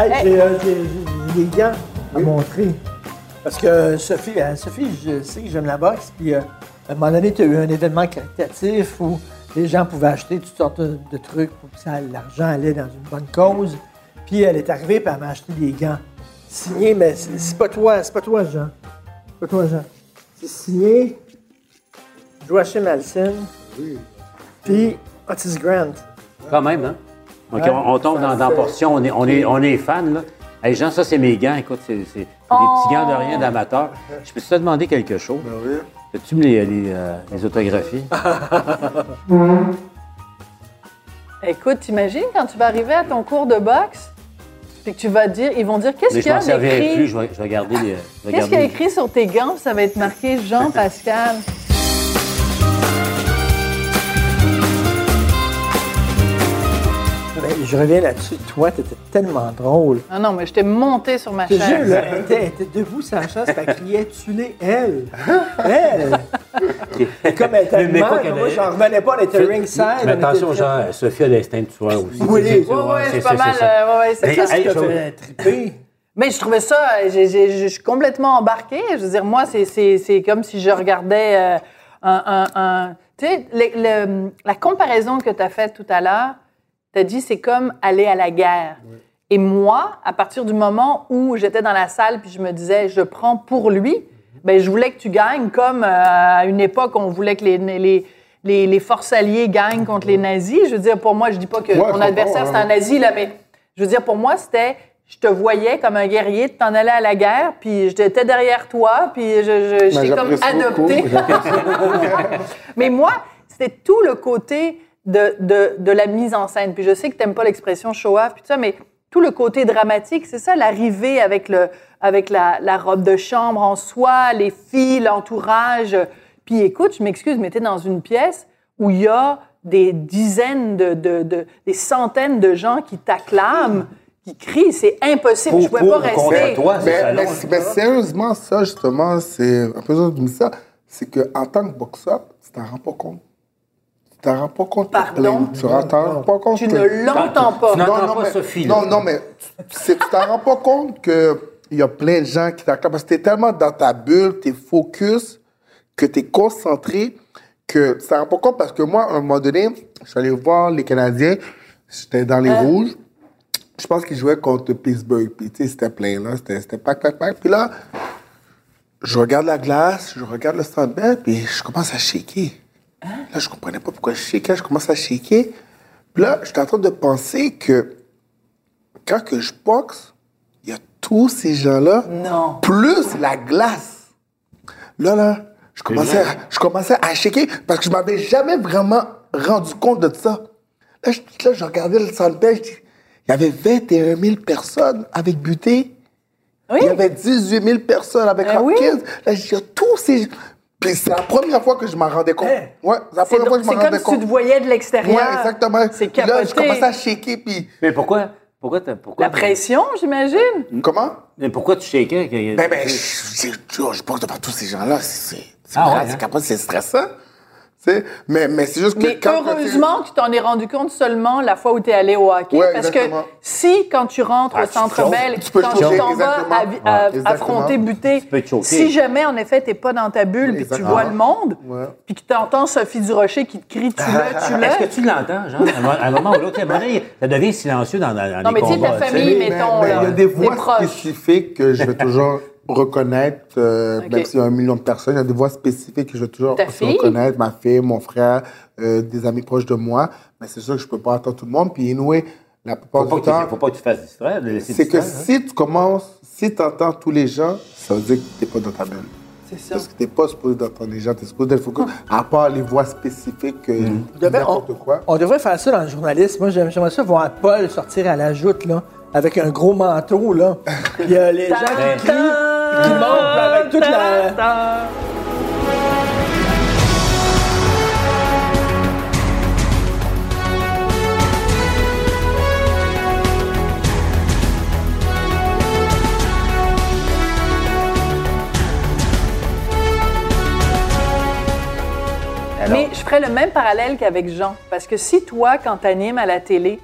Hey, 0.00 0.10
j'ai, 0.24 0.40
euh, 0.40 0.58
j'ai- 0.64 1.42
des 1.44 1.56
gants 1.56 1.72
à 2.14 2.18
montrer. 2.18 2.68
Parce 3.44 3.56
que 3.56 3.96
Sophie, 3.96 4.32
euh, 4.40 4.54
Sophie, 4.56 4.86
je 5.04 5.22
sais 5.22 5.40
que 5.42 5.48
j'aime 5.48 5.64
la 5.66 5.76
boxe, 5.76 6.12
puis 6.18 6.34
euh, 6.34 6.40
à 6.88 6.92
un 6.92 6.94
moment 6.94 7.10
donné, 7.12 7.32
tu 7.32 7.42
as 7.42 7.44
eu 7.46 7.56
un 7.56 7.68
événement 7.68 8.06
caritatif 8.06 9.00
où 9.00 9.18
les 9.56 9.66
gens 9.66 9.84
pouvaient 9.86 10.08
acheter 10.08 10.38
toutes 10.38 10.56
sortes 10.56 10.80
de, 10.80 10.98
de 11.10 11.16
trucs 11.18 11.50
pour 11.50 11.70
que 11.70 11.78
ça- 11.78 12.00
l'argent 12.00 12.46
allait 12.46 12.72
dans 12.72 12.86
une 12.88 13.08
bonne 13.10 13.26
cause. 13.32 13.76
Puis 14.26 14.42
elle 14.42 14.56
est 14.56 14.70
arrivée, 14.70 15.00
puis 15.00 15.12
elle 15.12 15.20
m'a 15.20 15.28
acheté 15.30 15.52
des 15.52 15.72
gants 15.72 15.98
signés, 16.48 16.94
mais 16.94 17.14
c'est 17.14 17.56
pas 17.58 17.68
toi, 17.68 18.02
c'est 18.02 18.12
pas 18.12 18.20
toi, 18.20 18.44
Jean. 18.44 18.68
C'est 19.26 19.40
pas 19.40 19.46
toi, 19.46 19.66
Jean. 19.66 19.84
C'est 20.40 20.48
signé 20.48 21.18
Joachim 22.48 22.86
Alcin, 22.86 23.32
puis 24.64 24.96
Otis 25.28 25.58
Grant. 25.58 25.92
Quand 26.50 26.62
même, 26.62 26.84
hein? 26.84 26.94
OK, 27.52 27.60
Ouais, 27.62 27.70
on, 27.70 27.92
on 27.94 27.98
tombe 27.98 28.20
dans, 28.20 28.34
la 28.34 28.50
portion, 28.50 28.94
on 28.94 29.04
est, 29.04 29.10
on 29.10 29.26
est, 29.26 29.44
on 29.44 29.58
est 29.58 29.76
fan, 29.76 30.14
là. 30.14 30.20
Hey, 30.64 30.74
Jean, 30.74 30.90
ça, 30.90 31.02
c'est 31.04 31.18
mes 31.18 31.36
gants. 31.36 31.56
Écoute, 31.56 31.80
c'est 31.86 31.96
des 31.96 32.04
petits 32.04 32.24
gants 32.90 33.08
de 33.08 33.14
rien 33.14 33.38
d'amateur. 33.38 33.90
Je 34.24 34.32
peux 34.32 34.40
te 34.40 34.54
demander 34.54 34.86
quelque 34.86 35.18
chose? 35.18 35.40
Ben 35.44 35.52
oui. 35.64 35.76
Peux-tu 36.12 36.34
me 36.34 36.42
les, 36.42 36.66
les, 36.66 36.92
euh, 36.92 37.16
les 37.32 37.44
autographier? 37.44 38.02
Écoute, 41.42 41.80
t'imagines 41.80 42.26
quand 42.34 42.44
tu 42.46 42.58
vas 42.58 42.66
arriver 42.66 42.92
à 42.92 43.02
ton 43.02 43.22
cours 43.22 43.46
de 43.46 43.56
boxe, 43.56 44.10
puis 44.84 44.92
que 44.92 44.98
tu 44.98 45.08
vas 45.08 45.26
dire, 45.26 45.52
ils 45.56 45.64
vont 45.64 45.78
dire 45.78 45.94
qu'est-ce 45.96 46.18
qu'il 46.18 46.26
y 46.26 46.30
a 46.30 46.38
plus. 46.38 47.08
Je 47.08 47.18
vais, 47.18 47.30
je 47.32 47.42
vais 47.42 47.48
garder 47.48 47.76
les. 47.78 47.96
Qu'est-ce 48.30 48.44
qu'il 48.46 48.58
y 48.58 48.60
a 48.60 48.64
écrit 48.64 48.90
sur 48.90 49.10
tes 49.10 49.26
gants? 49.26 49.56
Ça 49.56 49.72
va 49.72 49.84
être 49.84 49.96
marqué 49.96 50.38
Jean-Pascal. 50.38 51.36
Ben, 51.36 51.42
je 57.72 57.76
reviens 57.78 58.00
là-dessus. 58.02 58.36
Toi, 58.54 58.70
t'étais 58.70 58.96
tellement 59.10 59.50
drôle. 59.56 60.00
Ah 60.10 60.18
non, 60.18 60.32
mais 60.34 60.44
je 60.44 60.52
t'ai 60.52 60.62
monté 60.62 61.16
sur 61.16 61.32
ma 61.32 61.46
te 61.46 61.54
jure, 61.54 61.62
chaise. 61.64 61.90
là, 61.90 62.02
elle 62.12 62.20
était, 62.20 62.34
elle 62.34 62.44
était 62.48 62.78
debout 62.78 63.00
sur 63.00 63.16
la 63.16 63.26
chaise, 63.28 63.46
elle 63.56 63.74
criait 63.74 64.04
«Tu 64.24 64.32
l'es, 64.32 64.54
elle!» 64.60 65.06
Elle! 65.64 66.18
Et 67.24 67.34
comme 67.34 67.54
elle 67.54 67.64
était 67.64 67.88
mal, 67.88 68.34
moi, 68.34 68.48
j'en 68.54 68.70
revenais 68.72 69.00
pas, 69.00 69.16
on 69.18 69.24
était 69.24 69.38
ringside. 69.44 69.84
Mais 70.04 70.12
attention, 70.12 70.48
très- 70.48 70.56
Jean, 70.56 70.92
Sophie 70.92 71.24
a 71.24 71.28
l'instinct 71.28 71.60
de 71.60 71.64
tueur 71.66 71.86
aussi. 72.04 72.22
Oui, 72.28 72.42
C'est- 72.44 72.58
oui, 72.58 72.64
c'est- 73.10 73.16
Ouais, 73.16 73.20
pas 73.22 73.32
mal. 73.34 73.54
ça. 73.54 73.64
euh, 73.64 73.98
ouais, 74.00 74.14
c'est 74.16 74.46
ça. 74.46 74.56
Hey, 74.56 75.14
triper? 75.14 75.72
Mais 76.14 76.30
je 76.30 76.38
trouvais 76.38 76.60
ça, 76.60 76.76
je 77.08 77.66
suis 77.68 77.82
complètement 77.82 78.36
embarquée. 78.38 78.82
Je 78.92 78.96
veux 78.98 79.10
dire, 79.10 79.24
moi, 79.24 79.44
c'est- 79.46 80.22
comme 80.22 80.42
si 80.44 80.60
je 80.60 80.68
regardais 80.70 81.36
euh, 81.36 81.58
un. 82.02 82.22
un- 82.26 82.46
un- 82.54 82.96
tu 83.16 83.26
sais, 83.26 83.46
la 84.44 84.54
comparaison 84.54 85.16
que 85.18 85.30
tu 85.30 85.42
as 85.42 85.48
faite 85.48 85.72
tout 85.74 85.86
à 85.88 86.00
l'heure, 86.02 86.34
tu 86.92 86.98
as 87.00 87.04
dit 87.04 87.20
c'est 87.20 87.40
comme 87.40 87.72
aller 87.82 88.06
à 88.06 88.14
la 88.14 88.30
guerre. 88.30 88.76
Et 89.30 89.38
moi, 89.38 89.92
à 90.04 90.12
partir 90.12 90.44
du 90.44 90.52
moment 90.52 91.06
où 91.08 91.36
j'étais 91.36 91.62
dans 91.62 91.72
la 91.72 91.88
salle 91.88 92.20
puis 92.20 92.30
je 92.30 92.38
me 92.40 92.52
disais 92.52 92.88
je 92.88 93.00
prends 93.00 93.36
pour 93.36 93.70
lui, 93.70 94.04
ben 94.44 94.58
je 94.58 94.70
voulais 94.70 94.90
que 94.90 94.98
tu 94.98 95.08
gagnes 95.08 95.50
comme 95.50 95.84
euh, 95.84 95.86
à 95.86 96.44
une 96.46 96.60
époque 96.60 96.92
on 96.96 97.08
voulait 97.08 97.36
que 97.36 97.44
les, 97.44 97.58
les, 97.58 98.06
les, 98.44 98.66
les 98.66 98.80
forces 98.80 99.12
alliées 99.12 99.48
gagnent 99.48 99.84
contre 99.84 100.06
les 100.06 100.18
nazis. 100.18 100.68
Je 100.68 100.72
veux 100.72 100.80
dire, 100.80 100.98
pour 100.98 101.14
moi, 101.14 101.30
je 101.30 101.38
dis 101.38 101.46
pas 101.46 101.62
que 101.62 101.72
mon 101.72 102.00
adversaire 102.00 102.42
ouais, 102.42 102.46
c'était 102.46 102.58
un 102.58 102.66
nazi, 102.66 102.98
là, 102.98 103.12
mais 103.14 103.30
je 103.76 103.82
veux 103.82 103.88
dire, 103.88 104.02
pour 104.02 104.16
moi, 104.16 104.36
c'était 104.36 104.76
je 105.06 105.18
te 105.18 105.26
voyais 105.26 105.78
comme 105.78 105.96
un 105.96 106.06
guerrier, 106.06 106.48
de 106.48 106.52
t'en 106.52 106.74
aller 106.74 106.88
à 106.88 107.00
la 107.00 107.14
guerre, 107.14 107.52
puis 107.60 107.90
j'étais 107.90 108.24
derrière 108.24 108.66
toi, 108.68 109.10
puis 109.12 109.42
je, 109.42 109.42
je, 109.42 110.00
Ben, 110.00 110.16
comme 110.16 110.32
adopté. 110.42 111.02
beaucoup. 111.02 111.12
Mais 112.76 112.88
moi, 112.88 113.12
c'était 113.46 113.68
tout 113.68 114.00
le 114.06 114.14
côté 114.14 114.80
de, 115.04 115.34
de, 115.40 115.76
de 115.78 115.92
la 115.92 116.06
mise 116.06 116.34
en 116.34 116.48
scène. 116.48 116.74
Puis 116.74 116.84
je 116.84 116.94
sais 116.94 117.10
que 117.10 117.16
tu 117.16 117.20
n'aimes 117.20 117.34
pas 117.34 117.44
l'expression 117.44 117.92
show-off, 117.92 118.34
puis 118.34 118.42
tout 118.42 118.48
ça, 118.48 118.56
mais 118.56 118.74
tout 119.10 119.20
le 119.20 119.30
côté 119.30 119.64
dramatique, 119.64 120.26
c'est 120.26 120.38
ça, 120.38 120.56
l'arrivée 120.56 121.20
avec, 121.20 121.48
le, 121.48 121.68
avec 122.00 122.30
la, 122.30 122.58
la 122.60 122.78
robe 122.78 123.02
de 123.02 123.16
chambre 123.16 123.60
en 123.60 123.76
soie, 123.76 124.32
les 124.32 124.50
filles, 124.50 125.00
l'entourage. 125.00 125.96
Puis 126.44 126.60
écoute, 126.60 126.94
je 126.98 127.02
m'excuse, 127.02 127.38
mais 127.38 127.50
tu 127.50 127.58
es 127.58 127.60
dans 127.60 127.78
une 127.78 128.00
pièce 128.00 128.46
où 128.78 128.90
il 128.90 129.02
y 129.02 129.08
a 129.08 129.38
des 129.64 129.92
dizaines, 129.92 130.76
de, 130.76 130.94
de, 130.94 131.22
de- 131.22 131.46
des 131.66 131.74
centaines 131.74 132.40
de 132.40 132.54
gens 132.54 132.80
qui 132.82 132.96
t'acclament, 132.98 133.86
qui 134.24 134.34
crient. 134.36 134.72
C'est 134.72 134.96
impossible, 135.02 135.58
je 135.60 135.64
ne 135.64 135.68
Pour- 135.68 135.78
pouvais 135.78 135.90
pas 136.08 136.10
pour 136.14 136.30
rester. 136.30 136.54
toi, 136.54 136.78
Mais, 137.50 137.60
sérieusement, 137.60 138.34
ça, 138.34 138.60
justement, 138.64 139.20
c'est 139.20 139.64
un 139.76 139.82
peu 139.82 139.94
ça, 139.94 140.10
je 140.16 140.20
dis 140.22 140.28
ça, 140.28 140.50
c'est 140.86 141.06
qu'en 141.06 141.46
tant 141.46 141.68
que 141.68 141.76
boxeur, 141.78 142.22
tu 142.44 142.50
t'en 142.50 142.64
rends 142.64 142.78
pas 142.78 142.92
compte. 142.92 143.20
Tu 144.22 144.28
t'en 144.28 144.38
rends 144.38 144.48
pas 144.48 144.64
compte. 144.66 144.92
Pardon? 144.92 145.48
Tu 145.52 145.62
t'en 145.62 145.68
rends 145.80 146.22
pas 146.22 146.38
compte. 146.38 146.58
Tu 146.58 146.68
ne 146.68 147.04
l'entends 147.04 147.54
pas. 147.54 147.72
Tu 147.72 147.78
n'entends 147.78 148.06
non, 148.06 148.14
pas 148.14 148.30
Sophie, 148.30 148.64
là. 148.64 148.74
Non, 148.76 148.86
non, 148.86 149.00
mais 149.02 149.20
tu 149.68 149.76
c'est- 149.80 149.96
tu 149.98 150.08
t'en 150.12 150.26
rends 150.26 150.38
pas 150.38 150.56
compte 150.56 151.00
que 151.02 151.40
il 151.72 151.78
y 151.78 151.82
a 151.82 151.88
plein 151.88 152.20
de 152.20 152.26
gens 152.26 152.52
qui 152.52 152.64
t'acclament 152.64 152.92
parce 152.92 153.02
que 153.02 153.08
t'es 153.08 153.18
tellement 153.20 153.50
dans 153.50 153.72
ta 153.72 153.92
bulle, 153.92 154.38
t'es 154.38 154.52
focus, 154.52 155.40
que 155.96 156.06
t'es 156.06 156.22
concentré, 156.24 157.16
que 157.66 157.98
tu 158.00 158.06
t'en 158.06 158.20
rends 158.20 158.26
pas 158.26 158.38
compte 158.38 158.58
parce 158.58 158.70
que 158.70 158.82
moi, 158.84 159.04
à 159.04 159.10
un 159.10 159.20
moment 159.22 159.40
donné, 159.40 159.68
je 160.04 160.08
suis 160.10 160.20
allé 160.20 160.30
voir 160.30 160.70
les 160.70 160.84
Canadiens, 160.84 161.34
j'étais 161.88 162.24
dans 162.24 162.38
les 162.38 162.50
Hein? 162.50 162.60
rouges. 162.60 162.90
Je 163.80 163.86
pense 163.88 164.04
qu'ils 164.04 164.16
jouaient 164.18 164.36
contre 164.38 164.72
Pittsburgh. 164.74 165.30
Puis, 165.30 165.50
tu 165.50 165.64
sais, 165.64 165.68
c'était 165.68 165.90
plein, 165.90 166.20
là. 166.22 166.36
C'était 166.36 166.60
c'était 166.60 166.78
pack, 166.78 167.00
pack, 167.00 167.18
pack. 167.18 167.38
Puis 167.40 167.48
là, 167.50 167.70
je 169.02 169.18
regarde 169.18 169.46
la 169.46 169.58
glace, 169.58 170.12
je 170.16 170.22
regarde 170.22 170.56
le 170.56 170.62
stand 170.62 170.94
puis 171.24 171.38
je 171.44 171.62
commence 171.64 171.92
à 171.92 171.98
shaker. 171.98 172.50
Là, 173.04 173.38
je 173.38 173.48
comprenais 173.48 173.80
pas 173.80 173.90
pourquoi 173.90 174.14
je 174.14 174.20
shakais, 174.20 174.56
je 174.56 174.62
commence 174.62 174.88
à 174.88 174.94
shaker. 174.94 175.44
Puis 176.14 176.22
là, 176.22 176.40
j'étais 176.44 176.60
en 176.60 176.66
train 176.66 176.78
de 176.78 176.88
penser 176.90 177.54
que 177.54 177.96
quand 179.06 179.20
que 179.24 179.40
je 179.40 179.52
boxe, 179.64 180.14
il 180.64 180.70
y 180.70 180.72
a 180.72 180.78
tous 181.00 181.28
ces 181.28 181.54
gens-là, 181.54 182.04
Non. 182.08 182.58
plus 182.62 183.18
la 183.18 183.36
glace. 183.36 184.06
Là, 184.98 185.16
là, 185.16 185.38
je 185.74 185.82
commençais, 185.82 186.18
à, 186.18 186.24
je 186.50 186.58
commençais 186.58 186.96
à 187.02 187.14
shaker 187.14 187.46
parce 187.66 187.80
que 187.80 187.86
je 187.86 187.90
m'avais 187.90 188.18
jamais 188.18 188.56
vraiment 188.56 189.04
rendu 189.34 189.74
compte 189.74 190.00
de 190.00 190.14
ça. 190.14 190.40
Là, 191.04 191.10
je, 191.12 191.20
là, 191.44 191.52
je 191.54 191.64
regardais 191.64 191.98
le 191.98 192.12
dis, 192.12 192.70
il 193.26 193.30
y 193.30 193.32
avait 193.32 193.48
21 193.50 194.16
000 194.16 194.36
personnes 194.36 195.06
avec 195.12 195.38
buté. 195.38 195.96
Oui. 196.70 196.78
Il 196.82 196.86
y 196.86 196.90
avait 196.90 197.10
18 197.10 197.62
000 197.62 197.78
personnes 197.80 198.28
avec 198.28 198.46
Eh 198.52 198.56
oui. 198.58 198.74
Hopkins. 198.74 199.00
Là, 199.26 199.34
je 199.34 199.40
dis, 199.40 199.48
il 199.48 199.54
y 199.54 199.56
a 199.56 199.60
tous 199.74 199.96
ces... 199.96 200.28
Puis 200.82 200.94
c'est 200.96 201.10
la 201.10 201.16
première 201.16 201.62
fois 201.62 201.76
que 201.76 201.86
je 201.86 201.96
m'en 201.96 202.08
rendais 202.08 202.34
compte. 202.34 202.48
Eh. 202.50 202.86
Ouais, 202.86 202.96
c'est 203.10 203.16
la 203.16 203.24
C'est 203.24 203.36
première 203.36 203.48
fois 203.48 203.58
que 203.58 203.64
je 203.64 203.68
c'est 203.68 203.74
m'en 203.74 203.80
comme 203.80 203.84
rendais 203.90 203.98
si 203.98 204.04
tu 204.04 204.10
compte. 204.10 204.20
te 204.20 204.26
voyais 204.26 204.60
de 204.60 204.68
l'extérieur. 204.68 205.16
Ouais, 205.16 205.38
exactement. 205.38 205.86
C'est 205.92 206.16
là, 206.18 206.44
je 206.44 206.54
commençais 206.54 206.82
à 206.84 206.92
shaker, 206.92 207.36
puis... 207.44 207.68
Mais 207.80 207.92
pourquoi? 207.92 208.28
Pourquoi, 208.60 208.80
t'as- 208.80 208.94
pourquoi 208.94 209.24
La 209.26 209.30
pression, 209.30 209.82
j'imagine. 209.98 210.80
Comment? 210.82 211.10
Mais 211.38 211.48
pourquoi 211.48 211.74
tu 211.76 211.88
shakais? 211.88 212.28
Ben, 212.56 212.68
ben, 212.70 212.86
je, 212.88 212.94
je, 212.94 213.48
je, 213.72 213.92
je 213.92 214.02
pense 214.02 214.20
devant 214.20 214.36
tous 214.40 214.52
ces 214.52 214.66
gens-là, 214.66 215.00
c'est 215.00 215.36
c'est- 215.36 215.44
c'est 215.66 215.78
Ah 215.80 215.94
ouais, 215.94 216.00
c'est 216.06 216.12
hein? 216.12 216.16
capable, 216.16 216.44
c'est 216.44 216.56
stressant. 216.58 217.06
Tu 217.84 217.90
sais, 217.90 218.04
mais, 218.28 218.46
mais 218.46 218.66
c'est 218.66 218.80
juste 218.80 218.96
que 218.96 219.02
Mais 219.04 219.16
quand... 219.16 219.42
heureusement 219.44 220.02
que 220.02 220.08
tu 220.08 220.14
t'en 220.14 220.30
es 220.30 220.38
rendu 220.38 220.68
compte 220.68 220.90
seulement 220.92 221.40
la 221.40 221.56
fois 221.56 221.72
où 221.72 221.80
tu 221.80 221.90
es 221.90 221.92
allé 221.92 222.14
au 222.14 222.30
hockey. 222.32 222.56
Ouais, 222.56 222.72
parce 222.72 222.86
exactement. 222.88 223.22
que 223.22 223.26
si, 223.40 223.88
quand 223.90 224.06
tu 224.06 224.22
rentres 224.22 224.54
Ah, 224.56 224.62
au 224.62 224.66
tu 224.66 224.72
Centre 224.72 225.10
Bell, 225.10 225.40
tu 225.40 225.50
quand 225.50 225.68
tu 225.74 225.80
t'en 225.82 225.88
vas 225.88 226.10
exactement. 226.12 226.54
à- 226.84 226.90
à- 226.90 227.10
Ouais, 227.10 227.20
affronter, 227.24 227.78
buter, 227.78 228.22
si 228.62 228.92
jamais, 228.92 229.24
en 229.26 229.36
effet, 229.36 229.60
t'es 229.62 229.74
pas 229.74 229.92
dans 229.92 230.10
ta 230.10 230.24
bulle 230.24 230.54
puis 230.54 230.68
que 230.68 230.74
tu 230.76 230.82
vois 230.82 231.02
le 231.04 231.10
monde, 231.10 231.56
Ouais. 231.66 231.86
puis 232.06 232.14
que 232.14 232.20
tu 232.20 232.34
entends 232.36 232.66
Sophie 232.66 233.00
Durocher 233.00 233.46
qui 233.46 233.58
te 233.58 233.68
crie 233.68 233.92
«tu 233.94 234.02
l'as, 234.12 234.40
tu 234.46 234.52
Est-ce 234.52 234.60
l'as 234.60 234.76
que 234.86 234.94
tu 234.94 235.00
l'entends, 235.02 235.48
genre, 235.48 235.62
à 236.00 236.06
un 236.06 236.10
moment- 236.12 236.30
ou 236.36 236.40
l'autre? 236.40 236.60
Ça 237.20 237.26
devient 237.28 237.52
silencieux 237.52 237.98
dans, 237.98 238.14
dans, 238.14 238.14
dans 238.14 238.42
Non, 238.42 238.50
les 238.50 238.60
mais 238.62 238.68
tu 238.68 238.74
sais, 238.74 238.78
ta 238.80 238.92
famille, 238.92 239.36
Mais- 239.40 239.50
mettons, 239.50 239.80
mais 239.82 239.88
là, 239.88 239.98
il 240.02 240.04
y 240.04 240.06
a 240.06 240.10
des 240.12 240.26
voix 240.26 240.76
spécifiques 240.76 241.54
que 241.54 241.74
je 241.74 241.82
vais 241.82 241.94
toujours 241.94 242.40
reconnaître, 242.68 243.56
euh, 243.58 244.00
Ok. 244.00 244.12
même 244.12 244.24
s'il 244.24 244.38
y 244.40 244.42
a 244.42 244.46
un 244.46 244.50
million 244.50 244.76
de 244.76 244.80
personnes, 244.80 245.14
il 245.14 245.18
y 245.18 245.20
a 245.20 245.24
des 245.24 245.32
voix 245.32 245.48
spécifiques 245.50 246.10
que 246.12 246.18
je 246.18 246.24
vais 246.24 246.28
toujours 246.30 246.56
reconnaître, 246.56 247.38
ma 247.38 247.50
fille, 247.50 247.80
mon 247.80 248.00
frère, 248.00 248.42
euh, 248.80 249.02
des 249.02 249.26
amis 249.26 249.42
proches 249.42 249.66
de 249.66 249.74
moi. 249.74 250.10
Mais 250.40 250.46
c'est 250.48 250.60
sûr 250.60 250.76
que 250.76 250.80
je 250.82 250.88
peux 250.88 250.98
pas 250.98 251.14
entendre 251.14 251.36
tout 251.36 251.44
le 251.46 251.50
monde. 251.52 251.72
Puis, 251.74 251.90
anyway, 251.90 252.24
la 252.64 252.76
plupart 252.76 253.08
Faut 253.08 253.16
du 253.16 253.20
que 253.22 253.26
tu, 253.26 253.30
temps, 253.32 253.48
faut 253.48 253.56
pas 253.56 253.70
que 253.70 253.76
tu 253.76 253.82
fasses 253.82 254.00
distraire, 254.02 254.40
c'est 254.60 254.86
que 254.86 254.98
hein. 254.98 255.02
si 255.02 255.44
tu 255.44 255.52
commences, 255.52 256.20
si 256.22 256.54
tu 256.54 256.62
entends 256.62 256.92
tous 256.92 257.10
les 257.10 257.26
gens, 257.26 257.56
ça 257.76 257.94
veut 257.94 258.00
dire 258.00 258.16
que 258.16 258.22
tu 258.38 258.44
n'es 258.44 258.50
pas 258.50 258.60
dans 258.60 258.70
ta 258.76 258.84
bulle. 258.84 258.98
C'est 259.50 259.58
ça. 259.60 259.74
Parce 259.74 259.88
que 259.88 259.92
tu 259.96 260.02
n'es 260.04 260.06
pas 260.06 260.28
supposé 260.28 260.54
d'entendre 260.54 260.90
les 260.92 261.00
gens, 261.00 261.12
tu 261.14 261.24
es 261.24 261.26
supposé 261.26 261.50
d'être 261.50 261.62
focus, 261.64 261.84
à 262.08 262.22
part 262.24 262.48
les 262.48 262.62
voix 262.62 262.84
spécifiques, 262.86 263.68
euh, 263.68 263.88
On 264.14 264.18
devrait- 264.18 264.38
n'importe 264.38 264.78
quoi. 264.78 265.00
on 265.06 265.18
devrait 265.18 265.38
faire 265.40 265.58
ça 265.60 265.70
dans 265.72 265.82
le 265.82 265.88
journalisme. 265.88 266.36
Moi, 266.40 266.50
j'aime- 266.50 266.70
j'aimerais 266.70 266.90
ça 266.90 267.02
voir 267.02 267.30
Paul 267.32 267.68
sortir 267.68 268.08
à 268.08 268.16
la 268.16 268.32
joute, 268.32 268.64
là, 268.64 268.82
avec 269.12 269.36
un 269.36 269.50
gros 269.50 269.74
manteau, 269.74 270.32
là. 270.32 270.56
Il 271.00 271.10
y 271.10 271.16
a 271.18 271.30
les 271.32 271.48
gens 271.50 271.56
qui 271.56 272.06
crient, 272.06 272.12
qui 272.82 272.88
montent 272.90 273.00
là, 273.00 273.54
avec 273.54 273.70
toute 273.70 273.80
la... 273.80 274.88
Mais 292.70 292.88
je 292.94 293.00
ferais 293.00 293.20
le 293.20 293.28
même 293.28 293.50
parallèle 293.50 293.98
qu'avec 293.98 294.30
Jean. 294.30 294.56
Parce 294.70 294.86
que 294.86 294.96
si 294.96 295.26
toi, 295.26 295.58
quand 295.58 295.76
tu 295.78 295.86
animes 295.86 296.16
à 296.16 296.24
la 296.24 296.40
télé, 296.40 296.80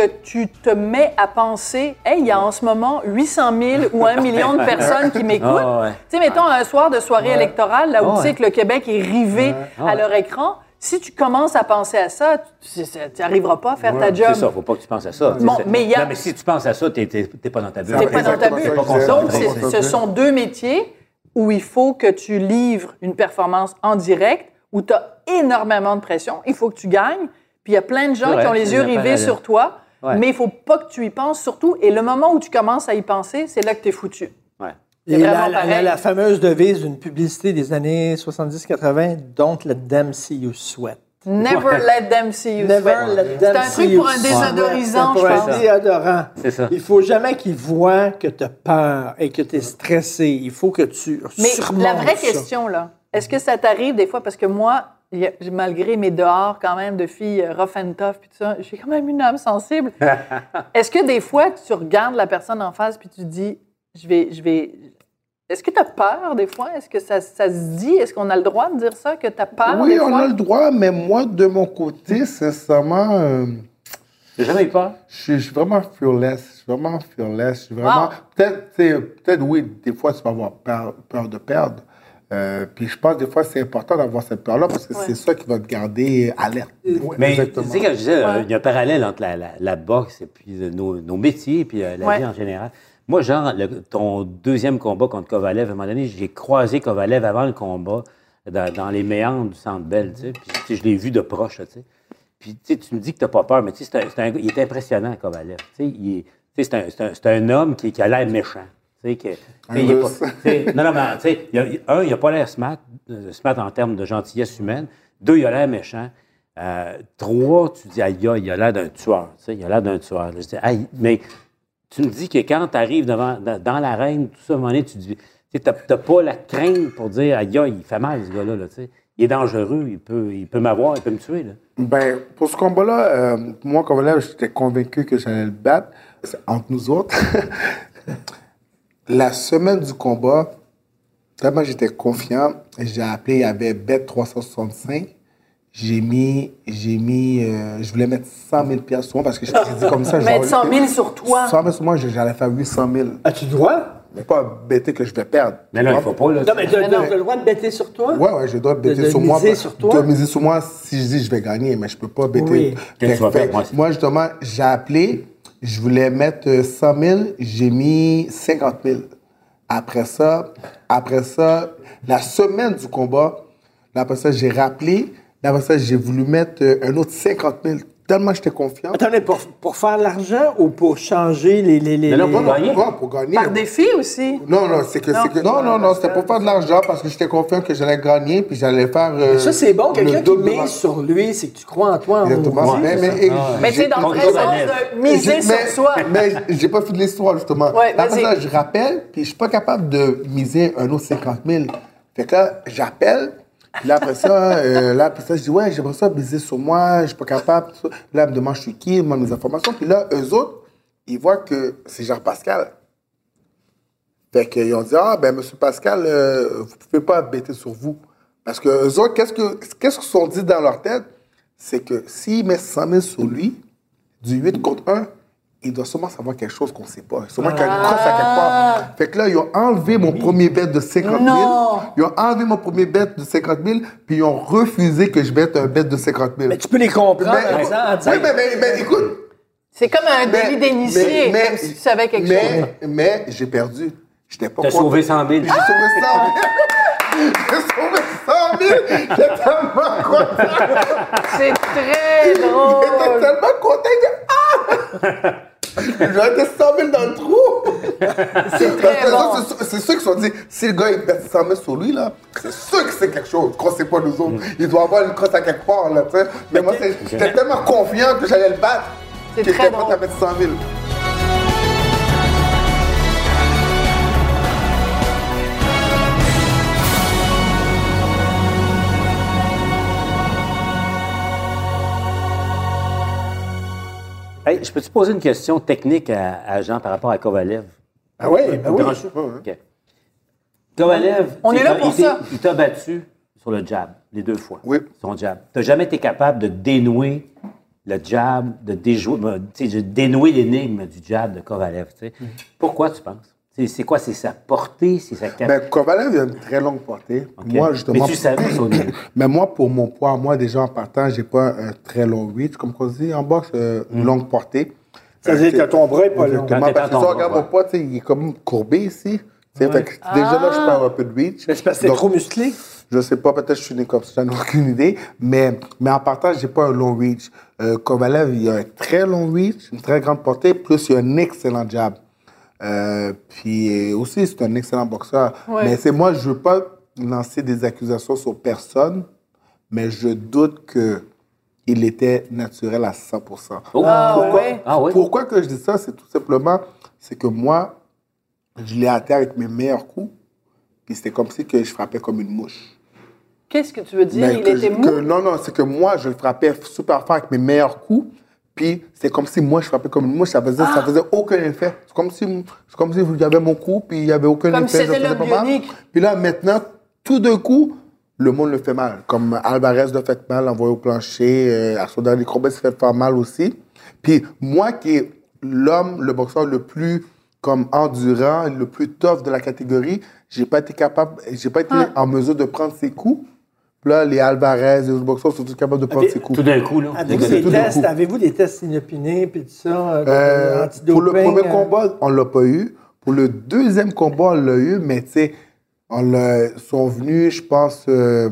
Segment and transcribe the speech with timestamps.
[0.00, 3.82] que tu te mets à penser, hey, il y a en ce moment 800 000
[3.92, 5.48] ou 1 million de personnes qui m'écoutent.
[5.60, 5.90] Ah ouais.
[6.10, 8.34] Tu sais, mettons un soir de soirée électorale, là où Ah tu sais ouais.
[8.34, 12.08] que le Québec est rivé Ah à leur écran, si tu commences à penser à
[12.08, 12.80] ça, tu
[13.18, 14.28] n'arriveras pas à faire ta job.
[14.28, 15.36] C'est ça, faut pas que tu penses à ça.
[15.40, 17.70] Bon, mais y a- Non, mais si tu penses à ça, t'es- t'es pas dans
[17.70, 17.96] ta bulle.
[18.10, 18.74] Pas dans ta bulle.
[18.74, 19.30] Donc,
[19.70, 20.94] ce sont deux métiers
[21.34, 26.00] où il faut que tu livres une performance en direct, où tu as énormément de
[26.00, 26.40] pression.
[26.46, 27.28] Il faut que tu gagnes.
[27.62, 30.16] Puis il y a plein de gens qui ont les yeux rivés sur toi, Ouais.
[30.18, 31.76] mais il faut pas que tu y penses surtout.
[31.82, 34.30] Et le moment où tu commences à y penser, c'est là que tu es foutu.
[34.58, 34.74] Ouais.
[35.06, 35.84] C'est Et la, vraiment la- pareil.
[35.84, 41.76] la fameuse devise d'une publicité des années 70-80, «Don't let them see you sweat Never
[41.86, 43.16] let them see you Never sweat.
[43.16, 44.22] let C'est them un truc pour un sweat.
[44.22, 45.48] désodorisant, je pour pense.
[45.54, 46.24] un déodorant.
[46.36, 46.68] C'est ça.
[46.70, 50.28] Il faut jamais qu'ils voient que tu as peur et que tu es stressé.
[50.28, 51.48] Il faut que tu Mais
[51.82, 52.26] la vraie ça.
[52.32, 54.84] question, là, est-ce que ça t'arrive des fois, parce que moi,
[55.50, 58.76] malgré mes dehors quand même de filles euh, rough and tough, puis tout ça, j'ai
[58.78, 59.92] quand même une âme sensible.
[60.74, 63.58] est-ce que des fois, tu regardes la personne en face, puis tu dis,
[63.94, 64.72] je vais, je vais...
[65.48, 66.68] Est-ce que tu as peur des fois?
[66.76, 67.94] Est-ce que ça, ça se dit?
[67.94, 70.08] Est-ce qu'on a le droit de dire ça, que tu as peur Oui, des on
[70.08, 70.18] fois?
[70.20, 73.46] a le droit, mais moi, de mon côté, sincèrement, euh,
[74.38, 74.92] J'ai jamais eu peur.
[75.08, 76.50] je suis- vraiment fearless.
[76.52, 77.58] Je suis vraiment fearless.
[77.58, 78.04] Je suis vraiment.
[78.04, 78.10] Wow.
[78.36, 81.82] Peut-être, peut-être, oui, des fois, tu vas avoir peur, peur de perdre.
[82.32, 85.00] Euh, puis je pense des fois c'est important d'avoir cette peur-là parce que Ouais.
[85.06, 86.70] c'est ça qui va te garder alerte.
[86.84, 87.66] Ouais, Mais exactement.
[87.66, 88.42] tu sais, quand je disais, euh, Ouais.
[88.44, 91.16] il y a un parallèle entre la, la- la boxe et puis euh, nos, nos
[91.16, 92.18] métiers et puis euh, la Ouais.
[92.18, 92.70] vie en général.
[93.08, 97.24] Moi, genre, le- ton deuxième combat contre Kovalev, à un moment donné, j'ai croisé Kovalev
[97.24, 98.04] avant le combat
[98.48, 100.32] dans, dans les méandres du Centre Bell, tu sais.
[100.32, 101.84] Puis tu sais, je l'ai vu de proche, tu sais.
[102.38, 103.98] Puis tu sais, tu me dis que tu n'as pas peur, mais tu sais, c'est
[104.04, 105.56] un- c'est un gars- il est impressionnant, Kovalev.
[105.56, 108.00] Tu sais, il est- tu sais, c'est un, c'est un- c'est un homme qui, qui
[108.00, 108.60] a l'air méchant.
[109.02, 109.28] Tu sais, que,
[109.74, 112.76] il est pas- non, non, mais tu sais, un, il n'a pas l'air smart,
[113.08, 114.86] euh, smart en termes de gentillesse humaine.
[115.20, 116.10] Deux, il a l'air méchant.
[116.58, 119.30] Euh, trois, tu dis, aïe, aïe, il a l'air d'un tueur.
[119.38, 120.32] Tu sais, il a l'air d'un tueur.
[120.32, 121.20] Je dis, aïe, mais
[121.88, 124.70] tu me dis que quand tu arrives devant, dans, l'arène, tout ça, à un moment
[124.70, 125.16] donné, tu dis,
[125.52, 128.54] tu n'as pas la crainte pour dire, aïe, aïe, il fait mal, ce gars-là.
[128.56, 128.90] Là, tu sais.
[129.16, 131.42] il est dangereux, il peut, il peut m'avoir, il peut me tuer.
[131.42, 131.52] Là.
[131.78, 135.88] Ben, pour ce combat-là, euh, moi, comme là, j'étais convaincu que j'allais le battre.
[136.22, 137.16] C'est entre nous autres.
[139.10, 140.52] La semaine du combat,
[141.36, 145.08] tellement j'étais confiant, j'ai appelé, il y avait Bet365.
[145.72, 149.46] j'ai mis, j'ai mis, euh, je voulais mettre 100 000 piastres sur moi parce que
[149.46, 150.18] je j'ai dit comme ça.
[150.20, 151.48] Mettre genre, 100 000 sur toi.
[151.48, 153.08] 100 000 sur moi, j'allais faire 800 000.
[153.24, 153.84] Ah, tu dois?
[154.14, 155.58] Mais pas bêter que je vais perdre.
[155.72, 156.42] Mais non, il faut pas, là.
[156.44, 158.14] Non, mais tu as le droit de bêter sur toi?
[158.14, 159.38] Ouais, ouais, je dois bêter de sur moi.
[159.38, 159.94] miser sur toi?
[159.94, 162.50] De miser sur moi si je dis je vais gagner, mais je peux pas bêter.
[162.50, 162.74] Oui.
[162.98, 165.26] Qu'est-ce que tu vas Fait- faire, moi, c'est- moi, justement, j'ai appelé,
[165.62, 169.00] je voulais mettre euh, 100 000, j'ai mis 50 000.
[169.68, 170.52] Après ça,
[170.88, 171.72] après ça,
[172.06, 173.44] la semaine du combat,
[173.94, 177.78] après ça, j'ai rappelé, là, après ça, j'ai voulu mettre euh, un autre 50 000,
[178.10, 178.90] tellement j'étais confiant.
[178.92, 181.78] Attendez, pour, pour faire l'argent ou pour changer les...
[181.78, 182.70] les, les, Mais non, les- pour gagner.
[182.74, 183.34] Ouais, pour gagner.
[183.34, 184.40] Par défi aussi.
[184.48, 185.18] Non, non, c'est que, Non.
[185.22, 187.72] c'est que, non, non, non, c'était pour faire de l'argent parce que j'étais confiant que
[187.72, 189.12] j'allais gagner puis j'allais faire.
[189.14, 189.92] euh, Ça, c'est bon.
[189.92, 192.22] Quelqu'un qui de mise sur lui, c'est que tu crois en toi.
[192.22, 192.76] en Exactement.
[192.78, 193.10] mais, mais,
[193.60, 195.94] Mais tu j'ai- sais, dans le sens de miser sur mais- soi.
[196.12, 197.70] Mais j'ai pas fini l'histoire, justement.
[197.72, 201.64] Ouais, ça, je rappelle, puis je suis pas capable de miser un autre 50 000.
[202.16, 203.32] Fait que là, j'appelle,
[203.72, 206.58] puis là, après ça, euh, là, après ça, je dis, ouais, j'aimerais ça miser sur
[206.58, 207.72] moi, je suis pas capable.
[208.12, 209.72] Là, elle me demande, je suis qui, demandent mes informations.
[209.72, 210.64] Puis là, eux autres,
[211.06, 212.72] ils voient que c'est Jean-Pascal.
[214.32, 217.98] Fait qu'ils ont dit, ah, ben, monsieur Pascal, euh, vous pouvez pas bêter sur vous.
[218.44, 221.04] Parce que eux autres, qu'est-ce que, qu'est-ce qu'ils sont dit dans leur tête?
[221.56, 223.60] C'est que s'ils mettent 100 000 sur lui,
[224.22, 225.06] du 8 contre 1,
[225.62, 227.24] il doit sûrement savoir quelque chose qu'on sait pas.
[227.28, 228.84] Sûrement qu'il y a une crosse à quelque part.
[228.96, 231.22] Fait que là, ils ont enlevé mon premier bet de 50 000.
[231.22, 231.80] Non.
[231.96, 235.32] Ils ont enlevé mon premier bet de 50 000, puis ils ont refusé que je
[235.32, 236.48] mette un bet de 50 000.
[236.48, 237.64] Mais tu peux les comprendre Mais-
[238.12, 239.16] oui, mais, mais, mais écoute,
[239.70, 242.68] C'est comme un mais- délit d'initié, mais- comme si tu savais quelque mais, chose.
[242.88, 243.90] Mais j'ai perdu.
[244.28, 245.42] J'étais pas T'as sauvé 100 000.
[245.42, 245.52] J'ai sauvé
[246.00, 246.36] 100 000.
[247.50, 248.70] J'ai sauvé 100 000.
[248.88, 250.44] J'étais tellement content.
[251.36, 253.20] C'est très J'étais drôle.
[253.20, 254.08] tellement content que...
[254.28, 255.32] Ah!
[256.12, 257.36] J'aurais été 100 000 dans le trou.
[258.58, 259.34] C'est très bon.
[259.60, 262.12] c'est qu'ils se sont dit, si le gars il met 100 000 sur lui, là,
[262.42, 264.32] c'est sûr que c'est quelque chose qu'on sait pas nous autres.
[264.32, 264.40] Mm.
[264.58, 266.26] Il doit avoir une crosse à quelque part, là, tu sais.
[266.52, 268.84] Mais moi, c'est- j'étais tellement confiant que j'allais le battre.
[269.36, 269.92] C'est que très j'étais prêt drôle.
[269.94, 270.50] à mettre 100 000.
[284.60, 287.64] Hey, je peux te poser une question technique à, à Jean par rapport à Kovalev?
[288.18, 289.52] Ah oui, ben oui.
[290.76, 292.18] Kovalev, On est là il pour t'est- ça.
[292.30, 293.02] Il t'a battu
[293.36, 294.60] sur le jab, les deux fois.
[294.64, 294.78] Oui.
[295.00, 295.38] Son jab.
[295.54, 297.26] Tu n'as jamais été capable de dénouer
[297.86, 299.18] le jab, de, déjouer,
[299.54, 301.86] tu sais, de dénouer l'énigme du jab de Kovalev.
[301.94, 302.12] tu sais.
[302.58, 303.29] Pourquoi tu penses?
[303.58, 303.98] C'est quoi?
[303.98, 304.98] C'est sa portée?
[305.00, 305.46] C'est sa capacité?
[305.46, 307.26] Ben, Kovalev, il a une très longue portée.
[307.44, 308.06] Moi, justement.
[308.06, 308.92] Mais tu savais début.
[309.16, 312.56] Mais moi, pour mon poids, moi, déjà en partant, j'ai pas un très long reach,
[312.56, 314.72] comme on dit en boxe, euh, une longue portée.
[315.20, 316.44] Ça veut dire que ton bras est pas long.
[316.44, 318.84] Exactement, parce que en si on regarde mon poids, tu sais, il est comme courbé
[318.84, 319.20] ici.
[319.56, 321.46] Fait que Déjà là, je perds un peu de reach.
[321.46, 322.52] Mais c'est parce que t'es trop musclé.
[322.90, 324.96] Je sais pas, peut-être que je suis né comme ça, j'en ai aucune idée.
[325.20, 327.30] Mais, mais en partant, j'ai pas un long reach.
[327.60, 330.98] Euh, Kovalev, il a un très long reach, une très grande portée, plus il a
[331.00, 331.94] un excellent jab.
[332.62, 335.32] Euh, puis aussi, c'est un excellent boxeur.
[335.48, 335.64] Ouais.
[335.64, 336.60] Mais c'est moi, je veux pas
[336.98, 339.04] lancer des accusations sur personne,
[339.70, 341.02] mais je doute que
[341.66, 343.60] il était naturel à 100%.
[343.74, 343.82] Oh.
[343.86, 344.62] Ah, Pourquoi, ouais.
[344.66, 344.92] Ah ouais?
[344.92, 345.78] pourquoi que je dis ça?
[345.78, 346.60] C'est tout simplement,
[346.98, 347.80] c'est que moi,
[348.64, 350.10] je l'ai atteint avec mes meilleurs coups,
[350.84, 352.76] puis c'était comme si que je frappais comme une mouche.
[353.48, 354.26] Qu'est-ce que tu veux dire?
[354.26, 354.80] Mais Il que était je- mou?
[354.82, 358.12] que- non, non, c'est que moi, je le frappais super fort avec mes meilleurs coups.
[358.60, 360.28] Puis c'est comme si moi, je frappais comme une mouche.
[360.30, 360.72] Ça faisait, Ah!
[360.74, 361.74] ça faisait aucun effet.
[361.86, 362.44] C'est comme si,
[362.76, 364.86] comme si avait mon coup, puis il n'y avait aucun Comme effet.
[364.86, 365.60] c'était pas mal.
[365.90, 366.60] Puis là, maintenant,
[367.02, 367.76] tout d'un coup,
[368.18, 368.98] le monde le fait mal.
[369.06, 371.46] Comme Alvarez le fait mal, envoyé au plancher.
[371.50, 373.58] Euh, dernier combat, il s'est fait faire mal aussi.
[374.02, 375.10] Puis moi, qui est
[375.42, 377.02] l'homme, le boxeur le plus
[377.40, 381.74] comme endurant, le plus tough de la catégorie, j'ai pas été capable, j'ai pas été
[381.74, 381.88] Ah.
[382.02, 383.26] en mesure de prendre ses coups.
[383.84, 386.38] Là, les Alvarez, les autres boxeurs sont tous capables de prendre ses coups.
[386.38, 386.90] Tout d'un coup, là.
[386.96, 387.84] Avez-vous des d'un tests?
[387.84, 389.94] Avez-vous des tests inopinés puis tout ça?
[389.94, 391.50] euh, Euh, pour le premier euh?
[391.50, 392.74] combat, on l'a pas eu.
[393.00, 395.32] Pour le deuxième combat, on l'a eu, mais tu sais,
[395.88, 398.28] on l'a- sont venus, je pense, euh,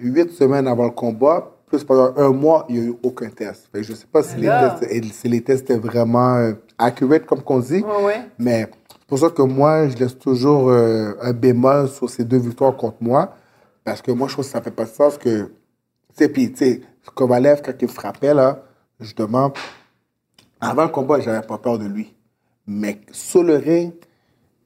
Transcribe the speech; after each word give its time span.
huit 0.00 0.30
semaines 0.32 0.66
avant 0.66 0.84
le 0.84 0.90
combat. 0.90 1.52
Plus 1.66 1.84
pendant 1.84 2.14
un 2.16 2.30
mois, 2.30 2.64
il 2.70 2.76
n'y 2.76 2.80
a 2.80 2.84
eu 2.90 2.94
aucun 3.02 3.28
test. 3.28 3.68
Fait 3.70 3.80
que 3.80 3.84
je 3.84 3.92
ne 3.92 3.96
sais 3.96 4.06
pas 4.10 4.22
si 4.22 4.36
les, 4.36 4.48
Alors? 4.48 4.78
tests, 4.78 5.12
si 5.12 5.28
les 5.28 5.42
tests 5.42 5.64
étaient 5.70 5.78
vraiment 5.78 6.36
euh, 6.36 6.52
accurate, 6.78 7.26
comme 7.26 7.42
qu'on 7.42 7.58
dit. 7.58 7.82
Ouais, 7.84 8.04
ouais. 8.06 8.20
Mais 8.38 8.68
c'est 8.90 9.06
pour 9.06 9.18
ça 9.18 9.28
que 9.28 9.42
moi, 9.42 9.86
je 9.88 9.96
laisse 9.98 10.16
toujours 10.18 10.70
euh, 10.70 11.12
un 11.20 11.32
bémol 11.34 11.88
sur 11.88 12.08
ces 12.08 12.24
deux 12.24 12.38
victoires 12.38 12.74
contre 12.74 12.96
moi. 13.02 13.34
Parce 13.86 14.02
que 14.02 14.10
moi, 14.10 14.26
je 14.26 14.32
trouve 14.32 14.44
que 14.44 14.50
ça 14.50 14.60
fait 14.60 14.72
pas 14.72 14.84
de 14.84 14.90
sens 14.90 15.16
que. 15.16 15.44
Tu 15.46 15.52
sais, 16.24 16.28
puis, 16.28 16.50
tu 16.50 16.58
sais, 16.58 16.82
Kovalev, 17.14 17.62
quand 17.64 17.72
il 17.80 17.86
frappait, 17.88 18.34
là, 18.34 18.64
justement, 18.98 19.52
avant 20.60 20.82
le 20.82 20.88
combat, 20.88 21.20
j'avais 21.20 21.46
pas 21.46 21.56
peur 21.58 21.78
de 21.78 21.86
lui. 21.86 22.12
Mais 22.66 23.00
sur 23.12 23.44
le 23.44 23.56
ring, 23.56 23.92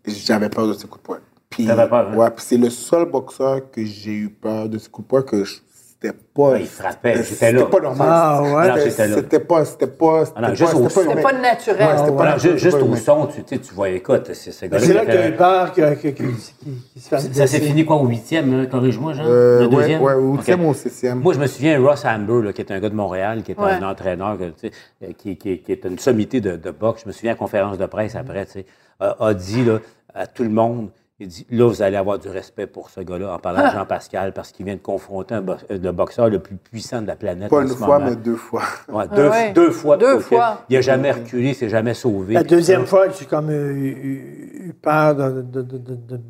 j'avais 0.07 0.49
peur 0.49 0.67
de 0.67 0.73
ses 0.73 0.89
coups 0.89 1.03
de 1.03 1.07
poing. 1.07 1.21
Puis, 1.51 1.67
hein? 1.83 1.87
ouais, 2.17 2.29
c'est 2.39 2.57
le 2.57 2.71
seul 2.71 3.05
boxeur 3.11 3.71
que 3.71 3.85
j'ai 3.85 4.15
eu 4.15 4.31
peur 4.31 4.71
de 4.71 4.79
ses 4.79 4.89
coups 4.89 5.07
de 5.07 5.09
poing 5.11 5.23
que 5.23 5.45
je- 5.45 5.59
c'était 6.03 6.17
pas. 6.35 6.51
Ouais, 6.53 6.61
il 6.63 6.67
frappait, 6.67 7.13
j'étais 7.17 7.25
C'était 7.25 7.53
là. 7.53 7.65
pas 7.67 7.81
normal. 7.81 8.09
Ah, 8.11 8.43
ouais. 8.43 8.91
C'était- 8.91 9.39
pas. 9.41 9.65
C'était 9.65 9.87
pas. 9.87 10.25
Ah 10.35 10.41
non, 10.41 10.49
C'était 10.55 10.57
juste 10.57 11.23
pas, 11.23 11.33
naturel. 11.33 11.87
Ouais, 11.89 11.97
c'était 11.99 12.07
pas 12.09 12.13
Voilà, 12.13 12.39
ju- 12.39 12.59
juste 12.59 12.79
pas 12.79 12.85
au 12.85 12.97
son, 12.97 13.27
tu, 13.27 13.59
tu 13.59 13.75
vois, 13.75 13.89
écoute, 13.91 14.31
c'est 14.33 14.51
ce 14.53 14.67
gars-là. 14.67 14.87
C'est 14.87 14.95
là 14.95 15.01
qui 15.01 15.07
tu 15.11 15.13
as 15.19 15.23
fait- 15.23 15.29
eu 15.29 15.33
peur 15.37 15.73
qu'il 15.73 16.15
qu'il 16.15 17.03
se 17.03 17.09
fasse 17.09 17.31
Ça 17.33 17.47
s'est 17.47 17.61
fini 17.61 17.85
quoi, 17.85 17.97
au 17.97 18.07
huitième, 18.07 18.67
corrige-moi, 18.69 19.13
Jean? 19.13 19.25
Euh, 19.27 19.61
le 19.61 19.69
deuxième? 19.69 20.01
ouais, 20.03 20.15
au 20.15 20.33
huitième 20.37 20.65
ou 20.65 20.71
au 20.71 20.75
septième. 20.75 21.21
Moi, 21.21 21.35
je 21.35 21.39
me 21.39 21.47
souviens, 21.47 21.79
Ross 21.81 22.05
Amber, 22.07 22.53
qui 22.55 22.63
est 22.63 22.71
un 22.73 22.81
gars 22.81 22.89
de 22.89 22.95
Montréal, 22.95 23.43
qui 23.43 23.53
est 23.53 23.59
un 23.59 23.83
entraîneur, 23.83 24.39
euh, 24.41 25.09
qui, 25.19 25.37
qui- 25.37 25.59
qui 25.59 25.73
est 25.73 25.85
une 25.85 25.99
sommité 25.99 26.41
de, 26.41 26.71
boxe. 26.71 27.03
Je 27.05 27.09
me 27.09 27.13
souviens, 27.13 27.33
à 27.33 27.35
la 27.35 27.39
conférence 27.39 27.77
de 27.79 27.87
presse 27.87 28.17
après, 28.17 28.47
tu 28.47 28.53
sais, 28.53 28.67
a, 29.01 29.17
a 29.27 29.35
dit 29.35 29.67
à 30.15 30.27
tout 30.27 30.43
le 30.45 30.49
monde, 30.51 30.89
il 31.21 31.29
dit, 31.29 31.47
là, 31.51 31.69
vous 31.69 31.83
allez 31.83 31.97
avoir 31.97 32.19
du 32.19 32.29
respect 32.29 32.67
pour 32.67 32.89
ce 32.91 33.01
gars-là, 33.01 33.35
en 33.35 33.39
parlant 33.39 33.67
de 33.69 33.73
Jean-Pascal, 33.73 34.33
parce 34.33 34.53
qu'il 34.53 34.65
vient 34.65 34.75
de 34.77 34.81
confronter 34.81 35.35
un 35.35 35.43
bo- 35.43 35.53
euh, 35.71 35.79
le 35.81 35.93
boxeur 35.93 36.29
le 36.31 36.39
plus 36.39 36.57
puissant 36.57 37.03
de 37.03 37.07
la 37.07 37.15
planète 37.17 37.51
Pas 37.51 37.59
en 37.59 37.63
une 37.63 37.69
ce 37.69 37.75
fois, 37.75 37.99
moment. 37.99 38.11
mais 38.11 38.17
deux 38.17 38.37
fois. 38.37 38.63
Ouais, 38.91 39.05
deux, 39.15 39.27
Ah 39.27 39.31
ouais. 39.31 39.53
deux 39.53 39.71
fois. 39.71 39.97
de 39.97 40.07
Deux 40.07 40.19
fois. 40.21 40.65
Il 40.71 40.77
n'a 40.77 40.81
jamais 40.81 41.13
reculé, 41.13 41.51
il 41.51 41.55
s'est 41.55 41.69
jamais 41.69 41.95
sauvé. 41.95 42.35
La 42.35 42.43
deuxième 42.43 42.87
fois, 42.87 43.07
j'ai 43.11 43.27
comme 43.27 43.51
eu, 43.51 43.55
eu- 43.55 44.69
eu 44.69 44.73
peur 44.81 45.15
de, 45.15 45.43
de, 45.43 45.63
de, 45.63 45.79
de- 45.79 45.95
de 45.95 46.21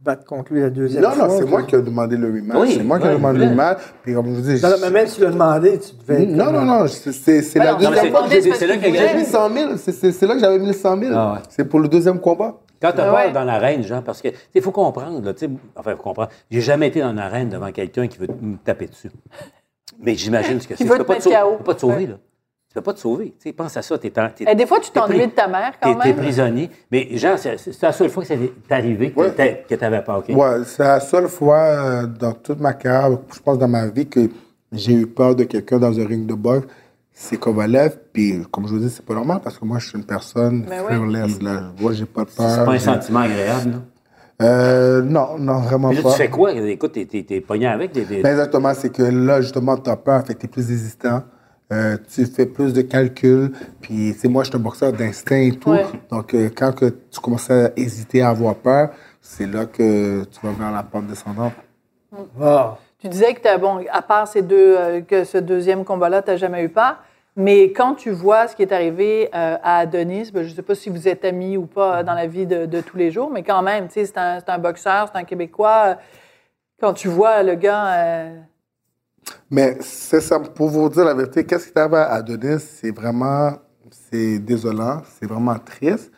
battre 0.00 0.24
contre 0.24 0.52
lui 0.54 0.60
la 0.60 0.70
deuxième 0.70 1.02
Non, 1.02 1.10
fois. 1.10 1.26
non, 1.28 1.38
c'est 1.38 1.44
moi 1.44 1.62
qui 1.64 1.74
ai 1.74 1.82
demandé 1.82 2.16
le 2.16 2.28
rematch. 2.28 2.56
Oui, 2.60 2.74
c'est 2.76 2.84
moi 2.84 2.98
qui 3.00 3.08
ai 3.08 3.10
demandé 3.14 3.40
le 3.40 3.48
rematch. 3.50 3.78
Puis 4.02 4.14
comme 4.14 4.26
je 4.26 4.30
vous 4.30 4.40
dis. 4.40 4.62
Non, 4.62 4.68
non, 4.70 4.76
mais 4.82 4.90
même 4.90 5.06
si 5.08 5.16
tu 5.16 5.22
l'as 5.22 5.30
demandé, 5.30 5.78
tu 5.80 5.90
devais 5.96 6.22
être 6.22 6.30
Non, 6.30 6.52
non, 6.52 6.64
non, 6.64 6.86
c'est 6.86 7.54
la 7.58 7.72
non, 7.72 7.78
deuxième 7.78 8.10
fois 8.12 8.22
que 8.22 8.30
j'ai 8.30 8.40
mis 9.16 9.24
100 9.24 9.50
000. 9.50 9.70
C'est- 9.76 10.22
là 10.26 10.34
que 10.34 10.40
j'avais 10.40 10.58
mis 10.60 10.72
100 10.72 10.96
000. 11.00 11.12
Ah. 11.14 11.42
C'est 11.48 11.64
pour 11.64 11.80
le 11.80 11.88
deuxième 11.88 12.20
combat. 12.20 12.56
Quand 12.80 12.92
tu 12.92 13.00
Ah 13.00 13.04
pars 13.04 13.14
ouais. 13.14 13.32
dans 13.32 13.44
l'arène, 13.44 13.82
Jean, 13.82 14.02
parce 14.02 14.22
que 14.22 14.28
il 14.54 14.62
faut 14.62 14.70
comprendre, 14.72 15.20
là, 15.24 15.32
tu 15.34 15.46
sais, 15.46 15.50
enfin, 15.76 15.96
faut 15.96 16.02
comprendre. 16.02 16.30
J'ai 16.50 16.60
jamais 16.60 16.88
été 16.88 17.00
dans 17.00 17.12
l'arène 17.12 17.48
devant 17.48 17.70
quelqu'un 17.72 18.06
qui 18.06 18.18
veut 18.18 18.28
me 18.40 18.56
taper 18.58 18.86
dessus. 18.86 19.10
Mais 20.00 20.14
j'imagine 20.14 20.60
ce 20.60 20.68
que 20.68 20.74
c'est. 20.76 20.84
veut 20.84 20.90
Tu 20.90 20.96
peux 20.98 21.02
te 21.04 21.06
pas 21.08 21.12
mettre 21.14 21.24
sauver- 21.24 21.56
tu 21.58 21.64
pas 21.64 21.74
te 21.74 21.80
sauver, 21.80 21.94
Ouais. 21.96 22.06
là. 22.06 22.14
Tu 22.68 22.74
peux 22.74 22.82
pas 22.82 22.92
te 22.92 23.00
sauver. 23.00 23.30
Tu 23.40 23.48
sais, 23.48 23.52
pense 23.54 23.76
à 23.78 23.82
ça. 23.82 23.96
T'es- 23.98 24.12
Et 24.46 24.54
des 24.54 24.66
fois, 24.66 24.78
tu 24.78 24.90
t'ennuies 24.90 25.16
pris- 25.18 25.26
de 25.28 25.32
ta 25.32 25.48
mère 25.48 25.72
quand 25.80 25.94
T'es 25.94 26.00
t'es 26.02 26.08
même. 26.12 26.16
prisonnier. 26.18 26.70
Mais 26.92 27.08
Jean, 27.16 27.36
c'est 27.38 27.56
c'est 27.58 27.82
la 27.82 27.92
seule 27.92 28.10
fois 28.10 28.22
que 28.22 28.28
ça 28.28 28.34
t'est 28.36 28.74
arrivé 28.74 29.10
que 29.10 29.20
Ouais. 29.20 29.64
que 29.68 29.74
t'avais 29.74 30.02
pas. 30.02 30.18
OK? 30.18 30.28
Ouais, 30.28 30.64
c'est 30.66 30.84
la 30.84 31.00
seule 31.00 31.28
fois 31.28 31.56
euh, 31.58 32.06
dans 32.06 32.32
toute 32.34 32.60
ma 32.60 32.74
carrière, 32.74 33.18
je 33.34 33.40
pense 33.40 33.58
dans 33.58 33.68
ma 33.68 33.86
vie, 33.88 34.06
que 34.06 34.28
j'ai 34.70 34.92
eu 34.92 35.06
peur 35.06 35.34
de 35.34 35.44
quelqu'un 35.44 35.78
dans 35.78 35.98
un 35.98 36.06
ring 36.06 36.26
de 36.26 36.34
boxe. 36.34 36.66
C'est 37.20 37.36
Kovalev, 37.36 37.96
puis 38.12 38.44
comme 38.52 38.68
je 38.68 38.74
vous 38.74 38.78
dis, 38.78 38.90
c'est 38.90 39.04
pas 39.04 39.14
normal 39.14 39.40
parce 39.42 39.58
que 39.58 39.64
moi, 39.64 39.78
je 39.80 39.88
suis 39.88 39.98
une 39.98 40.04
personne 40.04 40.62
Ben 40.62 40.84
fearless. 40.86 41.42
Là. 41.42 41.72
Moi, 41.80 41.92
j'ai 41.92 42.04
pas 42.06 42.24
peur. 42.24 42.48
C'est 42.48 42.64
pas 42.64 42.72
un 42.72 42.78
sentiment 42.78 43.18
agréable, 43.20 43.70
là. 43.72 43.76
Euh, 44.40 45.02
non, 45.02 45.36
non, 45.36 45.58
vraiment 45.58 45.88
Mais 45.88 45.96
là, 45.96 46.02
pas. 46.02 46.12
tu 46.12 46.16
fais 46.16 46.30
quoi? 46.30 46.52
Écoute, 46.52 46.92
t'es- 46.92 47.06
t'es 47.06 47.24
t'es 47.24 47.40
pogné 47.40 47.66
avec 47.66 47.90
des. 47.90 48.04
des- 48.04 48.22
Ben, 48.22 48.30
exactement, 48.30 48.72
c'est 48.72 48.90
que 48.90 49.02
là, 49.02 49.40
justement, 49.40 49.76
tu 49.76 49.90
as 49.90 49.96
peur, 49.96 50.24
fait 50.24 50.34
que 50.34 50.38
tu 50.38 50.46
es 50.46 50.48
plus 50.48 50.70
hésistant. 50.70 51.22
Euh, 51.72 51.96
tu 52.08 52.24
fais 52.24 52.46
plus 52.46 52.72
de 52.72 52.82
calculs. 52.82 53.50
Puis, 53.80 54.12
tu 54.14 54.20
sais, 54.20 54.28
moi, 54.28 54.44
je 54.44 54.50
suis 54.50 54.56
un 54.56 54.60
boxeur 54.60 54.92
d'instinct 54.92 55.36
et 55.40 55.56
tout. 55.56 55.70
Ouais. 55.70 55.86
Donc, 56.12 56.32
euh, 56.34 56.48
quand 56.56 56.70
que 56.72 56.86
tu 57.10 57.18
commences 57.20 57.50
à 57.50 57.70
hésiter, 57.76 58.22
à 58.22 58.28
avoir 58.28 58.54
peur, 58.54 58.90
c'est 59.20 59.46
là 59.46 59.66
que 59.66 60.22
tu 60.22 60.38
vas 60.46 60.52
vers 60.52 60.70
la 60.70 60.84
pente 60.84 61.08
descendante. 61.08 61.52
Ah. 62.40 62.78
Tu 63.00 63.08
disais 63.08 63.34
que, 63.34 63.40
t'as- 63.40 63.58
bon, 63.58 63.80
à 63.92 64.02
part 64.02 64.26
ces 64.28 64.42
deux, 64.42 64.76
euh, 64.78 65.00
que 65.00 65.24
ce 65.24 65.38
deuxième 65.38 65.84
combat-là, 65.84 66.22
tu 66.22 66.30
n'as 66.30 66.36
jamais 66.36 66.62
eu 66.64 66.68
peur. 66.68 66.96
Mais 67.38 67.66
quand 67.72 67.94
tu 67.94 68.10
vois 68.10 68.48
ce 68.48 68.56
qui 68.56 68.62
est 68.62 68.72
arrivé 68.72 69.28
euh, 69.32 69.56
à 69.62 69.78
Adonis, 69.78 70.32
ben, 70.32 70.42
je 70.42 70.50
ne 70.50 70.54
sais 70.56 70.62
pas 70.62 70.74
si 70.74 70.90
vous 70.90 71.06
êtes 71.06 71.24
amis 71.24 71.56
ou 71.56 71.66
pas 71.66 71.98
euh, 71.98 72.02
dans 72.02 72.14
la 72.14 72.26
vie 72.26 72.46
de, 72.46 72.66
de 72.66 72.80
tous 72.80 72.96
les 72.96 73.12
jours, 73.12 73.30
mais 73.30 73.44
quand 73.44 73.62
même, 73.62 73.86
tu 73.86 74.04
c'est 74.04 74.18
un, 74.18 74.40
c'est 74.40 74.48
un 74.48 74.58
boxeur, 74.58 75.08
c'est 75.12 75.18
un 75.20 75.22
Québécois. 75.22 75.98
Quand 76.80 76.92
tu 76.94 77.06
vois 77.06 77.44
le 77.44 77.54
gars. 77.54 77.94
euh, 77.94 78.40
Mais 79.50 79.78
c'est 79.80 80.20
ça, 80.20 80.40
pour 80.40 80.68
vous 80.68 80.88
dire 80.88 81.04
la 81.04 81.14
vérité, 81.14 81.46
qu'est-ce 81.46 81.68
qui 81.68 81.72
t'arrive 81.72 81.94
à 81.94 82.12
Adonis, 82.14 82.58
c'est 82.58 82.90
vraiment, 82.90 83.52
c'est 84.10 84.40
désolant, 84.40 85.02
c'est 85.20 85.26
vraiment 85.26 85.58
triste. 85.60 86.10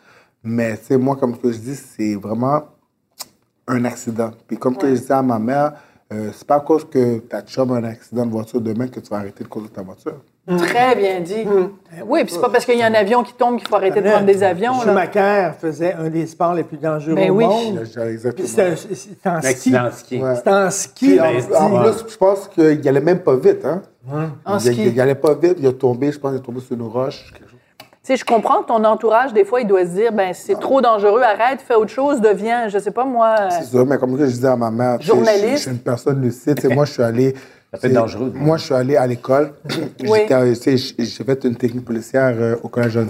Mais, 0.42 0.78
tu 0.78 0.85
sais, 0.85 0.96
moi, 0.96 1.16
comme 1.16 1.37
que 1.37 1.52
je 1.52 1.59
dis, 1.59 1.76
c'est 1.76 2.14
vraiment 2.14 2.62
un 3.66 3.85
accident. 3.85 4.30
Puis, 4.46 4.56
comme 4.56 4.76
que 4.78 4.88
je 4.88 4.94
disais 5.00 5.12
à 5.12 5.22
ma 5.22 5.38
mère, 5.38 5.74
euh, 6.14 6.30
c'est 6.33 6.46
pas 6.46 6.56
à 6.56 6.61
cause 6.61 6.88
que 6.88 7.18
ta 7.18 7.42
chum 7.42 7.72
a 7.72 7.76
un 7.76 7.85
accident 7.85 8.24
de 8.24 8.30
voiture 8.30 8.61
demain 8.62 8.88
que 8.88 9.00
tu 9.00 9.11
vas 9.11 9.18
arrêter 9.18 9.44
de 9.44 9.48
conduire 9.50 9.72
ta 9.72 9.83
voiture. 9.83 10.22
Très 10.48 10.96
bien 10.96 11.20
dit. 11.20 11.46
Oui, 12.07 12.24
puis 12.24 12.33
c'est 12.35 12.40
pas 12.40 12.48
parce 12.48 12.64
qu'il 12.64 12.76
y 12.79 12.83
a 12.83 12.87
un 12.87 12.94
avion 12.94 13.22
qui 13.22 13.35
tombe 13.35 13.59
qu'il 13.59 13.68
faut 13.68 13.76
arrêter 13.76 14.00
de 14.00 14.09
prendre 14.11 14.26
des 14.26 14.42
avions. 14.42 14.72
Là. 14.72 14.83
Schumacher 14.85 15.50
faisait 15.61 15.92
un 15.94 16.09
des 16.09 16.26
sports 16.26 16.55
les 16.55 16.64
plus 16.64 16.79
dangereux 16.79 17.14
Ben 17.14 17.31
au 17.31 17.35
oui. 17.35 17.46
monde. 17.46 17.79
Exactement. 17.81 18.33
Puis 18.35 18.48
C'était 18.48 19.29
en 19.29 19.35
Un 19.35 19.40
ski. 19.42 19.72
ski. 19.92 20.18
Ouais. 20.22 20.35
C'était 20.37 20.50
en 20.50 20.70
ski. 20.70 21.07
Puis, 21.07 21.18
ben, 21.18 21.57
en, 21.57 21.72
en 21.76 21.83
plus, 21.83 22.05
je 22.09 22.16
pense 22.16 22.48
qu'il 22.48 22.88
allait 22.88 23.00
même 23.00 23.20
pas 23.20 23.37
vite. 23.37 23.64
Hein? 23.64 23.83
En 24.44 24.55
il, 24.57 24.61
ski. 24.61 24.83
il, 24.87 24.92
il 24.94 25.00
allait 25.00 25.14
pas 25.14 25.35
vite, 25.35 25.57
il 25.59 25.66
a 25.66 25.72
tombé, 25.72 26.11
je 26.11 26.18
pense 26.18 26.33
qu'il 26.33 26.40
est 26.40 26.44
tombé 26.44 26.61
sur 26.61 26.74
une 26.74 26.83
roche. 26.83 27.31
quelque 27.33 27.48
chose. 27.50 27.59
Tu 27.79 27.87
sais, 28.03 28.16
je 28.16 28.24
comprends 28.24 28.62
que 28.62 28.68
ton 28.68 28.83
entourage, 28.83 29.33
des 29.35 29.44
fois, 29.44 29.61
il 29.61 29.66
doit 29.68 29.85
se 29.85 29.90
dire, 29.90 30.11
ben 30.11 30.33
c'est 30.33 30.59
trop 30.59 30.81
dangereux, 30.81 31.20
arrête, 31.22 31.61
fais 31.61 31.74
autre 31.74 31.90
chose, 31.90 32.20
deviens, 32.20 32.66
je 32.68 32.79
sais 32.79 32.90
pas 32.90 33.05
moi. 33.05 33.50
C'est 33.50 33.76
ça, 33.76 33.85
mais 33.85 33.98
comme 33.98 34.18
je 34.18 34.24
disais 34.24 34.48
à 34.48 34.57
ma 34.57 34.70
mère, 34.70 35.00
Journaliste. 35.03 35.44
Je, 35.44 35.50
je 35.53 35.57
suis 35.59 35.70
une 35.70 35.79
personne 35.79 36.20
lucide. 36.22 36.59
Moi, 36.74 36.87
je 36.87 36.92
suis 36.92 37.03
allé. 37.03 37.35
Ça 37.72 37.78
peut 37.78 37.87
être 37.87 37.92
dangereux. 37.92 38.33
Moi, 38.35 38.56
je 38.56 38.64
suis 38.64 38.74
allé 38.74 38.96
à 38.96 39.06
l'école. 39.06 39.52
Sais, 40.54 40.76
J'ai 40.76 41.24
fait 41.24 41.44
une 41.44 41.54
technique 41.56 41.85
policière 41.85 42.35
euh, 42.37 42.56
au 42.62 42.68
collège 42.68 42.92
John. 42.92 43.09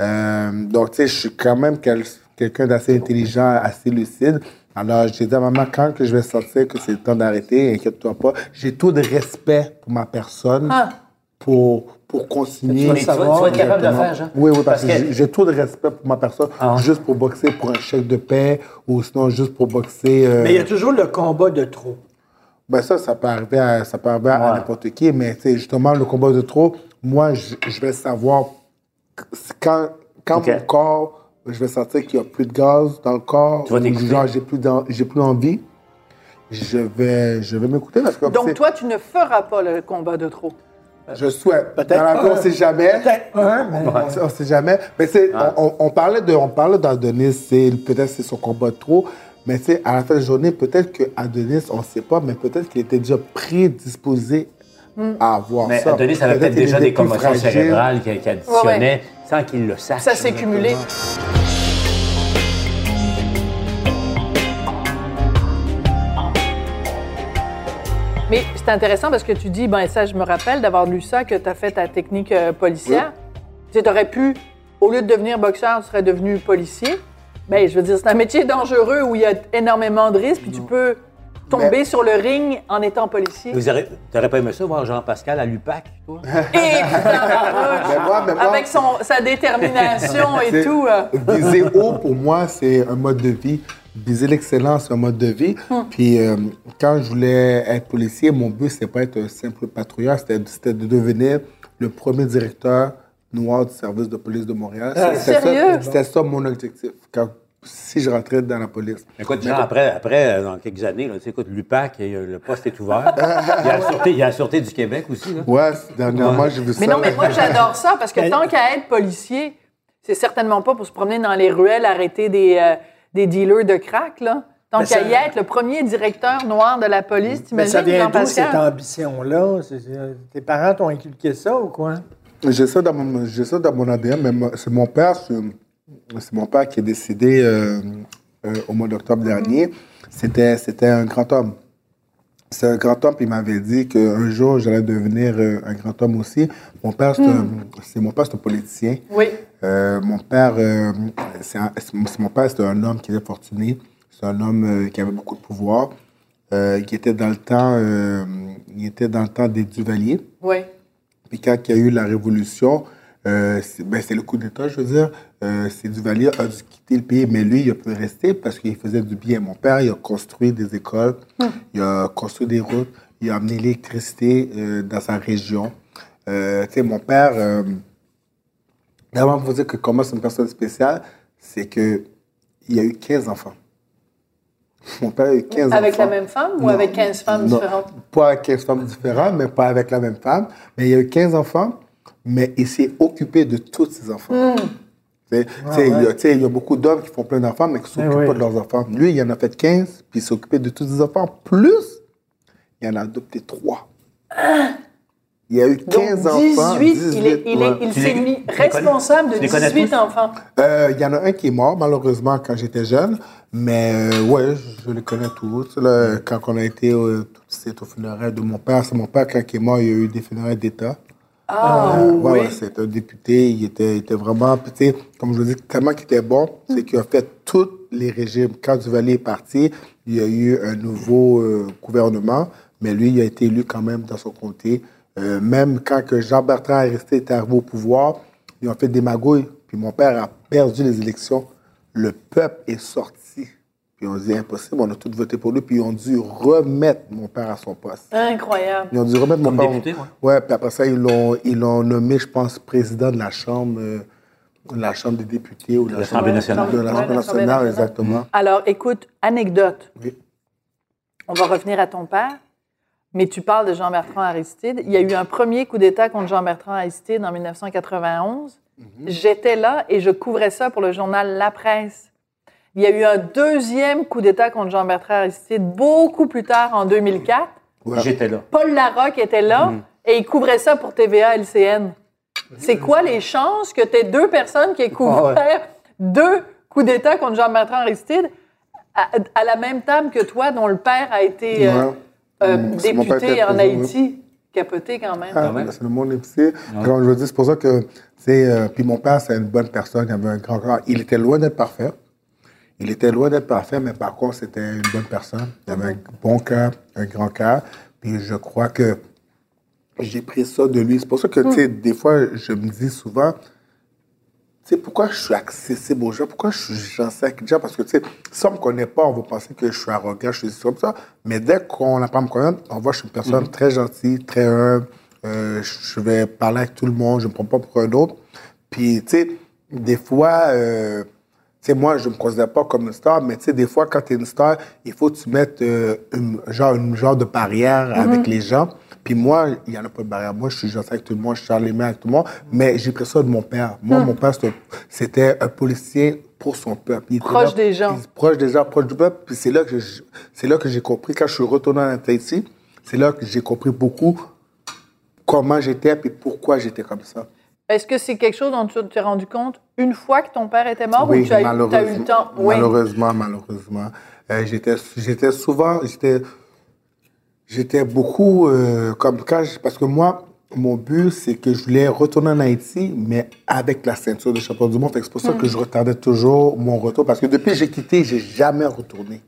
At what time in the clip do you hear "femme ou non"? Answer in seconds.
186.28-186.68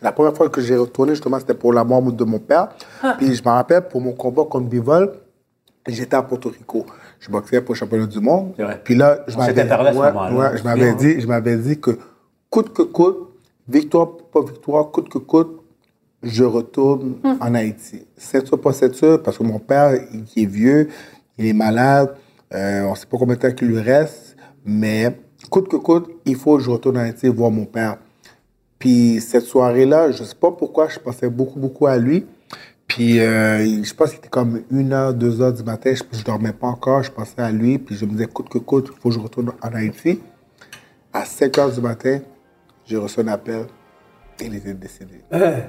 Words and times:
La 0.00 0.10
première 0.12 0.34
fois 0.34 0.48
que 0.48 0.60
j'ai 0.60 0.76
retourné, 0.76 1.12
justement, 1.12 1.38
c'était 1.38 1.54
pour 1.54 1.72
la 1.72 1.84
mort 1.84 2.02
de 2.02 2.24
mon 2.24 2.38
père. 2.40 2.70
Ah. 3.02 3.14
Puis 3.18 3.34
je 3.34 3.42
me 3.42 3.48
rappelle, 3.50 3.82
pour 3.82 4.00
mon 4.00 4.12
combat 4.12 4.44
contre 4.50 4.66
Bivol, 4.68 5.12
j'étais 5.86 6.16
à 6.16 6.22
Porto 6.22 6.48
Rico. 6.48 6.84
Je 7.20 7.30
boxais 7.30 7.60
pour 7.60 7.74
le 7.74 7.78
championnat 7.78 8.06
du 8.06 8.18
monde. 8.18 8.52
Puis 8.82 8.96
là, 8.96 9.20
je 9.28 9.36
m'avais 9.36 9.62
ouais, 9.62 10.58
je 10.58 10.64
m'avais 10.64 10.94
dit, 10.94 11.20
je 11.20 11.26
m'avais 11.28 11.56
dit 11.56 11.78
que 11.78 11.92
coûte 12.50 12.72
que 12.72 12.82
coûte, 12.82 13.28
victoire 13.68 14.08
pas 14.32 14.40
victoire, 14.42 14.90
coûte 14.90 15.08
que 15.08 15.18
coûte, 15.18 15.61
je 16.22 16.44
retourne 16.44 17.16
en 17.24 17.54
Haïti. 17.54 18.06
Ceinture 18.16 18.60
pas 18.60 18.72
ceinture, 18.72 19.22
parce 19.22 19.38
que 19.38 19.42
mon 19.42 19.58
père, 19.58 19.94
il 20.12 20.24
il 20.36 20.42
est 20.44 20.46
vieux, 20.46 20.88
il 21.38 21.46
est 21.46 21.52
malade, 21.52 22.14
euh, 22.54 22.82
on 22.82 22.90
ne 22.90 22.96
sait 22.96 23.06
pas 23.06 23.18
combien 23.18 23.34
de 23.34 23.40
temps 23.40 23.52
qu'il 23.52 23.68
lui 23.68 23.80
reste, 23.80 24.36
mais 24.64 25.16
coûte 25.50 25.68
que 25.68 25.76
coûte, 25.76 26.10
il 26.24 26.36
faut 26.36 26.56
que 26.56 26.62
je 26.62 26.70
retourne 26.70 26.98
en 26.98 27.00
Haïti 27.00 27.28
voir 27.28 27.50
mon 27.50 27.64
père. 27.64 27.98
Puis 28.78 29.20
cette 29.20 29.44
soirée-là, 29.44 30.10
je 30.10 30.24
sais 30.24 30.34
pas 30.34 30.50
pourquoi, 30.50 30.88
je 30.88 30.98
pensais 30.98 31.30
beaucoup, 31.30 31.58
beaucoup 31.58 31.86
à 31.86 31.96
lui. 31.96 32.26
Puis 32.86 33.20
euh, 33.20 33.82
je 33.82 33.94
pense 33.94 34.10
qu'il 34.10 34.18
était 34.18 34.28
comme 34.28 34.62
une 34.70 34.92
heure, 34.92 35.14
deux 35.14 35.40
heures 35.40 35.52
du 35.52 35.62
matin, 35.62 35.94
je, 35.94 36.02
je 36.18 36.24
dormais 36.24 36.52
pas 36.52 36.66
encore, 36.66 37.02
je 37.02 37.10
pensais 37.10 37.40
à 37.40 37.50
lui, 37.50 37.78
puis 37.78 37.96
je 37.96 38.04
me 38.04 38.10
disais, 38.10 38.26
coûte 38.26 38.48
que 38.48 38.58
coûte, 38.58 38.90
il 38.94 39.00
faut 39.00 39.08
que 39.08 39.14
je 39.14 39.20
retourne 39.20 39.52
en 39.62 39.74
Haïti. 39.74 40.20
À 41.12 41.24
5 41.24 41.58
heures 41.58 41.72
du 41.72 41.80
matin, 41.80 42.20
j'ai 42.84 42.96
reçu 42.96 43.20
un 43.20 43.28
appel. 43.28 43.66
Il 44.40 44.54
était 44.54 44.74
décédé. 44.74 45.20
Euh, 45.32 45.60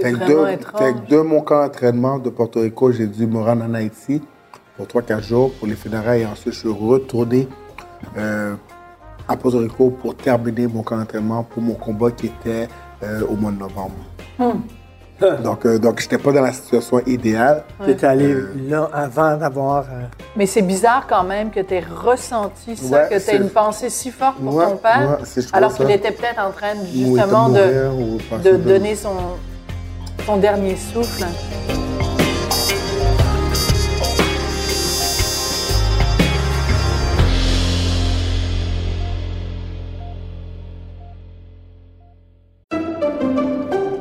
Fait 0.00 0.12
que 0.12 0.18
de, 0.18 0.52
étrange. 0.52 0.82
fait 0.82 0.94
que 0.94 1.10
de 1.10 1.20
mon 1.20 1.40
camp 1.42 1.62
d'entraînement 1.62 2.18
de 2.18 2.30
Porto 2.30 2.60
Rico, 2.60 2.90
j'ai 2.92 3.06
dû 3.06 3.26
me 3.26 3.38
rendre 3.38 3.64
en 3.64 3.74
Haïti 3.74 4.22
pour 4.76 4.86
3-4 4.86 5.22
jours 5.22 5.52
pour 5.54 5.68
les 5.68 5.74
funérailles. 5.74 6.22
Et 6.22 6.26
ensuite, 6.26 6.54
je 6.54 6.58
suis 6.60 6.68
retourné 6.68 7.48
euh, 8.16 8.54
à 9.28 9.36
Porto 9.36 9.58
Rico 9.58 9.90
pour 9.90 10.16
terminer 10.16 10.66
mon 10.66 10.82
camp 10.82 10.96
d'entraînement 10.96 11.44
pour 11.44 11.62
mon 11.62 11.74
combat 11.74 12.10
qui 12.10 12.26
était 12.26 12.68
euh, 13.02 13.26
au 13.26 13.36
mois 13.36 13.52
de 13.52 13.58
novembre. 13.58 13.94
Hmm. 14.38 14.60
Donc, 15.44 15.66
euh, 15.66 15.78
donc 15.78 16.00
je 16.00 16.04
n'étais 16.06 16.18
pas 16.18 16.32
dans 16.32 16.40
la 16.42 16.52
situation 16.52 17.00
idéale. 17.06 17.64
T'es 17.84 18.04
allé 18.06 18.34
là 18.68 18.88
avant 18.92 19.36
d'avoir. 19.36 19.84
euh, 19.84 20.04
Mais 20.36 20.46
c'est 20.46 20.62
bizarre 20.62 21.06
quand 21.08 21.24
même 21.24 21.50
que 21.50 21.60
tu 21.60 21.74
aies 21.74 21.84
ressenti 21.94 22.76
ça, 22.76 22.86
Ouais, 23.02 23.08
que 23.10 23.22
tu 23.22 23.30
aies 23.30 23.36
une 23.36 23.50
pensée 23.50 23.90
si 23.90 24.10
forte 24.10 24.36
pour 24.38 24.54
Ouais, 24.54 24.64
ton 24.64 24.76
père, 24.76 25.18
ouais, 25.20 25.42
alors 25.52 25.74
qu'il 25.74 25.90
était 25.90 26.12
peut-être 26.12 26.40
en 26.40 26.50
train 26.50 26.74
justement 26.92 27.48
de 27.50 27.88
mourir, 27.88 28.58
donner 28.64 28.94
son, 28.94 29.14
son 30.24 30.36
dernier 30.38 30.76
souffle. 30.76 31.24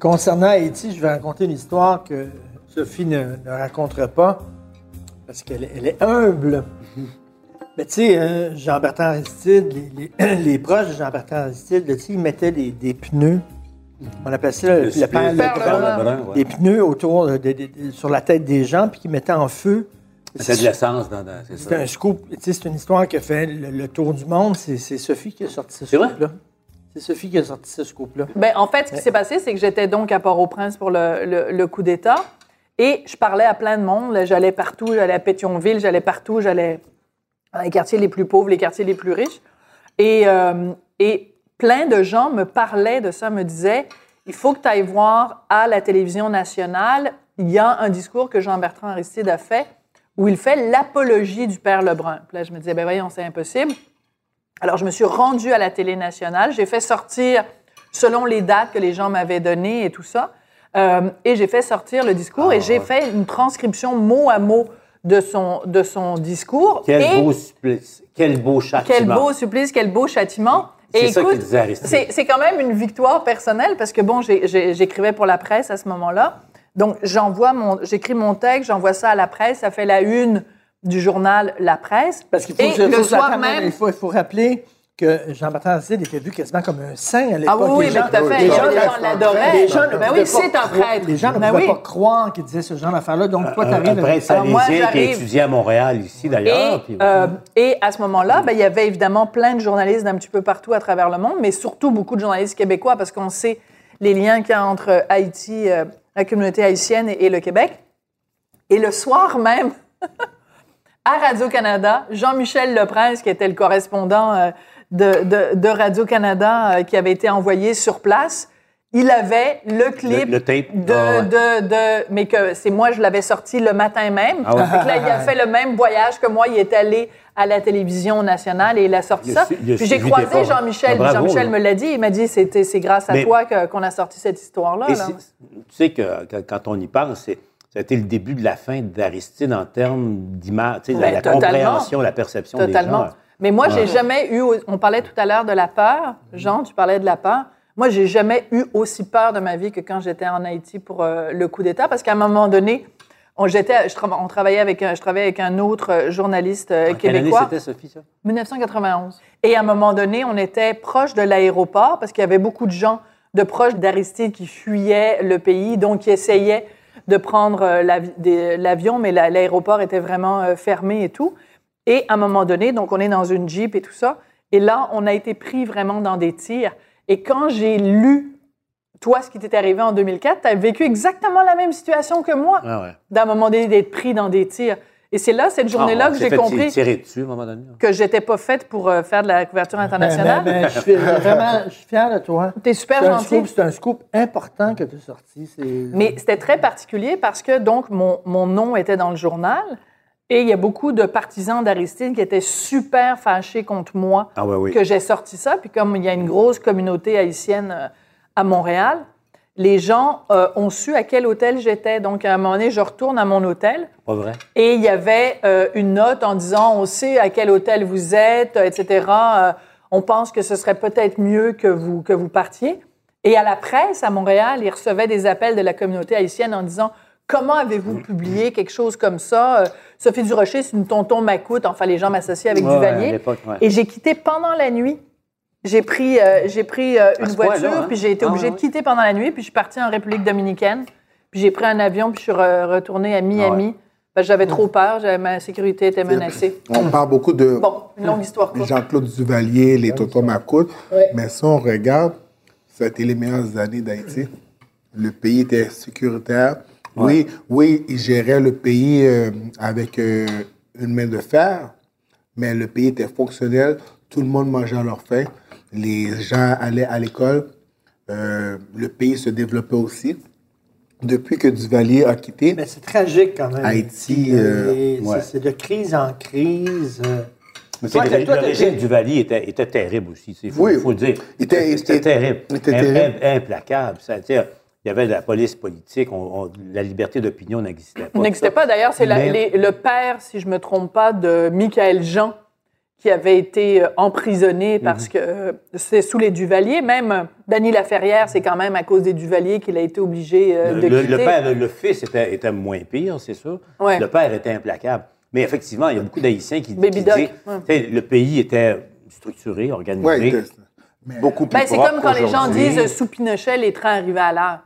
Concernant 0.00 0.48
Haïti, 0.48 0.92
je 0.94 1.00
vais 1.00 1.08
raconter 1.08 1.44
une 1.44 1.50
histoire 1.52 2.04
que 2.04 2.26
Sophie 2.68 3.04
ne, 3.06 3.36
ne 3.44 3.50
racontera 3.50 4.06
pas 4.08 4.38
parce 5.26 5.42
qu'elle 5.42 5.64
est- 5.64 5.96
humble. 6.02 6.64
Mais 7.76 7.84
tu 7.84 7.92
sais, 7.94 8.18
euh, 8.18 8.56
Jean-Bertrand 8.56 9.04
Aristide, 9.04 9.72
les, 9.96 10.10
les- 10.18 10.36
les 10.42 10.58
proches 10.58 10.88
de 10.88 10.92
Jean-Bertrand 10.94 11.36
Aristide, 11.36 11.84
ils 12.08 12.18
mettaient 12.18 12.52
des, 12.52 12.70
des 12.72 12.94
pneus. 12.94 13.40
On 14.24 14.32
appelait 14.32 14.52
ça 14.52 14.76
le, 14.76 14.84
le 14.84 14.90
supplice, 14.92 15.10
père 15.36 16.28
ouais. 16.28 16.34
Des 16.34 16.44
pneus 16.44 16.84
autour 16.84 17.26
de- 17.26 17.36
de- 17.36 17.52
de- 17.52 17.90
sur 17.90 18.08
la 18.08 18.20
tête 18.20 18.44
des 18.44 18.64
gens, 18.64 18.88
puis 18.88 19.00
qu'ils 19.00 19.10
mettaient 19.10 19.32
en 19.32 19.48
feu. 19.48 19.88
C'est 20.36 20.58
de 20.60 20.62
l'essence 20.64 21.08
dans, 21.08 21.24
dans 21.24 21.42
c'est 21.56 21.74
un 21.74 21.86
scoop. 21.86 22.28
Tu 22.30 22.36
sais, 22.40 22.52
c'est 22.52 22.68
une 22.68 22.74
histoire 22.76 23.08
qui 23.08 23.16
a 23.16 23.20
fait 23.20 23.46
le, 23.46 23.70
le 23.70 23.88
tour 23.88 24.14
du 24.14 24.24
monde. 24.24 24.56
C'est 24.56 24.76
Sophie 24.98 25.32
qui 25.32 25.42
a 25.44 25.48
sorti 25.48 25.76
ce 25.76 25.86
C'est 25.86 25.96
vrai? 25.96 26.08
scoop-là. 26.10 26.30
C'est 26.98 27.12
Sophie 27.12 27.30
qui 27.30 27.38
a 27.38 27.44
sorti 27.44 27.70
ce 27.70 27.84
scoop-là. 27.84 28.26
Ben, 28.34 28.52
en 28.56 28.66
fait, 28.66 28.88
ce 28.88 28.94
qui 28.94 29.00
s'est 29.00 29.12
passé, 29.12 29.38
c'est 29.38 29.52
que 29.52 29.60
j'étais 29.60 29.86
donc 29.86 30.10
à 30.12 30.20
Port-au-Prince 30.20 30.76
pour 30.76 30.90
le, 30.90 31.24
le- 31.24 31.52
le 31.52 31.66
coup 31.66 31.82
d'État 31.82 32.16
et 32.78 33.02
je 33.06 33.16
parlais 33.16 33.44
à 33.44 33.54
plein 33.54 33.76
de 33.78 33.82
monde. 33.84 34.18
J'allais 34.24 34.52
partout, 34.52 34.88
j'allais 34.94 35.12
à 35.14 35.18
Pétionville, 35.18 35.80
j'allais 35.80 36.00
partout, 36.00 36.40
j'allais 36.40 36.80
dans 37.52 37.60
les 37.60 37.70
quartiers 37.70 37.98
les 37.98 38.08
plus 38.08 38.24
pauvres, 38.24 38.48
les 38.48 38.56
quartiers 38.58 38.84
les 38.84 38.94
plus 38.94 39.12
riches. 39.12 39.40
Et, 39.98 40.22
euh, 40.26 40.72
et 40.98 41.34
plein 41.58 41.86
de 41.86 42.02
gens 42.02 42.30
me 42.30 42.44
parlaient 42.44 43.00
de 43.00 43.10
ça, 43.10 43.30
me 43.30 43.42
disaient 43.44 43.86
il 44.26 44.34
faut 44.34 44.52
que 44.52 44.60
tu 44.60 44.68
ailles 44.68 44.82
voir 44.82 45.46
à 45.48 45.66
la 45.66 45.80
télévision 45.80 46.28
nationale, 46.28 47.12
il 47.38 47.50
y 47.50 47.58
a 47.58 47.78
un 47.80 47.88
discours 47.88 48.28
que 48.28 48.40
Jean-Bertrand 48.40 48.88
Aristide 48.88 49.28
a 49.28 49.38
fait 49.38 49.66
où 50.16 50.26
il 50.28 50.36
fait 50.36 50.70
l'apologie 50.70 51.46
du 51.46 51.58
père 51.58 51.80
Lebrun. 51.82 52.20
Puis 52.28 52.36
là, 52.36 52.42
je 52.44 52.52
me 52.52 52.58
disais 52.58 52.74
ben 52.74 52.82
voyons, 52.84 53.08
c'est 53.08 53.22
impossible. 53.22 53.72
Alors, 54.60 54.76
je 54.76 54.84
me 54.84 54.90
suis 54.90 55.04
rendue 55.04 55.52
à 55.52 55.58
la 55.58 55.70
télé 55.70 55.96
nationale. 55.96 56.52
J'ai 56.52 56.66
fait 56.66 56.80
sortir, 56.80 57.44
selon 57.92 58.24
les 58.24 58.42
dates 58.42 58.72
que 58.72 58.78
les 58.78 58.92
gens 58.92 59.08
m'avaient 59.08 59.40
données 59.40 59.84
et 59.84 59.90
tout 59.90 60.02
ça, 60.02 60.32
euh, 60.76 61.10
et 61.24 61.36
j'ai 61.36 61.46
fait 61.46 61.62
sortir 61.62 62.04
le 62.04 62.14
discours 62.14 62.52
et 62.52 62.60
j'ai 62.60 62.78
fait 62.80 63.10
une 63.10 63.24
transcription 63.24 63.96
mot 63.96 64.28
à 64.28 64.38
mot 64.38 64.66
de 65.04 65.20
son, 65.20 65.62
de 65.64 65.82
son 65.82 66.14
discours. 66.16 66.82
Quel 66.84 67.02
et 67.02 67.22
beau 67.22 67.32
supplice, 67.32 68.02
quel 68.14 68.42
beau 68.42 68.60
châtiment. 68.60 68.96
quel 68.96 69.06
beau 69.06 69.32
supplice, 69.32 69.72
quel 69.72 69.92
beau 69.92 70.06
châtiment. 70.06 70.66
C'est 70.92 71.04
Et 71.04 71.12
ça 71.12 71.20
écoute, 71.20 71.32
qu'il 71.32 71.42
disait 71.42 71.58
Aristide. 71.58 72.06
c'est 72.10 72.24
quand 72.24 72.38
même 72.38 72.60
une 72.60 72.72
victoire 72.72 73.24
personnelle 73.24 73.76
parce 73.76 73.92
que 73.92 74.00
bon, 74.00 74.20
j'écrivais 74.22 75.12
pour 75.12 75.26
la 75.26 75.38
presse 75.38 75.70
à 75.70 75.76
ce 75.76 75.88
moment-là. 75.88 76.40
Donc, 76.76 76.96
j'envoie 77.02 77.52
mon, 77.52 77.78
j'écris 77.82 78.14
mon 78.14 78.34
texte, 78.34 78.68
j'envoie 78.68 78.92
ça 78.92 79.10
à 79.10 79.14
la 79.14 79.26
presse, 79.26 79.60
ça 79.60 79.70
fait 79.70 79.84
la 79.84 80.00
une 80.00 80.44
du 80.82 81.00
journal 81.00 81.54
La 81.58 81.76
Presse. 81.76 82.22
Parce 82.30 82.46
qu'il 82.46 82.54
faut, 82.54 82.62
Et 82.62 82.72
que- 82.74 82.82
le 82.82 82.92
faut- 82.92 83.02
soir 83.04 83.36
même, 83.38 83.64
il 83.64 83.72
faut, 83.72 83.88
il 83.88 83.94
faut 83.94 84.08
rappeler 84.08 84.64
que 84.96 85.20
Jean-Bertrand 85.28 85.70
Aristide 85.70 86.02
était 86.02 86.18
vu 86.18 86.32
quasiment 86.32 86.60
comme 86.60 86.80
un 86.80 86.96
saint 86.96 87.32
à 87.34 87.38
l'époque. 87.38 87.56
Ah 87.60 87.64
oui, 87.64 87.70
oui, 87.70 87.86
Les 87.86 87.92
ben 87.92 88.00
gens- 88.02 88.08
tout 88.08 88.16
à 88.16 88.28
fait. 88.28 88.38
les 88.40 88.48
gens- 88.48 88.62
l'adoraient. 89.00 89.52
Les 89.52 89.68
gens 89.68 89.80
ne 89.82 89.86
Ben 89.86 90.08
pouvaient 90.08 90.10
oui, 90.10 90.18
pas 90.20 90.24
c'est 90.42 90.56
un 90.56 90.66
prêtre. 90.68 91.06
Les 91.06 91.16
gens 91.16 91.32
ne 91.32 91.38
Ben 91.38 91.50
pouvaient 91.50 91.62
oui. 91.62 91.68
pas 91.68 91.74
croire 91.84 92.32
qu'il 92.32 92.42
disait 92.44 92.62
ce 92.62 92.74
genre 92.76 92.90
d'affaires-là. 92.90 93.28
Donc, 93.28 93.54
toi, 93.54 93.64
tu 93.64 93.70
Un, 93.70 93.74
arrives 93.74 93.98
un 93.98 94.02
prêtre 94.02 94.26
salésien 94.26 94.86
qui 94.90 94.98
étudié 94.98 95.40
à 95.42 95.46
Montréal 95.46 96.00
ici, 96.00 96.28
d'ailleurs. 96.28 96.74
Et, 96.74 96.78
puis- 96.80 96.98
euh, 97.00 97.28
et 97.54 97.76
à 97.80 97.92
ce 97.92 98.02
moment-là, 98.02 98.42
ben, 98.42 98.50
il 98.52 98.58
y 98.58 98.64
avait 98.64 98.88
évidemment 98.88 99.28
plein 99.28 99.54
de 99.54 99.60
journalistes 99.60 100.02
d'un 100.04 100.16
petit 100.16 100.28
peu 100.28 100.42
partout 100.42 100.72
à 100.72 100.80
travers 100.80 101.10
le 101.10 101.18
monde, 101.18 101.36
mais 101.40 101.52
surtout 101.52 101.92
beaucoup 101.92 102.16
de 102.16 102.20
journalistes 102.20 102.58
québécois 102.58 102.96
parce 102.96 103.12
qu'on 103.12 103.30
sait 103.30 103.60
les 104.00 104.14
liens 104.14 104.40
qu'il 104.42 104.50
y 104.50 104.54
a 104.54 104.64
entre 104.66 105.04
Haïti, 105.08 105.70
euh, 105.70 105.84
la 106.16 106.24
communauté 106.24 106.64
haïtienne 106.64 107.08
et, 107.08 107.24
et 107.26 107.30
le 107.30 107.38
Québec. 107.38 107.78
Et 108.68 108.78
le 108.80 108.90
soir 108.90 109.38
même, 109.38 109.70
à 111.04 111.18
Radio-Canada, 111.18 112.06
Jean-Michel 112.10 112.74
Leprince, 112.74 113.22
qui 113.22 113.30
était 113.30 113.48
le 113.48 113.54
correspondant 113.54 114.32
euh, 114.34 114.50
de, 114.90 115.24
de- 115.24 115.54
de 115.56 115.68
Radio-Canada 115.68 116.78
euh, 116.78 116.82
qui 116.82 116.96
avait 116.96 117.12
été 117.12 117.30
envoyé 117.30 117.74
sur 117.74 118.00
place, 118.00 118.48
il 118.92 119.10
avait 119.10 119.60
le 119.66 119.90
clip 119.90 120.26
Le- 120.26 120.32
le 120.32 120.40
tape. 120.40 120.66
de, 120.74 120.92
Ah 120.92 121.18
ouais. 121.20 121.22
de, 121.26 121.66
de- 121.68 122.06
mais 122.10 122.24
que 122.26 122.54
c'est 122.54 122.70
moi, 122.70 122.90
je 122.90 123.00
l'avais 123.02 123.20
sorti 123.20 123.60
le 123.60 123.72
matin 123.74 124.08
même. 124.10 124.38
Ah 124.46 124.54
ouais. 124.56 124.64
Fait 124.64 124.78
que 124.80 124.86
là, 124.86 124.96
il 124.96 125.04
a 125.04 125.18
fait 125.26 125.34
le 125.34 125.50
même 125.50 125.76
voyage 125.76 126.18
que 126.18 126.26
moi. 126.26 126.46
Il 126.48 126.56
est 126.56 126.72
allé 126.72 127.10
à 127.36 127.44
la 127.46 127.60
télévision 127.60 128.22
nationale 128.22 128.78
et 128.78 128.86
il 128.86 128.94
a 128.94 129.02
sorti 129.02 129.30
Il 129.30 129.38
a 129.38 129.44
ça. 129.44 129.54
Puis 129.54 129.86
j'ai 129.86 130.00
croisé. 130.00 130.42
Jean-Michel. 130.44 130.98
Ah, 131.02 131.12
Jean-Michel 131.12 131.50
là. 131.50 131.58
me 131.58 131.62
l'a 131.62 131.74
dit. 131.74 131.86
Il 131.86 132.00
m'a 132.00 132.08
dit 132.10 132.28
c'était 132.28 132.64
c'est 132.64 132.80
grâce 132.80 133.10
à 133.10 133.12
Mais- 133.12 133.24
toi 133.24 133.44
qu'on 133.44 133.82
a 133.82 133.90
sorti 133.90 134.18
cette 134.18 134.40
histoire-là. 134.40 134.86
Et 134.88 134.94
là. 134.94 135.04
c'est- 135.06 135.12
tu 135.68 135.74
sais 135.74 135.90
que 135.90 136.24
quand, 136.30 136.40
quand 136.48 136.68
on 136.68 136.80
y 136.80 136.86
pense, 136.86 137.24
c'est, 137.26 137.38
ça 137.70 137.80
a 137.80 137.82
été 137.82 137.96
le 137.96 138.02
début 138.02 138.34
de 138.34 138.42
la 138.42 138.56
fin 138.56 138.80
d'Aristide 138.80 139.52
en 139.52 139.66
termes 139.66 140.16
d'image, 140.38 140.82
tu 140.84 140.94
sais, 140.94 141.00
la, 141.00 141.10
la 141.10 141.22
compréhension, 141.22 142.00
la 142.00 142.12
perception 142.12 142.58
Totalement. 142.58 143.02
des 143.02 143.08
gens. 143.08 143.14
Mais 143.40 143.50
moi, 143.50 143.68
j'ai 143.68 143.86
jamais 143.86 144.28
eu. 144.32 144.42
On 144.66 144.78
parlait 144.78 145.02
tout 145.02 145.12
à 145.16 145.26
l'heure 145.26 145.44
de 145.44 145.52
la 145.52 145.68
peur. 145.68 146.16
Jean, 146.32 146.62
tu 146.62 146.74
parlais 146.74 146.98
de 146.98 147.04
la 147.04 147.16
peur. 147.16 147.44
Moi, 147.76 147.90
j'ai 147.90 148.08
jamais 148.08 148.46
eu 148.50 148.64
aussi 148.74 149.08
peur 149.08 149.32
de 149.32 149.38
ma 149.38 149.56
vie 149.56 149.70
que 149.70 149.80
quand 149.80 150.00
j'étais 150.00 150.26
en 150.26 150.44
Haïti 150.44 150.80
pour 150.80 151.02
euh, 151.04 151.30
le 151.32 151.46
coup 151.46 151.62
d'État, 151.62 151.86
parce 151.86 152.02
qu'à 152.02 152.12
un 152.12 152.16
moment 152.16 152.48
donné, 152.48 152.86
on, 153.36 153.46
j'étais, 153.46 153.88
je 153.88 153.94
on 154.02 154.26
travaillait 154.26 154.58
avec 154.58 154.82
un, 154.82 154.96
je 154.96 155.00
travaillais 155.00 155.26
avec 155.26 155.38
un 155.38 155.60
autre 155.60 155.92
euh, 155.92 156.10
journaliste 156.10 156.72
euh, 156.72 156.90
En 156.90 156.94
quelle 156.94 157.10
année 157.10 157.18
québécois. 157.20 157.42
c'était, 157.44 157.60
Sophie, 157.60 157.88
ça? 157.88 158.00
1991. 158.24 159.20
Et 159.44 159.54
à 159.54 159.60
un 159.60 159.62
moment 159.62 159.92
donné, 159.92 160.24
on 160.24 160.36
était 160.36 160.74
proche 160.74 161.14
de 161.14 161.22
l'aéroport 161.22 162.00
parce 162.00 162.10
qu'il 162.10 162.22
y 162.22 162.24
avait 162.24 162.38
beaucoup 162.38 162.66
de 162.66 162.72
gens 162.72 163.00
de 163.34 163.44
proches 163.44 163.76
d'Aristide 163.76 164.32
qui 164.32 164.48
fuyaient 164.48 165.22
le 165.22 165.38
pays, 165.38 165.78
donc 165.78 166.00
qui 166.00 166.10
essayaient 166.10 166.66
de 167.08 167.16
prendre 167.16 167.62
euh, 167.62 167.82
l'avion, 168.56 168.98
mais 168.98 169.12
la- 169.12 169.30
l'aéroport 169.30 169.80
était 169.80 169.98
vraiment 170.00 170.40
euh, 170.42 170.56
fermé 170.56 171.04
et 171.04 171.08
tout. 171.08 171.34
Et 171.86 172.04
à 172.08 172.14
un 172.14 172.16
moment 172.18 172.44
donné, 172.44 172.72
donc 172.72 172.92
on 172.92 173.00
est 173.00 173.08
dans 173.08 173.24
une 173.24 173.48
Jeep 173.48 173.74
et 173.74 173.80
tout 173.80 173.92
ça, 173.92 174.18
et 174.52 174.60
là, 174.60 174.88
on 174.92 175.06
a 175.06 175.12
été 175.12 175.34
pris 175.34 175.64
vraiment 175.64 176.00
dans 176.00 176.16
des 176.18 176.34
tirs. 176.34 176.74
Et 177.08 177.22
quand 177.22 177.48
j'ai 177.48 177.78
lu, 177.78 178.36
toi, 179.00 179.22
ce 179.22 179.30
qui 179.30 179.38
t'est 179.38 179.54
arrivé 179.56 179.80
en 179.80 179.92
2004, 179.92 180.42
tu 180.42 180.48
as 180.48 180.54
vécu 180.54 180.82
exactement 180.84 181.42
la 181.42 181.54
même 181.54 181.72
situation 181.72 182.22
que 182.22 182.32
moi, 182.34 182.60
Ah 182.64 182.82
ouais. 182.82 182.92
d'un 183.10 183.24
moment 183.24 183.48
donné, 183.50 183.68
d'être 183.68 183.90
pris 183.90 184.12
dans 184.12 184.28
des 184.28 184.46
tirs. 184.46 184.76
Et 185.10 185.16
c'est 185.16 185.32
là, 185.32 185.48
cette 185.48 185.68
journée-là, 185.70 186.06
Ah, 186.08 186.10
que 186.12 186.18
j'ai 186.18 186.28
compris 186.36 186.68
tirer 186.68 186.96
dessus 186.98 187.20
à 187.20 187.24
un 187.24 187.26
moment 187.28 187.46
donné. 187.46 187.62
que 187.78 187.92
j'étais 187.92 188.20
pas 188.20 188.36
faite 188.36 188.68
pour 188.68 188.88
euh, 188.90 189.02
faire 189.02 189.22
de 189.22 189.28
la 189.28 189.46
couverture 189.46 189.78
Ben, 189.78 189.84
internationale. 189.86 190.44
ben, 190.44 190.62
ben, 190.62 190.68
je 190.68 190.80
suis 190.80 190.94
vraiment 190.96 191.60
je 191.66 191.70
suis 191.74 191.86
fier 191.86 192.12
de 192.12 192.18
toi. 192.18 192.52
T'es 192.62 192.74
super 192.74 192.98
C'est 193.00 193.06
un, 193.08 193.12
gentil. 193.12 193.24
scoop, 193.24 193.46
c'est 193.46 193.62
un 193.62 193.70
scoop 193.70 194.04
important 194.12 194.74
que 194.74 194.84
tu 194.84 194.96
as 194.96 195.00
sorti. 195.00 195.50
Mais 195.94 196.14
c'était 196.18 196.36
très 196.36 196.58
particulier 196.58 197.16
parce 197.16 197.40
que 197.42 197.58
donc 197.58 197.88
mon, 197.88 198.20
mon 198.26 198.46
nom 198.46 198.76
était 198.76 198.98
dans 198.98 199.08
le 199.08 199.16
journal 199.16 199.62
et 200.28 200.42
il 200.42 200.48
y 200.48 200.52
a 200.52 200.58
beaucoup 200.58 200.92
de 200.92 201.04
partisans 201.06 201.64
d'Aristide 201.64 202.14
qui 202.14 202.20
étaient 202.20 202.42
super 202.42 203.18
fâchés 203.18 203.64
contre 203.64 203.96
moi 203.96 204.28
Ah 204.36 204.44
ouais, 204.46 204.56
oui. 204.56 204.72
que 204.74 204.84
j'ai 204.84 205.00
sorti 205.00 205.38
ça. 205.38 205.56
Puis 205.56 205.70
comme 205.70 205.96
il 205.96 206.04
y 206.04 206.08
a 206.10 206.12
une 206.12 206.26
grosse 206.26 206.58
communauté 206.58 207.16
haïtienne 207.16 207.74
euh, 207.74 207.88
à 208.36 208.44
Montréal, 208.44 208.98
les 209.58 209.78
gens 209.80 210.22
euh, 210.30 210.48
ont 210.56 210.70
su 210.70 210.94
à 210.94 211.02
quel 211.02 211.26
hôtel 211.26 211.58
j'étais. 211.58 212.00
Donc, 212.00 212.24
à 212.24 212.32
un 212.32 212.38
moment 212.38 212.52
donné, 212.54 212.70
je 212.70 212.80
retourne 212.80 213.18
à 213.18 213.24
mon 213.26 213.42
hôtel 213.44 213.88
Pas 214.06 214.14
vrai? 214.14 214.32
et 214.54 214.74
il 214.74 214.80
y 214.80 214.88
avait 214.88 215.38
euh, 215.44 215.66
une 215.74 215.92
note 215.94 216.22
en 216.24 216.34
disant 216.36 216.74
on 216.76 216.86
sait 216.86 217.18
à 217.18 217.28
quel 217.28 217.50
hôtel 217.50 217.84
vous 217.84 218.14
êtes, 218.14 218.56
euh, 218.56 218.64
etc. 218.64 219.04
Euh, 219.10 219.52
on 219.90 220.00
pense 220.00 220.32
que 220.32 220.42
ce 220.42 220.54
serait 220.56 220.76
peut-être 220.76 221.18
mieux 221.18 221.52
que 221.52 221.68
vous, 221.68 222.02
que 222.02 222.12
vous 222.12 222.28
partiez. 222.28 222.80
Et 223.24 223.36
à 223.36 223.42
la 223.42 223.56
presse 223.56 224.04
à 224.04 224.10
Montréal, 224.10 224.60
ils 224.62 224.70
recevaient 224.70 225.08
des 225.08 225.26
appels 225.26 225.56
de 225.56 225.60
la 225.60 225.74
communauté 225.74 226.14
haïtienne 226.16 226.54
en 226.54 226.62
disant 226.62 226.92
Comment 227.26 227.54
avez-vous 227.56 227.98
publié 228.00 228.52
quelque 228.52 228.70
chose 228.72 228.96
comme 228.96 229.18
ça? 229.18 229.60
Euh, 229.60 229.66
Sophie 229.98 230.22
Durocher, 230.22 230.62
c'est 230.62 230.74
une 230.74 230.86
tonton 230.86 231.20
macoute. 231.20 231.66
Enfin, 231.66 231.84
les 231.84 231.98
gens 231.98 232.08
m'associaient 232.08 232.48
avec 232.48 232.64
Ouais, 232.64 232.72
Duvalier. 232.74 233.20
ouais. 233.26 233.56
Et 233.60 233.68
j'ai 233.68 233.84
quitté 233.84 234.14
pendant 234.14 234.54
la 234.54 234.70
nuit. 234.70 234.98
J'ai 235.68 235.82
pris, 235.82 236.18
euh, 236.18 236.42
j'ai 236.46 236.64
pris 236.64 236.98
euh, 236.98 237.12
une 237.20 237.26
voiture, 237.28 237.70
hein? 237.70 237.84
puis 237.86 237.96
j'ai 237.96 238.10
été 238.12 238.24
Ah, 238.24 238.28
obligée 238.28 238.46
ouais. 238.48 238.52
de 238.52 238.56
quitter 238.56 238.82
pendant 238.82 239.02
la 239.02 239.12
nuit, 239.12 239.30
puis 239.30 239.42
je 239.42 239.44
suis 239.46 239.52
partie 239.52 239.80
en 239.80 239.90
République 239.90 240.24
dominicaine. 240.24 240.84
Puis 241.30 241.40
j'ai 241.40 241.50
pris 241.50 241.66
un 241.66 241.78
avion, 241.78 242.10
puis 242.10 242.18
je 242.24 242.32
suis 242.32 242.32
re- 242.32 242.66
retournée 242.66 243.14
à 243.14 243.20
Miami. 243.20 243.74
Parce 244.14 244.26
que 244.26 244.28
j'avais 244.28 244.46
trop 244.46 244.66
peur, 244.66 245.00
ma 245.20 245.38
sécurité 245.38 245.88
était 245.88 246.02
menacée. 246.02 246.60
On 246.70 246.88
parle 246.88 247.08
beaucoup 247.10 247.32
de 247.32 247.58
Bon, 247.58 247.82
une 247.98 248.06
longue 248.06 248.22
histoire. 248.22 248.52
Jean-Claude 248.56 249.04
Duvalier, 249.04 249.78
les 249.78 249.92
Tontons 249.92 250.22
Macoute. 250.22 250.70
Ouais. 250.90 251.10
Mais 251.14 251.28
si 251.28 251.44
on 251.44 251.58
regarde, 251.58 252.14
ça 252.66 252.84
a 252.84 252.86
été 252.88 253.04
les 253.04 253.14
meilleures 253.14 253.56
années 253.58 253.80
d'Haïti. 253.82 254.26
Le 254.96 255.12
pays 255.12 255.40
était 255.42 255.68
sécuritaire. 255.70 256.56
Oui, 256.96 257.26
oui, 257.48 257.84
il 257.88 257.98
gérait 257.98 258.40
le 258.40 258.52
pays 258.54 259.06
euh, 259.06 259.30
avec 259.60 259.98
euh, 260.00 260.26
une 260.80 260.94
main 260.94 261.06
de 261.06 261.18
fer, 261.18 261.70
mais 262.36 262.54
le 262.54 262.66
pays 262.66 262.88
était 262.88 263.06
fonctionnel. 263.06 263.76
Tout 264.10 264.20
le 264.20 264.26
monde 264.26 264.50
mangeait 264.50 264.78
à 264.78 264.82
leur 264.82 265.00
faim. 265.02 265.24
Les 265.72 266.20
gens 266.22 266.56
allaient 266.60 266.84
à 266.86 266.98
l'école. 266.98 267.48
Euh, 268.10 268.56
le 268.74 268.88
pays 268.88 269.18
se 269.18 269.28
développait 269.30 269.76
aussi. 269.76 270.16
Depuis 271.02 271.38
que 271.38 271.46
Duvalier 271.48 272.04
a 272.04 272.16
quitté, 272.16 272.54
Mais 272.54 272.66
c'est 272.66 272.80
tragique 272.80 273.34
quand 273.36 273.52
même. 273.52 273.64
Haïti, 273.64 274.30
C'est- 274.30 274.32
euh, 274.34 274.96
c'est- 274.96 275.06
ouais. 275.06 275.20
C'est 275.22 275.40
de 275.40 275.50
crise 275.50 275.94
en 275.94 276.12
crise. 276.14 277.00
euh. 277.06 277.22
Mais 277.82 277.88
Toi, 277.88 278.04
le, 278.06 278.10
toi, 278.10 278.18
le 278.18 278.40
t'as- 278.40 278.46
régime 278.48 278.74
du 278.76 278.88
Valier 278.88 279.20
était, 279.20 279.48
était 279.48 279.66
terrible 279.66 280.10
aussi. 280.10 280.36
Il 280.42 280.50
faut, 280.50 280.64
Oui. 280.64 280.80
faut 280.80 280.90
le 280.90 280.96
dire. 280.96 281.14
Il 281.38 281.44
était- 281.44 281.70
il 281.70 281.78
C'était 281.78 281.98
était- 281.98 282.14
terrible. 282.18 282.40
il 282.50 282.56
était 282.56 282.70
terrible. 282.72 283.16
im- 283.22 283.36
implacable. 283.36 283.98
Sais, 284.00 284.20
il 284.26 284.44
y 284.86 284.90
avait 284.90 285.06
de 285.06 285.12
la 285.12 285.22
police 285.22 285.54
politique. 285.54 286.10
on- 286.10 286.42
on- 286.46 286.52
la 286.72 286.82
liberté 286.82 287.20
d'opinion 287.20 287.62
n'existait 287.62 288.06
pas. 288.06 288.18
N'existait 288.18 288.50
pas. 288.50 288.66
D'ailleurs, 288.66 288.94
c'est 288.94 289.06
le 289.06 289.70
père, 289.70 290.20
si 290.20 290.40
je 290.40 290.48
me 290.48 290.58
trompe 290.58 290.92
pas, 290.92 291.12
de 291.12 291.50
Michael 291.52 292.02
Jean, 292.02 292.34
qui 292.98 293.10
avait 293.10 293.38
été 293.38 293.82
euh, 293.84 293.88
emprisonné 293.96 294.78
parce 294.80 295.04
Mhm. 295.04 295.08
que 295.12 295.18
euh, 295.18 295.52
c'est 295.74 296.02
sous 296.02 296.18
les 296.18 296.30
Duvaliers. 296.30 296.82
Même 296.82 297.12
euh, 297.12 297.22
Dany 297.46 297.70
Laferrière, 297.70 298.28
c'est 298.28 298.40
quand 298.40 298.56
même 298.56 298.74
à 298.74 298.82
cause 298.82 299.02
des 299.02 299.12
Duvaliers 299.12 299.60
qu'il 299.60 299.76
a 299.76 299.80
été 299.80 300.00
obligé 300.00 300.54
Le, 300.72 300.80
de 300.80 300.88
le- 300.88 301.00
quitter. 301.02 301.10
le 301.12 301.16
père, 301.18 301.54
le, 301.54 301.68
fils 301.68 302.02
était, 302.02 302.34
était 302.34 302.50
moins 302.52 302.80
pire, 302.80 303.20
c'est 303.20 303.34
sûr. 303.34 303.60
Ouais. 303.78 303.98
Le 304.00 304.08
père 304.08 304.32
était 304.34 304.50
implacable. 304.52 305.04
Mais 305.32 305.42
effectivement, 305.42 305.90
il 305.90 305.96
y 305.98 306.00
a 306.00 306.02
beaucoup 306.02 306.20
d'Haïtiens 306.20 306.60
qui, 306.60 306.74
Baby 306.74 306.98
qui 306.98 307.04
Doc, 307.04 307.16
disent 307.16 307.28
ouais. 307.68 307.88
le 307.92 308.00
pays 308.02 308.40
était 308.40 308.88
structuré, 309.10 309.70
organisé, 309.70 310.06
ouais, 310.06 310.28
était- 310.28 310.42
beaucoup 311.20 311.46
plus 311.46 311.58
Ben, 311.60 311.66
c'est 311.66 311.76
comme 311.76 312.00
quand 312.02 312.12
les 312.14 312.26
gens 312.28 312.48
disent 312.48 312.86
sous 312.96 313.06
Pinochet, 313.06 313.56
les 313.58 313.72
trains 313.72 313.98
arrivaient 313.98 314.18
à 314.20 314.32
l'heure. 314.32 314.58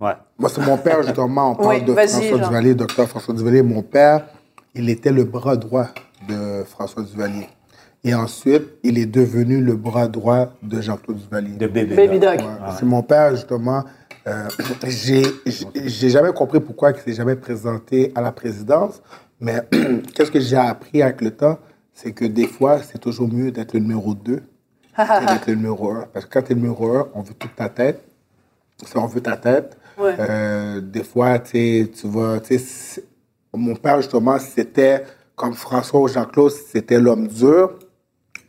Ouais. 0.00 0.12
Moi, 0.38 0.48
c'est 0.48 0.60
mon 0.66 0.76
père, 0.76 1.02
justement. 1.02 1.52
On 1.52 1.54
parle 1.62 1.68
Oui, 1.76 1.82
de 1.82 1.92
François. 1.94 2.38
Duvalier, 2.48 2.74
docteur 2.74 3.08
François 3.08 3.34
Duvalier. 3.34 3.62
Mon 3.62 3.82
père, 3.82 4.26
il 4.74 4.88
était 4.90 5.12
le 5.12 5.24
bras 5.24 5.56
droit 5.56 5.86
de 6.28 6.64
François 6.64 7.02
Duvalier. 7.02 7.48
Et 8.02 8.14
ensuite, 8.14 8.64
il 8.82 8.98
est 8.98 9.06
devenu 9.06 9.60
le 9.62 9.74
bras 9.76 10.08
droit 10.08 10.52
de 10.62 10.80
Jean-Claude 10.80 11.16
Duvalier. 11.18 11.56
De 11.56 11.66
bébé. 11.66 11.96
Baby 11.96 12.18
Doc. 12.18 12.38
Ouais, 12.38 12.72
C'est 12.78 12.84
mon 12.86 13.02
père, 13.02 13.34
justement. 13.34 13.82
euh, 14.26 14.48
j'ai 14.86 16.10
jamais 16.10 16.32
compris 16.32 16.60
pourquoi 16.60 16.90
il 16.90 16.96
s'est 16.98 17.12
jamais 17.14 17.36
présenté 17.36 18.12
à 18.14 18.20
la 18.20 18.32
présidence, 18.32 19.02
mais 19.40 19.62
qu'est-ce 20.14 20.30
que 20.30 20.40
j'ai 20.40 20.56
appris 20.56 21.02
avec 21.02 21.20
le 21.22 21.30
temps, 21.30 21.58
c'est 21.94 22.12
que 22.12 22.24
des 22.24 22.46
fois, 22.46 22.80
c'est 22.82 22.98
toujours 22.98 23.28
mieux 23.32 23.50
d'être 23.50 23.72
le 23.72 23.80
numéro 23.80 24.14
2 24.14 24.42
que 24.96 25.26
d'être 25.26 25.46
le 25.48 25.54
numéro 25.54 25.90
1. 25.92 26.04
Parce 26.12 26.26
que 26.26 26.30
quand 26.30 26.42
tu 26.42 26.52
es 26.52 26.54
le 26.54 26.60
numéro 26.60 26.94
1, 26.96 27.08
on 27.14 27.22
veut 27.22 27.34
toute 27.34 27.54
ta 27.56 27.68
tête. 27.68 28.02
Si 28.84 28.96
on 28.96 29.06
veut 29.06 29.20
ta 29.20 29.36
tête, 29.36 29.76
Ouais. 29.96 30.16
euh, 30.18 30.80
des 30.80 31.04
fois, 31.04 31.38
tu 31.38 31.50
sais, 31.52 31.90
tu 31.94 32.08
vas... 32.08 32.40
Mon 33.56 33.76
père, 33.76 33.98
justement, 34.02 34.36
c'était 34.40 35.04
comme 35.36 35.54
François 35.54 36.00
ou 36.00 36.08
Jean-Claude, 36.08 36.50
c'était 36.52 37.00
l'homme 37.00 37.26
dur. 37.28 37.78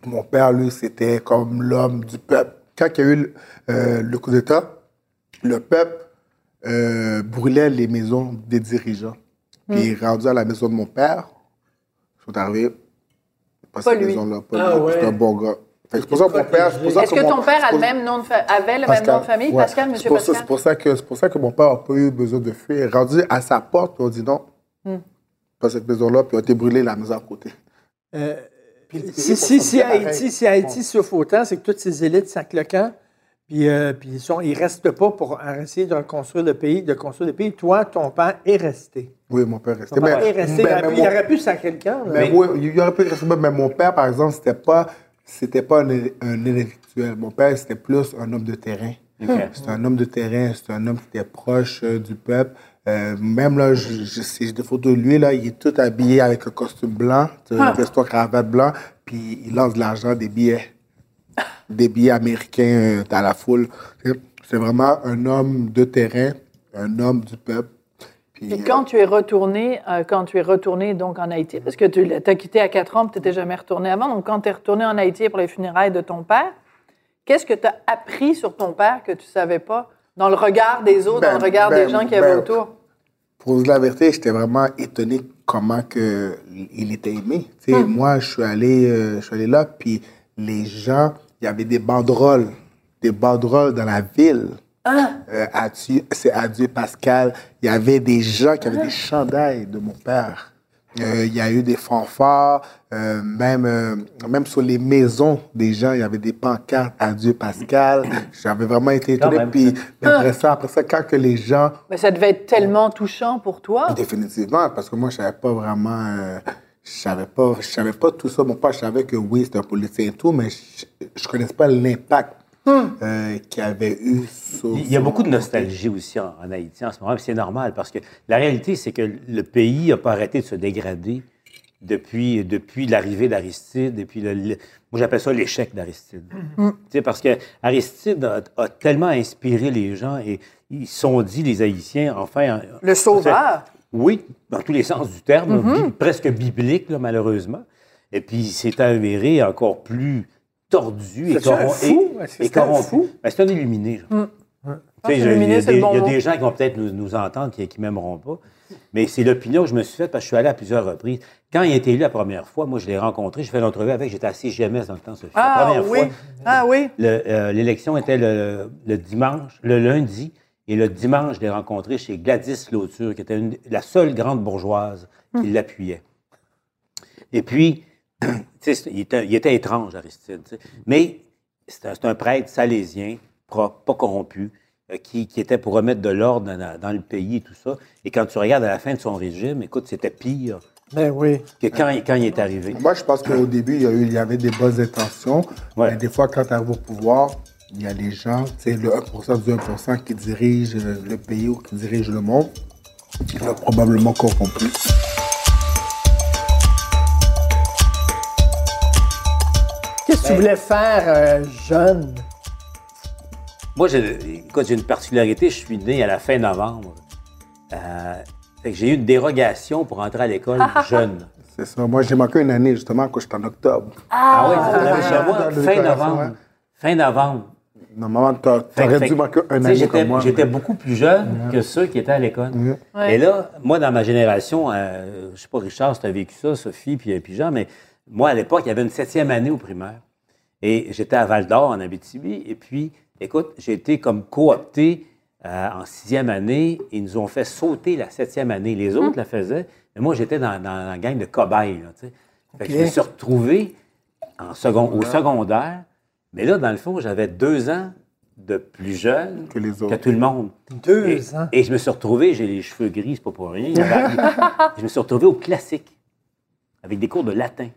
Mon 0.05 0.23
père, 0.23 0.51
lui, 0.51 0.69
c'était 0.71 1.19
comme 1.19 1.63
l'homme 1.63 2.05
du 2.05 2.17
peuple. 2.19 2.51
Quand 2.77 2.87
il 2.97 3.01
y 3.03 3.07
a 3.07 3.11
eu 3.11 3.15
le, 3.15 3.33
euh, 3.69 4.01
le 4.01 4.17
coup 4.19 4.29
d'État, 4.31 4.81
le 5.43 5.59
peuple 5.59 5.95
euh, 6.67 7.23
brûlait 7.23 7.69
les 7.69 7.87
maisons 7.87 8.33
des 8.47 8.59
dirigeants. 8.59 9.15
Puis, 9.69 9.95
rendu 9.95 10.27
à 10.27 10.33
la 10.33 10.45
maison 10.45 10.69
de 10.69 10.73
mon 10.73 10.85
père, 10.85 11.27
ils 12.19 12.25
sont 12.25 12.37
arrivés, 12.37 12.69
pas, 12.69 12.77
Pas 13.73 13.81
cette 13.81 13.99
lui. 13.99 14.05
maison-là, 14.07 14.41
pas 14.41 14.57
Ah 14.59 14.75
lui. 14.75 14.81
ouais. 14.83 14.93
C'est 14.99 15.05
un 15.07 15.11
bon 15.11 15.35
gars. 15.37 15.55
C'est 15.91 16.05
pour 16.07 16.17
ça 16.17 16.25
que 16.27 16.37
mon 16.37 16.43
père... 16.43 16.67
Est-ce 16.67 17.13
que 17.15 17.21
ton 17.21 17.41
père 17.41 17.63
a 17.63 17.67
c'est 17.69 17.71
le 17.71 17.71
pour- 17.71 17.79
même 17.79 18.03
nom 18.03 18.17
de 18.19 18.23
fa- 18.23 18.35
avait 18.47 18.79
le 18.79 18.87
même 18.87 19.05
nom 19.05 19.19
de 19.19 19.23
famille, 19.23 19.49
ouais. 19.51 19.63
Pascal, 19.63 19.89
Monsieur 19.89 20.09
Pascal? 20.11 20.35
C'est 20.35 20.45
pour, 20.45 20.59
ça 20.59 20.75
que- 20.75 20.95
c'est 20.95 21.05
pour 21.05 21.17
ça 21.17 21.29
que 21.29 21.37
mon 21.39 21.51
père 21.51 21.69
n'a 21.69 21.75
pas 21.77 21.93
eu 21.93 22.11
besoin 22.11 22.39
de 22.39 22.51
fuir. 22.51 22.91
Rendu 22.91 23.23
à 23.29 23.39
sa 23.41 23.61
porte, 23.61 23.95
on 23.99 24.09
dit 24.09 24.23
non. 24.23 24.41
Pas 25.65 25.71
cette 25.71 25.87
maison-là, 25.87 26.23
puis 26.23 26.35
on 26.35 26.39
a 26.39 26.43
été 26.43 26.53
brûlé 26.53 26.83
la 26.83 26.95
maison 26.95 27.15
à 27.15 27.19
côté. 27.19 27.51
Euh, 28.15 28.35
si, 29.13 29.35
si, 29.35 29.81
Haïti, 29.81 30.31
si 30.31 30.45
Haïti 30.45 30.83
souffre 30.83 31.13
autant, 31.15 31.43
c'est 31.43 31.57
que 31.57 31.63
toutes 31.63 31.79
ces 31.79 32.05
élites 32.05 32.29
sacent 32.29 32.53
le 32.53 32.63
camp, 32.63 32.93
puis, 33.47 33.67
euh, 33.67 33.93
puis 33.93 34.09
ils 34.09 34.35
ne 34.37 34.43
ils 34.43 34.53
restent 34.55 34.91
pas 34.91 35.09
pour 35.09 35.39
essayer 35.59 35.87
de 35.87 35.95
reconstruire 35.95 36.45
le 36.45 36.53
pays, 36.53 36.83
de 36.83 36.93
construire 36.93 37.29
le 37.29 37.33
pays. 37.33 37.51
Toi, 37.51 37.83
ton 37.85 38.11
père 38.11 38.37
est 38.45 38.57
resté. 38.57 39.11
Oui, 39.31 39.43
mon 39.43 39.57
père 39.57 39.75
est 39.77 39.81
resté. 39.81 39.95
Ton 39.95 40.01
père 40.03 40.19
est 40.23 40.31
resté. 40.31 40.63
mais- 40.63 40.69
il, 40.69 40.73
aurait 40.73 40.81
mais 40.83 40.87
pu, 40.89 41.01
il 41.01 41.07
aurait 41.07 41.27
pu 41.27 41.37
sacrer 41.39 41.71
le 41.71 41.79
camp. 41.79 42.05
là. 42.05 42.11
Mais 42.13 42.31
oui, 42.31 42.47
il 42.61 42.79
aurait 42.79 42.93
pu 42.93 43.01
rester, 43.01 43.25
mais 43.25 43.49
mon 43.49 43.69
père, 43.69 43.95
par 43.95 44.05
exemple, 44.05 44.33
c'était 44.35 44.53
pas, 44.53 44.85
c'était 45.23 45.63
pas 45.63 45.81
un, 45.81 45.89
un 46.21 46.41
intellectuel. 46.45 47.15
Mon 47.17 47.31
père, 47.31 47.57
c'était 47.57 47.73
plus 47.73 48.15
un 48.19 48.31
homme 48.31 48.43
de 48.43 48.53
terrain. 48.53 48.93
OK. 49.19 49.29
C'était 49.53 49.69
un 49.71 49.83
homme 49.83 49.95
de 49.95 50.05
terrain, 50.05 50.53
c'était 50.53 50.73
un 50.73 50.85
homme 50.85 50.97
qui 50.99 51.17
était 51.17 51.27
proche 51.27 51.81
euh, 51.83 51.97
du 51.97 52.13
peuple. 52.13 52.55
Euh, 52.87 53.15
même 53.19 53.57
là, 53.57 53.73
je, 53.73 54.03
je, 54.03 54.21
j'ai 54.39 54.51
des 54.51 54.61
photos 54.63 54.93
de 54.95 54.99
lui, 55.01 55.17
là, 55.17 55.33
il 55.33 55.47
est 55.47 55.59
tout 55.59 55.73
habillé 55.77 56.21
avec 56.21 56.45
un 56.47 56.51
costume 56.51 56.91
blanc, 56.91 57.27
Ah. 57.59 57.73
veston 57.75 58.03
cravate 58.03 58.49
blanc, 58.49 58.73
puis 59.05 59.41
il 59.47 59.55
lance 59.55 59.73
de 59.73 59.79
l'argent, 59.79 60.13
des 60.13 60.29
billets, 60.29 60.71
des 61.69 61.89
billets 61.89 62.11
américains 62.11 62.63
euh, 62.99 63.03
dans 63.09 63.21
la 63.21 63.33
foule. 63.33 63.67
C'est- 64.03 64.57
vraiment 64.57 64.99
un 65.03 65.25
homme 65.25 65.71
de 65.71 65.83
terrain, 65.83 66.33
un 66.75 66.99
homme 66.99 67.21
du 67.21 67.35
peuple. 67.35 67.69
Puis, 68.33 68.53
Et 68.53 68.59
quand 68.61 68.83
tu 68.83 68.97
es 68.97 69.05
retourné, 69.05 69.81
euh, 69.89 70.03
quand 70.03 70.25
tu 70.25 70.37
es 70.37 70.41
retourné 70.41 70.93
donc 70.93 71.17
en 71.17 71.31
Haïti, 71.31 71.59
parce 71.61 71.75
que 71.75 71.85
tu 71.85 72.13
as 72.13 72.35
quitté 72.35 72.59
à 72.61 72.67
4 72.69 72.95
ans, 72.97 73.07
tu 73.07 73.17
n'étais 73.17 73.33
jamais 73.33 73.55
retourné 73.55 73.89
avant, 73.89 74.07
donc 74.13 74.25
quand 74.27 74.41
tu 74.41 74.49
es 74.49 74.51
retourné 74.51 74.85
en 74.85 74.97
Haïti 74.97 75.27
pour 75.29 75.39
les 75.39 75.47
funérailles 75.47 75.91
de 75.91 76.01
ton 76.01 76.21
père, 76.23 76.51
qu'est-ce 77.25 77.45
que 77.45 77.53
tu 77.55 77.65
as 77.65 77.75
appris 77.87 78.35
sur 78.35 78.55
ton 78.55 78.71
père 78.73 79.01
que 79.03 79.13
tu 79.13 79.25
savais 79.25 79.59
pas 79.59 79.89
dans 80.17 80.29
le 80.29 80.35
regard 80.35 80.83
des 80.83 81.07
autres, 81.07 81.21
Ben, 81.21 81.33
dans 81.33 81.39
le 81.39 81.43
regard 81.43 81.69
ben, 81.69 81.85
des 81.85 81.91
gens 81.91 82.05
qui 82.05 82.15
avaient 82.15 82.33
ben, 82.33 82.39
autour? 82.39 82.75
Pour 83.37 83.55
vous 83.55 83.63
dire 83.63 83.73
la 83.73 83.79
vérité, 83.79 84.11
j'étais 84.11 84.31
vraiment 84.31 84.67
étonné 84.77 85.21
comment 85.45 85.81
que 85.83 86.37
il 86.73 86.91
était 86.91 87.13
aimé. 87.13 87.47
Sais, 87.59 87.83
Moi, 87.83 88.19
je 88.19 88.31
suis 88.31 88.43
allé, 88.43 88.89
euh, 88.89 89.21
je 89.21 89.25
suis 89.25 89.35
allé 89.35 89.47
là, 89.47 89.65
puis 89.65 90.01
les 90.37 90.65
gens, 90.65 91.13
il 91.41 91.45
y 91.45 91.47
avait 91.47 91.65
des 91.65 91.79
banderoles, 91.79 92.49
des 93.01 93.11
banderoles 93.11 93.73
dans 93.73 93.85
la 93.85 94.01
ville. 94.01 94.49
Euh, 94.87 95.47
adieu, 95.53 96.03
c'est 96.11 96.31
adieu 96.31 96.67
Pascal. 96.67 97.33
Il 97.61 97.65
y 97.65 97.69
avait 97.69 97.99
des 97.99 98.21
gens 98.21 98.55
qui 98.55 98.67
avaient 98.67 98.83
des 98.83 98.89
chandails 98.89 99.65
de 99.65 99.79
mon 99.79 99.93
père. 99.93 100.53
Euh, 101.01 101.25
il 101.25 101.33
y 101.33 101.41
a 101.41 101.51
eu 101.51 101.61
des 101.61 101.75
fanfares, 101.75 102.61
euh, 102.93 103.21
même, 103.21 103.65
euh, 103.65 103.95
même 104.29 104.45
sur 104.45 104.61
les 104.61 104.77
maisons 104.77 105.39
des 105.53 105.73
gens, 105.73 105.91
il 105.93 105.99
y 105.99 106.03
avait 106.03 106.17
des 106.17 106.31
pancartes 106.33 106.93
Adieu 106.99 107.33
Pascal. 107.33 108.03
J'avais 108.41 108.65
vraiment 108.65 108.91
été 108.91 109.13
étonné. 109.13 109.45
Puis 109.51 109.73
après 110.01 110.33
ça, 110.33 110.53
après 110.53 110.67
ça, 110.69 110.83
quand 110.83 111.03
que 111.05 111.15
les 111.15 111.35
gens 111.37 111.71
Mais 111.89 111.97
ça 111.97 112.11
devait 112.11 112.29
être 112.29 112.45
tellement 112.45 112.89
touchant 112.89 113.39
pour 113.39 113.61
toi. 113.61 113.91
Définitivement, 113.93 114.69
parce 114.69 114.89
que 114.89 114.95
moi, 114.95 115.09
je 115.09 115.17
savais 115.17 115.33
pas 115.37 115.51
vraiment. 115.51 116.05
euh, 116.17 116.39
je 116.83 116.91
savais 116.91 117.25
pas, 117.25 117.55
je 117.59 117.65
savais 117.67 117.93
pas 117.93 118.11
tout 118.11 118.29
ça. 118.29 118.43
Mon 118.43 118.55
père, 118.55 118.71
je 118.71 118.79
savais 118.79 119.03
que 119.05 119.15
oui, 119.15 119.43
c'était 119.43 119.57
un 119.57 119.63
politicien 119.63 120.09
et 120.09 120.11
tout, 120.11 120.31
mais 120.31 120.49
je, 120.49 120.85
je 121.15 121.27
connaissais 121.27 121.53
pas 121.53 121.67
l'impact 121.67 122.33
euh, 122.67 123.37
qu'il 123.49 123.63
avait 123.63 123.97
eu 124.01 124.23
sur. 124.27 124.77
Il 124.77 124.91
y 124.91 124.95
a 124.97 124.99
beaucoup 124.99 125.23
de 125.23 125.29
nostalgie 125.29 125.89
aussi 125.89 126.19
en, 126.19 126.33
en 126.43 126.51
Haïti 126.51 126.83
en 126.85 126.91
ce 126.91 126.99
moment, 126.99 127.15
c'est 127.17 127.33
normal 127.33 127.73
parce 127.75 127.91
que 127.91 127.99
la 128.27 128.37
réalité, 128.37 128.75
c'est 128.75 128.91
que 128.91 129.09
le 129.27 129.43
pays 129.43 129.89
n'a 129.89 129.97
pas 129.97 130.11
arrêté 130.13 130.41
de 130.41 130.45
se 130.45 130.55
dégrader 130.55 131.21
depuis, 131.81 132.43
depuis 132.43 132.87
l'arrivée 132.87 133.27
d'Aristide, 133.27 133.95
depuis 133.95 134.21
le, 134.21 134.33
le- 134.33 134.57
moi 134.91 134.99
j'appelle 134.99 135.19
ça 135.19 135.31
l'échec 135.33 135.75
d'Aristide. 135.75 136.23
Tu 136.57 136.63
sais, 136.89 137.01
Parce 137.01 137.21
que 137.21 137.37
Aristide 137.61 138.23
a, 138.23 138.41
a 138.57 138.67
tellement 138.69 139.07
inspiré 139.07 139.69
les 139.71 139.95
gens 139.95 140.17
et 140.17 140.39
ils 140.71 140.87
se 140.87 140.99
sont 141.01 141.21
dit, 141.21 141.43
les 141.43 141.61
Haïtiens, 141.61 142.15
enfin. 142.17 142.61
Le 142.81 142.95
sauveur. 142.95 143.65
Oui, 143.93 144.21
dans 144.49 144.61
tous 144.61 144.71
les 144.73 144.83
sens 144.83 145.11
du 145.11 145.21
terme, 145.21 145.61
bi- 145.73 145.91
presque 145.91 146.27
biblique, 146.29 146.89
là, 146.89 146.97
malheureusement. 146.97 147.63
Et 148.11 148.19
puis, 148.21 148.37
il 148.37 148.51
s'est 148.51 148.81
avéré 148.81 149.43
encore 149.43 149.83
plus 149.83 150.27
tordu 150.69 151.31
et, 151.31 151.35
corrom- 151.39 151.69
fou? 151.69 152.11
et- 152.39 152.45
et 152.45 152.49
corrompu. 152.49 152.97
Ben, 153.23 153.29
c'est 153.29 153.41
un 153.43 153.47
illuminé. 153.47 154.01
genre. 154.09 154.27
sais, 155.05 155.15
je- 155.17 155.29
il 155.29 155.49
y, 155.49 155.53
a 155.55 155.61
des- 155.61 155.71
le 155.73 155.81
bon 155.81 155.91
il 155.91 155.95
y 155.95 155.97
a 155.97 156.01
mot. 156.01 156.07
des 156.07 156.19
gens 156.21 156.31
qui 156.33 156.39
vont 156.39 156.51
peut-être 156.51 156.77
nous, 156.77 156.91
nous 156.91 157.13
entendre 157.15 157.51
qui 157.51 157.61
ne 157.61 157.81
m'aimeront 157.81 158.17
pas. 158.17 158.39
Mais 158.93 159.05
c'est 159.05 159.23
l'opinion 159.23 159.61
que 159.63 159.69
je 159.69 159.75
me 159.75 159.83
suis 159.83 159.95
faite 159.97 160.09
parce 160.11 160.23
que 160.23 160.25
je 160.25 160.27
suis 160.29 160.37
allé 160.37 160.47
à 160.49 160.55
plusieurs 160.55 160.83
reprises. 160.85 161.19
Quand 161.53 161.61
il 161.61 161.71
a 161.71 161.75
été 161.75 161.91
élu 161.91 161.99
la 161.99 162.09
première 162.09 162.47
fois, 162.47 162.65
moi, 162.65 162.79
je 162.79 162.87
l'ai 162.87 162.97
rencontré, 162.97 163.43
j'ai 163.43 163.51
fait 163.51 163.59
l'entrevue 163.59 163.91
avec, 163.91 164.09
j'étais 164.09 164.25
assis 164.25 164.49
GMS 164.49 164.87
dans 164.87 164.95
le 164.95 164.99
temps, 164.99 165.13
Sophie. 165.13 165.33
la 165.35 165.43
Ah 165.53 165.65
première 165.65 165.87
oui. 165.87 165.99
fois, 165.99 166.07
Ah 166.45 166.65
oui. 166.65 166.89
euh, 166.99 167.51
l'élection 167.51 167.95
était 167.95 168.17
le, 168.17 168.71
le 168.87 168.97
dimanche, 168.97 169.59
le 169.61 169.77
lundi, 169.79 170.33
et 170.67 170.75
le 170.75 170.89
dimanche, 170.89 171.35
je 171.35 171.41
l'ai 171.41 171.49
rencontré 171.51 171.99
chez 171.99 172.17
Gladys 172.17 172.65
Lauture, 172.71 173.13
qui 173.13 173.21
était 173.21 173.37
une- 173.37 173.55
la 173.69 173.83
seule 173.83 174.15
grande 174.15 174.43
bourgeoise 174.43 175.07
qui 175.39 175.51
l'appuyait. 175.51 176.01
Et 177.33 177.43
puis, 177.43 177.83
il 178.67 178.99
était, 178.99 179.25
il 179.25 179.35
était 179.35 179.53
étrange, 179.55 179.95
Aristide. 179.95 180.41
Mais 180.85 181.21
c'est 181.67 182.05
un, 182.05 182.15
prêtre 182.15 182.49
salésien, 182.49 183.17
propre, 183.47 183.81
pas 183.85 183.93
corrompu, 183.95 184.51
euh, 184.91 184.97
qui, 184.97 185.27
qui 185.27 185.39
était 185.41 185.57
pour 185.57 185.73
remettre 185.73 186.01
de 186.01 186.09
l'ordre 186.09 186.47
dans, 186.47 186.57
la- 186.57 186.77
dans 186.77 186.91
le 186.91 187.01
pays 187.01 187.37
et 187.37 187.41
tout 187.41 187.53
ça. 187.55 187.77
Et 188.03 188.11
quand 188.11 188.25
tu 188.25 188.37
regardes 188.37 188.63
à 188.63 188.67
la 188.69 188.79
fin 188.79 188.93
de 188.93 188.99
son 188.99 189.15
régime, 189.15 189.63
écoute, 189.63 189.87
c'était 189.87 190.09
pire 190.11 190.59
Ben 190.93 191.09
oui. 191.11 191.41
que 191.61 191.67
quand, 191.67 191.89
il- 191.89 192.03
quand 192.03 192.15
il 192.15 192.25
est 192.25 192.39
arrivé. 192.39 192.75
Moi, 192.79 192.93
je 192.93 193.03
pense 193.03 193.21
qu'au 193.23 193.45
début, 193.45 193.75
il 193.75 193.81
y, 193.81 193.87
a 193.87 193.91
eu- 193.91 194.03
il 194.03 194.13
y 194.13 194.17
avait 194.17 194.37
des 194.37 194.51
bonnes 194.51 194.79
intentions. 194.79 195.41
Ouais. 195.75 195.91
Mais 195.91 195.97
des 195.97 196.09
fois, 196.09 196.27
quand 196.27 196.45
tu 196.45 196.53
arrives 196.53 196.69
au 196.71 196.75
pouvoir, 196.75 197.31
il 197.71 197.81
y 197.81 197.87
a 197.87 197.93
des 197.93 198.11
gens, 198.11 198.45
c'est 198.59 198.77
le 198.77 198.91
1% 198.93 199.37
du 199.43 199.51
1% 199.51 199.97
qui 200.03 200.13
dirige 200.13 200.75
le 200.75 201.17
pays 201.17 201.47
ou 201.47 201.55
qui 201.57 201.75
dirige 201.75 202.09
le 202.09 202.21
monde, 202.21 202.49
qui 203.27 203.37
sont 203.39 203.55
probablement 203.55 204.13
corrompus. 204.13 204.71
Tu 210.25 210.33
voulais 210.33 210.55
faire 210.55 211.03
euh, 211.07 211.43
jeune? 211.67 212.15
Moi, 213.75 213.87
j'ai, 213.87 214.39
écoute, 214.47 214.67
j'ai 214.67 214.73
une 214.73 214.83
particularité, 214.83 215.49
je 215.49 215.55
suis 215.55 215.77
né 215.77 216.01
à 216.03 216.07
la 216.07 216.19
fin 216.19 216.37
novembre. 216.37 216.95
Euh, 217.73 218.13
fait 218.63 218.71
que 218.71 218.77
j'ai 218.77 218.91
eu 218.91 218.93
une 218.95 219.05
dérogation 219.05 219.85
pour 219.85 219.99
entrer 219.99 220.23
à 220.23 220.27
l'école 220.27 220.59
jeune. 220.89 221.27
C'est 221.55 221.65
ça. 221.65 221.85
Moi, 221.85 222.01
j'ai 222.01 222.15
manqué 222.15 222.41
une 222.41 222.51
année, 222.51 222.75
justement, 222.75 223.07
quand 223.07 223.19
j'étais 223.19 223.35
en 223.35 223.43
octobre. 223.43 223.91
Ah, 224.09 224.47
oui, 224.49 224.55
ah, 224.57 225.01
chez 225.01 225.25
moi, 225.25 225.63
fin 225.63 225.81
novembre. 225.81 226.19
ouais. 226.19 226.31
Fin 226.73 226.95
novembre. 226.95 227.45
Normalement, 227.95 228.33
t'aurais 228.33 228.99
dû 228.99 229.09
que, 229.09 229.13
manquer 229.13 229.39
un 229.49 229.63
année 229.63 229.87
comme 229.87 230.07
moi. 230.07 230.19
j'étais 230.19 230.43
beaucoup 230.43 230.73
plus 230.73 230.95
jeune 230.95 231.49
que 231.49 231.61
ceux 231.61 231.85
qui 231.85 231.97
étaient 231.97 232.11
à 232.11 232.19
l'école. 232.19 232.51
Ouais. 232.93 233.15
Et 233.15 233.17
là, 233.17 233.51
moi, 233.63 233.79
dans 233.79 233.91
ma 233.91 234.03
génération, 234.03 234.69
euh, 234.69 235.31
je 235.33 235.41
sais 235.41 235.47
pas, 235.47 235.59
Richard, 235.59 235.95
si 235.95 236.01
tu 236.01 236.07
as 236.07 236.11
vécu 236.11 236.33
ça, 236.33 236.55
Sophie, 236.55 236.97
puis, 236.97 237.17
puis 237.21 237.35
Jean, 237.35 237.51
mais 237.51 237.67
moi, 238.09 238.29
à 238.29 238.33
l'époque, 238.33 238.63
il 238.65 238.67
y 238.67 238.71
avait 238.71 238.81
une 238.81 238.89
septième 238.89 239.31
année 239.31 239.49
au 239.49 239.57
primaire. 239.57 240.01
Et 240.67 240.87
j'étais 240.89 241.15
à 241.15 241.25
Val 241.27 241.45
d'Or, 241.45 241.69
en 241.69 241.79
Abitibi. 241.79 242.41
Et 242.47 242.55
puis, 242.55 242.91
écoute, 243.19 243.53
j'ai 243.59 243.73
été 243.73 243.99
comme 243.99 244.23
coopté 244.23 245.05
euh, 245.45 245.69
en 245.69 245.85
sixième 245.85 246.27
année. 246.29 246.81
Ils 246.91 247.03
nous 247.03 247.17
ont 247.17 247.27
fait 247.27 247.43
sauter 247.45 247.95
la 247.95 248.09
septième 248.09 248.49
année. 248.49 248.73
Les 248.73 248.95
autres 248.95 249.15
la 249.15 249.25
faisaient. 249.25 249.67
Mais 249.95 250.01
moi, 250.01 250.15
j'étais 250.15 250.39
dans, 250.39 250.59
dans 250.59 250.87
la 250.89 250.97
gang 250.97 251.19
de 251.19 251.25
cobayes. 251.25 251.81
Là, 251.83 252.09
fait 252.57 252.65
que 252.65 252.73
je 252.73 252.79
me 252.79 252.85
suis 252.87 252.99
retrouvé 253.01 253.75
en 254.39 254.55
second, 254.55 254.89
au 254.91 255.03
secondaire. 255.03 255.83
Mais 256.33 256.45
là, 256.45 256.57
dans 256.57 256.71
le 256.71 256.77
fond, 256.77 256.99
j'avais 256.99 257.27
deux 257.27 257.69
ans 257.69 257.91
de 258.37 258.57
plus 258.57 258.95
jeune 258.95 259.47
Que 259.47 259.59
les 259.59 259.83
autres. 259.83 259.95
tout 259.97 260.11
le 260.11 260.17
monde. 260.17 260.49
Deux 260.83 261.07
Et, 261.07 261.35
ans? 261.35 261.47
et 261.51 261.63
je 261.63 261.71
me 261.71 261.77
suis 261.77 261.91
retrouvé, 261.91 262.33
j'ai 262.33 262.47
les 262.47 262.61
cheveux 262.63 262.89
gris, 262.89 263.15
c'est 263.17 263.23
pas 263.23 263.31
pour 263.31 263.51
rien. 263.51 263.71
je 264.77 264.83
me 264.83 264.87
suis 264.89 264.99
retrouvé 264.99 265.25
au 265.27 265.33
classique, 265.33 265.94
avec 266.85 266.99
des 266.99 267.07
cours 267.07 267.23
de 267.23 267.31
latin. 267.33 267.67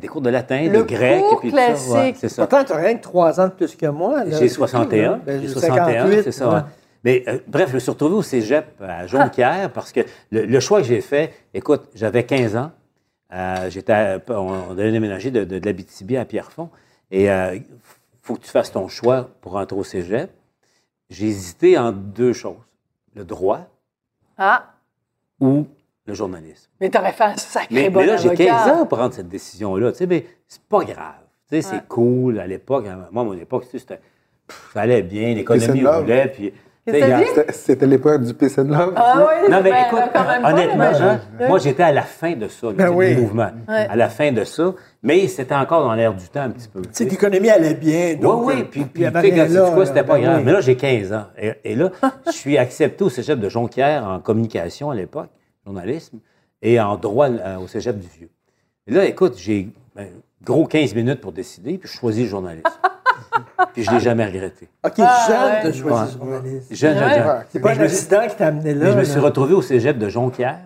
Des 0.00 0.08
cours 0.08 0.20
de 0.22 0.30
latin, 0.30 0.62
Le 0.68 0.78
de 0.78 0.82
grec. 0.82 1.20
cours 1.20 1.40
puis 1.40 1.50
tout 1.50 1.56
ça. 1.56 1.66
classique. 1.66 1.92
Ouais, 1.94 2.14
c'est 2.16 2.28
ça. 2.28 2.46
Pourtant, 2.46 2.64
tu 2.64 2.72
as 2.72 2.76
rien 2.76 2.94
que 2.96 3.02
trois 3.02 3.40
ans 3.40 3.46
de 3.48 3.52
plus 3.52 3.74
que 3.76 3.86
moi. 3.86 4.24
J'ai 4.26 4.32
C'est 4.32 4.48
61. 4.48 4.86
tout, 4.88 4.96
là. 4.96 5.20
Ben, 5.26 5.40
j'ai 5.40 5.46
j'ai 5.48 5.52
61, 5.52 5.84
58, 5.84 6.22
c'est 6.22 6.32
ça. 6.32 6.48
ouais. 6.54 6.60
Mais 7.04 7.24
euh, 7.28 7.38
bref, 7.46 7.68
je 7.70 7.74
me 7.74 7.78
suis 7.80 7.90
retrouvé 7.90 8.14
au 8.16 8.22
cégep 8.22 8.66
à 8.82 9.06
Jonquière 9.06 9.70
parce 9.72 9.92
que 9.92 10.00
le, 10.30 10.44
le 10.46 10.60
choix 10.60 10.80
que 10.80 10.86
j'ai 10.86 11.00
fait, 11.00 11.32
écoute, 11.54 11.82
j'avais 11.94 12.24
15 12.24 12.56
ans. 12.56 12.70
Euh, 13.32 13.68
j'étais 13.70 14.18
on, 14.30 14.32
on 14.70 14.74
devait 14.74 14.90
déménager 14.92 15.30
de, 15.30 15.44
de, 15.44 15.58
de 15.58 15.66
l'Abitibi 15.66 16.16
à 16.16 16.24
Pierrefonds. 16.24 16.70
Et 17.10 17.24
il 17.26 17.62
faut 18.22 18.34
que 18.34 18.40
tu 18.42 18.50
fasses 18.50 18.72
ton 18.72 18.88
choix 18.88 19.28
pour 19.40 19.56
entrer 19.56 19.76
au 19.78 19.84
cégep. 19.84 20.30
J'ai 21.10 21.26
hésité 21.26 21.78
entre 21.78 21.98
deux 21.98 22.32
choses. 22.32 22.56
Le 23.14 23.24
droit 23.24 23.60
Ah, 24.36 24.66
ou 25.40 25.66
le 26.08 26.14
journalisme. 26.14 26.68
mais 26.80 26.88
t'aurais 26.88 27.12
fait 27.12 27.24
un 27.24 27.36
sacré 27.36 27.68
Mais, 27.70 27.90
bon 27.90 28.00
mais 28.00 28.06
là, 28.06 28.16
j'ai 28.16 28.28
avocat. 28.30 28.44
15 28.46 28.68
ans 28.68 28.86
pour 28.86 28.98
prendre 28.98 29.14
cette 29.14 29.28
décision-là. 29.28 29.92
Tu 29.92 29.98
sais, 29.98 30.06
mais 30.06 30.24
c'est 30.48 30.62
pas 30.62 30.82
grave. 30.82 30.94
Tu 31.50 31.60
sais, 31.62 31.68
Ouais. 31.68 31.74
c'est 31.80 31.86
cool. 31.88 32.40
À 32.40 32.46
l'époque, 32.46 32.84
moi, 33.12 33.22
à 33.22 33.24
mon 33.26 33.34
époque, 33.34 33.64
tu 33.66 33.72
sais, 33.72 33.78
c'était. 33.78 34.00
pff, 34.48 34.70
Ça 34.74 34.80
allait 34.80 35.02
bien, 35.02 35.34
l'économie 35.34 35.86
roulait. 35.86 36.28
Puis? 36.34 36.52
C'était- 37.52 37.86
l'époque 37.86 38.22
du 38.22 38.32
Peace 38.32 38.58
and 38.58 38.64
Love. 38.68 38.94
Ah 38.96 39.16
oui, 39.44 39.50
Non, 39.50 39.60
mais 39.62 39.70
ben, 39.70 39.84
écoute, 39.86 40.00
quand 40.14 40.24
même 40.26 40.40
pas, 40.42 40.52
honnêtement, 40.54 40.94
Jean, 40.94 41.18
moi, 41.46 41.58
j'étais 41.58 41.82
à 41.82 41.92
la 41.92 42.00
fin 42.02 42.32
de 42.34 42.48
ça, 42.48 42.68
là, 42.68 42.72
Ben 42.72 42.88
oui. 42.88 43.14
mouvement. 43.14 43.50
Ouais. 43.68 43.86
À 43.90 43.94
la 43.94 44.08
fin 44.08 44.32
de 44.32 44.42
ça. 44.44 44.72
Mais 45.02 45.28
c'était 45.28 45.54
encore 45.54 45.84
dans 45.84 45.92
l'air 45.94 46.14
du 46.14 46.26
temps 46.28 46.40
un 46.40 46.48
petit 46.50 46.66
peu. 46.68 46.80
tu 46.80 46.88
sais, 46.92 47.04
l'économie 47.04 47.50
allait 47.50 47.74
bien. 47.74 48.12
Oui, 48.12 48.16
Donc, 48.16 48.46
oui, 48.46 48.54
euh, 48.60 48.64
puis, 48.70 48.86
tu 48.94 49.02
sais, 49.04 49.72
quoi, 49.74 49.84
c'était 49.84 50.02
pas 50.02 50.14
Ben 50.14 50.22
grave. 50.22 50.36
oui. 50.38 50.42
Mais 50.46 50.52
là, 50.52 50.60
j'ai 50.62 50.76
15 50.76 51.12
ans. 51.12 51.24
Et, 51.38 51.52
et 51.64 51.74
là, 51.74 51.90
je 52.26 52.32
suis 52.32 52.56
accepté 52.56 53.04
au 53.04 53.10
cégep 53.10 53.38
de 53.38 53.50
Jonquière 53.50 54.06
en 54.06 54.18
communication 54.20 54.90
à 54.90 54.94
l'époque, 54.94 55.28
journalisme, 55.72 56.18
et 56.62 56.80
en 56.80 56.96
droit 56.96 57.28
euh, 57.28 57.58
au 57.58 57.66
cégep 57.68 57.98
du 57.98 58.08
Vieux. 58.08 58.30
Et 58.86 58.92
là, 58.92 59.04
écoute, 59.04 59.34
j'ai 59.36 59.68
ben, 59.94 60.08
gros 60.42 60.66
15 60.66 60.94
minutes 60.94 61.20
pour 61.20 61.32
décider, 61.32 61.76
puis 61.78 61.88
je 61.88 61.94
choisis 61.96 62.22
le 62.24 62.28
journalisme. 62.28 62.64
puis 63.74 63.84
je 63.84 63.90
l'ai 63.90 64.00
jamais 64.00 64.24
regretté. 64.26 64.68
OK, 64.84 64.94
Ah, 64.98 65.26
jeune, 65.28 65.36
ouais. 65.52 65.60
tu 65.60 65.66
as 65.66 65.72
choisi 65.72 66.16
Ouais. 66.16 66.18
journaliste. 66.18 66.74
Jeune, 66.74 66.98
jeune, 66.98 67.26
Ouais. 67.26 67.34
C'est 67.50 67.60
pas 67.60 67.70
un 67.70 67.74
je 67.74 67.80
me 67.82 67.88
suis- 67.88 67.96
accident 67.98 68.26
qui 68.28 68.36
t'a 68.36 68.46
amené 68.46 68.74
là. 68.74 68.86
mais 68.86 68.92
je 68.92 68.98
me 68.98 69.04
suis 69.04 69.20
retrouvé 69.20 69.54
au 69.54 69.62
cégep 69.62 69.98
de 69.98 70.08
Jonquière 70.08 70.58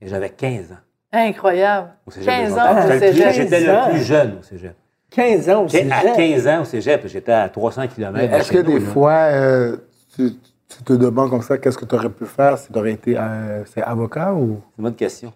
et 0.00 0.08
j'avais 0.08 0.30
15 0.30 0.72
ans. 0.72 0.76
Incroyable. 1.12 1.88
Au 2.06 2.10
cégep 2.10 2.26
de 2.26 2.30
15 2.30 2.48
Jonquière. 2.50 2.66
ans 2.66 2.70
au 2.86 2.92
J'étais 2.92 3.06
le 3.06 3.12
plus- 3.12 3.18
cégep. 3.22 3.32
J'étais 3.34 3.64
15 3.64 3.68
ans. 3.76 3.86
le 3.86 3.92
plus 3.94 4.04
jeune 4.04 4.36
au 4.38 4.42
cégep. 4.42 4.74
15 5.10 5.50
ans 5.50 5.64
au 5.64 5.68
cégep. 5.68 5.92
À 5.92 6.16
15 6.16 6.46
ans 6.46 6.60
au 6.60 6.64
cégep, 6.64 7.06
j'étais 7.06 7.32
à 7.32 7.48
300 7.48 7.88
km. 7.88 8.32
Est-ce 8.34 8.52
que 8.52 8.58
des 8.58 8.80
fois, 8.80 9.12
euh, 9.32 9.76
tu, 10.14 10.30
tu 10.76 10.82
te 10.84 10.92
demandes 10.92 11.30
comme 11.30 11.42
ça, 11.42 11.58
qu'est-ce 11.58 11.76
que 11.78 11.84
tu 11.84 11.94
aurais 11.94 12.08
pu 12.10 12.24
faire 12.26 12.56
si 12.58 12.72
tu 12.72 12.78
aurais 12.78 12.92
été 12.92 13.14
euh, 13.18 13.62
avocat 13.82 14.32
ou? 14.34 14.60
C'est 14.70 14.78
une 14.78 14.84
bonne 14.84 14.94
question. 14.94 15.32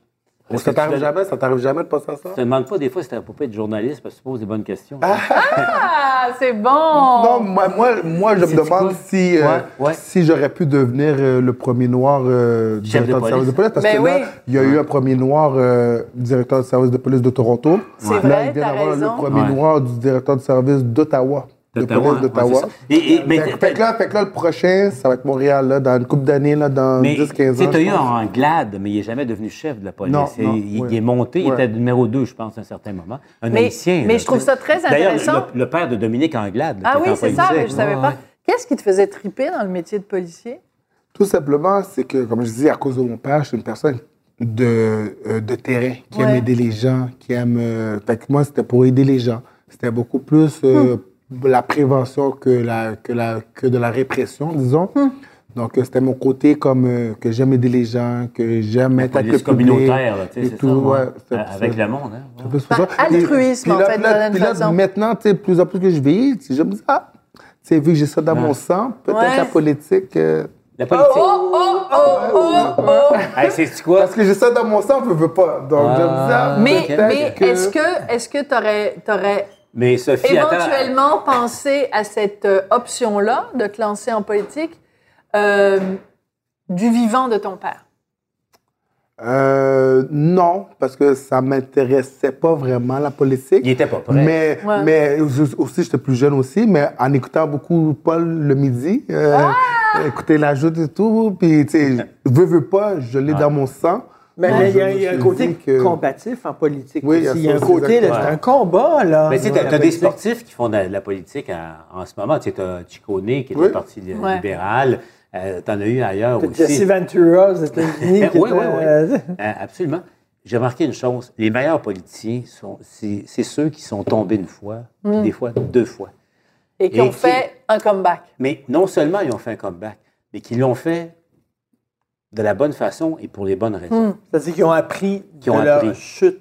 Ça 0.57 0.74
t'arrive 0.74 0.99
jamais? 1.01 1.24
Ça 1.24 1.37
t'arrive 1.39 1.59
jamais 1.59 1.82
de 1.82 1.89
penser 1.89 2.05
à 2.11 2.16
ça? 2.16 2.28
Je 2.28 2.35
te 2.35 2.41
demande 2.41 2.66
pas 2.68 2.76
des 2.76 2.91
fois 2.91 3.03
si 3.03 3.09
t'as 3.09 3.20
pas 3.22 3.32
être 3.45 3.53
journaliste 3.55 4.03
parce 4.03 4.14
que 4.14 4.20
tu 4.20 4.24
poses 4.24 4.41
des 4.41 4.47
bonnes 4.47 4.62
questions. 4.62 5.01
Ah, 5.03 6.28
c'est 6.39 6.53
bon. 6.53 6.70
Non, 6.70 7.41
moi, 7.41 7.68
moi, 7.74 7.89
moi, 8.05 8.37
je 8.37 8.45
me 8.45 8.57
demande 8.57 8.93
si, 9.07 9.39
euh, 9.39 9.43
Ouais, 9.43 9.62
ouais. 9.87 9.93
si 9.95 10.22
j'aurais 10.22 10.51
pu 10.51 10.66
devenir 10.66 11.14
euh, 11.18 11.41
le 11.41 11.53
premier 11.55 11.89
noir 11.89 12.22
euh, 12.26 12.76
de 12.76 12.80
directeur 12.80 13.22
de, 13.22 13.26
service 13.28 13.47
de 13.47 13.53
police. 13.53 13.70
Parce 13.72 13.85
Ben 13.85 13.97
que 14.03 14.07
là, 14.07 14.16
oui. 14.20 14.24
il 14.49 14.55
y 14.55 14.59
a 14.59 14.62
eu 14.62 14.78
un 14.78 14.85
premier 14.85 15.14
noir 15.16 15.55
euh, 15.57 16.03
directeur 16.14 16.59
de 16.59 16.64
service 16.64 16.91
de 16.91 16.99
police 16.99 17.22
de 17.22 17.30
Toronto. 17.30 17.80
C'est 17.97 18.12
Là, 18.14 18.20
vrai, 18.20 18.47
il 18.49 18.53
vient 18.53 18.62
t'as 18.62 18.68
d'avoir 18.74 18.95
raison. 18.95 19.12
le 19.16 19.22
premier 19.22 19.41
Ouais. 19.43 19.49
noir 19.49 19.80
du 19.80 19.93
directeur 19.99 20.37
de 20.37 20.43
service 20.43 20.85
d'Ottawa. 20.85 21.47
De 21.75 21.81
D'Ottawa, 21.81 22.14
hein? 22.16 22.20
d'Ottawa. 22.22 22.45
Ouais, 22.47 22.55
c'est 22.55 22.61
ça. 22.61 22.68
Et- 22.89 23.14
et- 23.14 23.20
mais 23.27 23.39
fait, 23.41 23.57
fait 23.59 23.72
que 23.75 23.79
là, 23.81 23.95
fait 23.95 24.09
que 24.09 24.14
là, 24.14 24.22
le 24.22 24.31
prochain, 24.31 24.91
ça 24.93 25.09
va 25.09 25.14
être 25.14 25.25
Montréal, 25.25 25.66
là, 25.66 25.81
dans 25.81 25.97
une 25.99 26.07
couple 26.07 26.25
d'années, 26.25 26.55
là, 26.55 26.68
dans 26.68 27.01
mais 27.01 27.14
10-15 27.16 27.57
tu 27.57 27.64
ans. 27.66 27.72
sais, 27.72 27.79
je 27.85 27.89
eu 27.89 27.91
en 27.93 28.25
glade, 28.27 28.79
mais 28.81 28.91
il 28.91 28.97
n'est 28.97 29.03
jamais 29.03 29.27
devenu 29.27 29.51
chef 29.51 29.81
de 29.81 29.85
la 29.85 29.93
police. 29.93 30.12
Non, 30.14 30.27
il, 30.39 30.95
est 30.95 31.01
monté, 31.01 31.41
il 31.43 31.53
était 31.53 31.66
numéro 31.68 32.07
2, 32.07 32.25
je 32.25 32.35
pense, 32.35 32.57
à 32.57 32.61
un 32.61 32.64
certain 32.64 32.93
moment. 32.93 33.18
Un 33.43 33.51
Mais- 33.51 33.64
haïtien. 33.64 34.05
mais 34.07 34.12
là, 34.14 34.18
je 34.18 34.25
trouve 34.25 34.39
tu 34.39 34.45
ça 34.45 34.57
très 34.57 34.81
D'ailleurs, 34.83 35.12
intéressant. 35.14 35.47
le, 35.55 35.61
le 35.61 35.68
père 35.70 35.89
de 35.89 35.97
Dominique 35.97 36.35
Anglade. 36.37 36.79
Ah 36.85 36.99
oui, 37.05 37.12
c'est 37.16 37.33
ça, 37.35 37.51
mais 37.55 37.66
je 37.66 37.72
savais 37.72 37.95
Ouais, 37.97 38.01
pas. 38.01 38.14
Qu'est-ce 38.47 38.66
qui 38.66 38.77
te 38.77 38.83
faisait 38.83 39.07
triper 39.07 39.51
dans 39.51 39.62
le 39.62 39.70
métier 39.70 39.99
de 39.99 40.05
policier? 40.05 40.61
Tout 41.12 41.25
simplement, 41.25 41.81
c'est 41.83 42.05
que, 42.05 42.25
comme 42.25 42.41
je 42.43 42.47
disais, 42.51 42.70
à 42.70 42.75
cause 42.77 42.97
de 42.97 43.03
mon 43.03 43.16
père, 43.16 43.43
je 43.43 43.49
suis 43.49 43.57
une 43.57 43.62
personne 43.62 43.99
de, 44.41 45.16
euh, 45.27 45.41
de 45.41 45.55
terrain, 45.55 45.95
qui 46.11 46.20
aime 46.20 46.35
aider 46.37 46.55
les 46.55 46.70
gens, 46.72 47.09
qui 47.18 47.33
aime... 47.33 47.57
euh, 47.59 47.99
fait 48.07 48.16
que 48.16 48.25
moi, 48.29 48.45
c'était 48.45 48.62
pour 48.64 48.85
aider 48.85 49.05
les 49.05 49.18
gens. 49.18 49.43
C'était 49.68 49.91
beaucoup 49.91 50.18
plus 50.18 50.61
euh, 50.64 50.97
la 51.43 51.62
prévention 51.62 52.31
que, 52.33 52.51
la, 52.51 52.97
que, 52.97 53.12
la, 53.12 53.41
que 53.55 53.66
de 53.66 53.79
la 53.79 53.91
répression, 53.91 54.53
disons. 54.53 54.89
Donc, 55.57 55.79
euh, 55.79 55.85
c'était 55.85 56.01
mon 56.01 56.14
côté 56.14 56.57
comme 56.57 56.85
euh, 56.85 57.14
que 57.20 57.31
j'aime 57.31 57.53
aider 57.53 57.68
les 57.68 57.85
gens, 57.85 58.27
que 58.35 58.61
j'aime 58.61 58.99
être 58.99 59.16
avec 59.16 59.33
le 59.33 59.39
communautaire, 59.39 60.16
là, 60.16 60.27
tu 60.27 60.41
sais, 60.41 60.47
et 60.47 60.51
c'est 60.51 60.57
tout, 60.57 60.68
ça. 60.68 60.75
ouais, 60.75 60.99
ouais. 61.01 61.07
Euh, 61.39 61.45
Avec 61.55 61.77
monde, 61.89 62.11
hein. 62.14 62.43
un 62.45 62.49
peu 62.49 62.59
Par 62.59 62.79
ça. 62.79 62.87
Puis- 62.87 63.16
altruisme, 63.16 63.70
en 63.70 63.79
là, 63.79 63.85
fait, 63.87 63.99
là- 63.99 64.31
façon. 64.55 64.72
maintenant, 64.72 65.14
tu 65.14 65.29
sais, 65.29 65.35
plus 65.35 65.61
en 65.61 65.66
plus 65.66 65.79
que 65.79 65.91
je 65.91 66.01
vieillis, 66.01 66.39
tu 66.39 66.47
sais, 66.47 66.55
je 66.55 66.62
me 66.64 66.72
dis, 66.72 66.83
ah, 66.89 67.12
tu 67.35 67.41
sais, 67.62 67.79
vu 67.79 67.93
que 67.93 67.95
j'ai 67.95 68.07
ça 68.07 68.20
dans 68.20 68.35
mon 68.35 68.53
sang, 68.53 68.93
peut-être 69.05 69.18
Ouais. 69.20 69.37
la 69.37 69.45
politique... 69.45 70.16
euh, 70.16 70.47
La 70.77 70.87
politique. 70.87 71.12
Oh, 71.14 71.51
oh, 71.55 71.79
oh, 71.93 72.18
oh, 72.35 72.83
oh! 73.12 73.14
Hey, 73.37 73.49
c'est 73.53 73.81
quoi? 73.85 74.01
Parce 74.01 74.14
que 74.16 74.25
j'ai 74.25 74.35
ça 74.35 74.51
dans 74.51 74.64
mon 74.64 74.83
sang, 74.83 75.03
je 75.05 75.11
veux 75.14 75.29
pas. 75.33 75.64
Donc, 75.70 75.87
je 75.97 76.03
me 76.03 76.09
dis, 76.09 76.33
ah, 76.33 76.57
Mais, 76.61 76.83
peut-être 76.89 77.07
mais 77.07 77.35
que- 77.39 77.45
est-ce 77.45 77.68
que 77.68 78.12
est-ce 78.12 78.29
que 78.29 78.43
t'aurais 78.43 78.97
aurais 79.09 79.47
Mais 79.75 79.97
Sophie, 79.97 80.39
attends. 80.39 80.53
éventuellement 80.55 81.18
pensé 81.18 81.89
à 81.93 82.05
cette 82.05 82.45
euh, 82.45 82.61
option-là 82.70 83.47
de 83.55 83.66
te 83.66 83.81
lancer 83.81 84.12
en 84.12 84.22
politique 84.22 84.79
euh, 85.35 85.81
du 86.68 86.91
vivant 86.91 87.29
de 87.29 87.37
ton 87.39 87.57
père? 87.57 87.85
Euh, 89.22 90.05
non, 90.11 90.66
parce 90.79 90.97
que 90.97 91.14
ça 91.14 91.41
m'intéressait 91.41 92.33
pas 92.33 92.55
vraiment 92.55 92.99
la 92.99 93.11
politique. 93.11 93.61
Il 93.64 93.70
était 93.70 93.87
pas 93.87 93.99
prêt. 94.01 94.14
Mais, 94.25 94.59
Ouais. 94.64 94.83
mais 94.83 95.18
je- 95.29 95.57
aussi, 95.57 95.85
j'étais 95.85 95.99
plus 95.99 96.16
jeune 96.16 96.35
aussi, 96.35 96.66
mais 96.66 96.89
en 96.99 97.12
écoutant 97.12 97.47
beaucoup 97.47 97.97
Paul 98.03 98.25
le 98.25 98.55
midi, 98.57 99.05
euh, 99.11 99.37
Ah! 99.39 100.07
écouter 100.07 100.37
la 100.37 100.57
joute 100.57 100.77
et 100.79 100.89
tout, 100.89 101.37
puis 101.39 101.64
tu 101.66 101.97
sais, 101.97 102.07
veux, 102.25 102.45
veux 102.45 102.64
pas, 102.66 102.99
je 102.99 103.18
l'ai 103.20 103.35
dans 103.35 103.51
mon 103.51 103.66
sang. 103.66 104.05
Mais 104.37 104.70
il 104.70 104.76
y 104.76 104.80
a, 104.82 104.91
y 104.93 105.07
un 105.07 105.18
côté 105.18 105.55
que- 105.55 105.80
combatif 105.82 106.45
en 106.45 106.55
politique 106.55 107.05
Oui, 107.07 107.18
il 107.37 107.43
y 107.45 107.51
a 107.51 107.55
un 107.57 107.61
côté, 107.61 108.01
c'est 108.01 108.11
un 108.11 108.37
combat, 108.37 109.05
là. 109.05 109.28
Mais 109.30 109.39
tu 109.39 109.45
sais, 109.45 109.51
la 109.51 109.64
t'as- 109.64 109.70
t'as 109.70 109.78
des 109.78 109.91
sportifs 109.93 110.45
qui 110.45 110.53
font 110.53 110.68
de 110.68 110.72
la, 110.74 110.89
de 110.89 110.93
la 110.93 111.01
politique 111.01 111.51
en, 111.51 112.01
en 112.01 112.05
ce 112.07 112.14
moment. 112.16 112.39
Tu 112.39 112.45
sais, 112.45 112.53
t'as 112.53 112.80
Ciccone, 112.87 113.24
qui 113.26 113.53
est 113.53 113.57
Oui. 113.57 113.66
du 113.66 113.72
Parti 113.72 114.01
Ouais. 114.01 114.35
libéral. 114.37 115.01
Euh, 115.37 115.61
T'en 115.61 115.80
as 115.80 115.87
eu 115.87 116.01
ailleurs 116.01 116.43
aussi. 116.43 116.55
Jesse 116.55 116.82
Ventura 116.85 117.51
aux 117.53 117.64
États-Unis. 117.64 118.28
qui 118.32 118.39
oui, 118.39 118.51
oui, 118.53 118.59
oui. 118.59 118.85
euh, 118.85 119.18
Euh, 119.41 119.53
absolument. 119.61 120.01
J'ai 120.45 120.57
remarqué 120.59 120.85
une 120.85 120.93
chose. 120.93 121.32
Les 121.39 121.51
meilleurs 121.51 121.80
politiciens, 121.80 122.43
sont, 122.47 122.78
c'est, 122.82 123.22
c'est 123.26 123.43
ceux 123.45 123.68
qui 123.70 123.82
sont 123.82 124.05
tombés 124.05 124.35
une 124.37 124.47
fois, 124.47 124.82
puis 125.03 125.22
des 125.22 125.32
fois 125.32 125.51
deux 125.51 125.85
fois. 125.87 126.11
Et 126.78 126.91
qui 126.91 126.99
Et 126.99 127.01
ont 127.01 127.09
qui- 127.09 127.14
fait 127.14 127.62
un 127.68 127.78
comeback. 127.78 128.22
Mais 128.39 128.62
non 128.68 128.87
seulement 128.87 129.20
ils 129.20 129.32
ont 129.32 129.39
fait 129.39 129.53
un 129.53 129.57
comeback, 129.57 129.97
mais 130.32 130.41
qu'ils 130.41 130.59
l'ont 130.59 130.74
fait 130.74 131.14
de 132.35 132.43
la 132.43 132.55
bonne 132.55 132.72
façon 132.72 133.16
et 133.20 133.28
pour 133.28 133.45
les 133.47 133.57
bonnes 133.57 133.76
raisons. 133.76 134.16
C'est-à-dire 134.30 134.55
qu'ils 134.55 134.64
ont 134.64 134.70
appris 134.72 135.22
Qui 135.41 135.51
ont 135.51 135.61
de 135.61 135.64
leur 135.64 135.76
appris. 135.78 135.95
chute. 135.95 136.41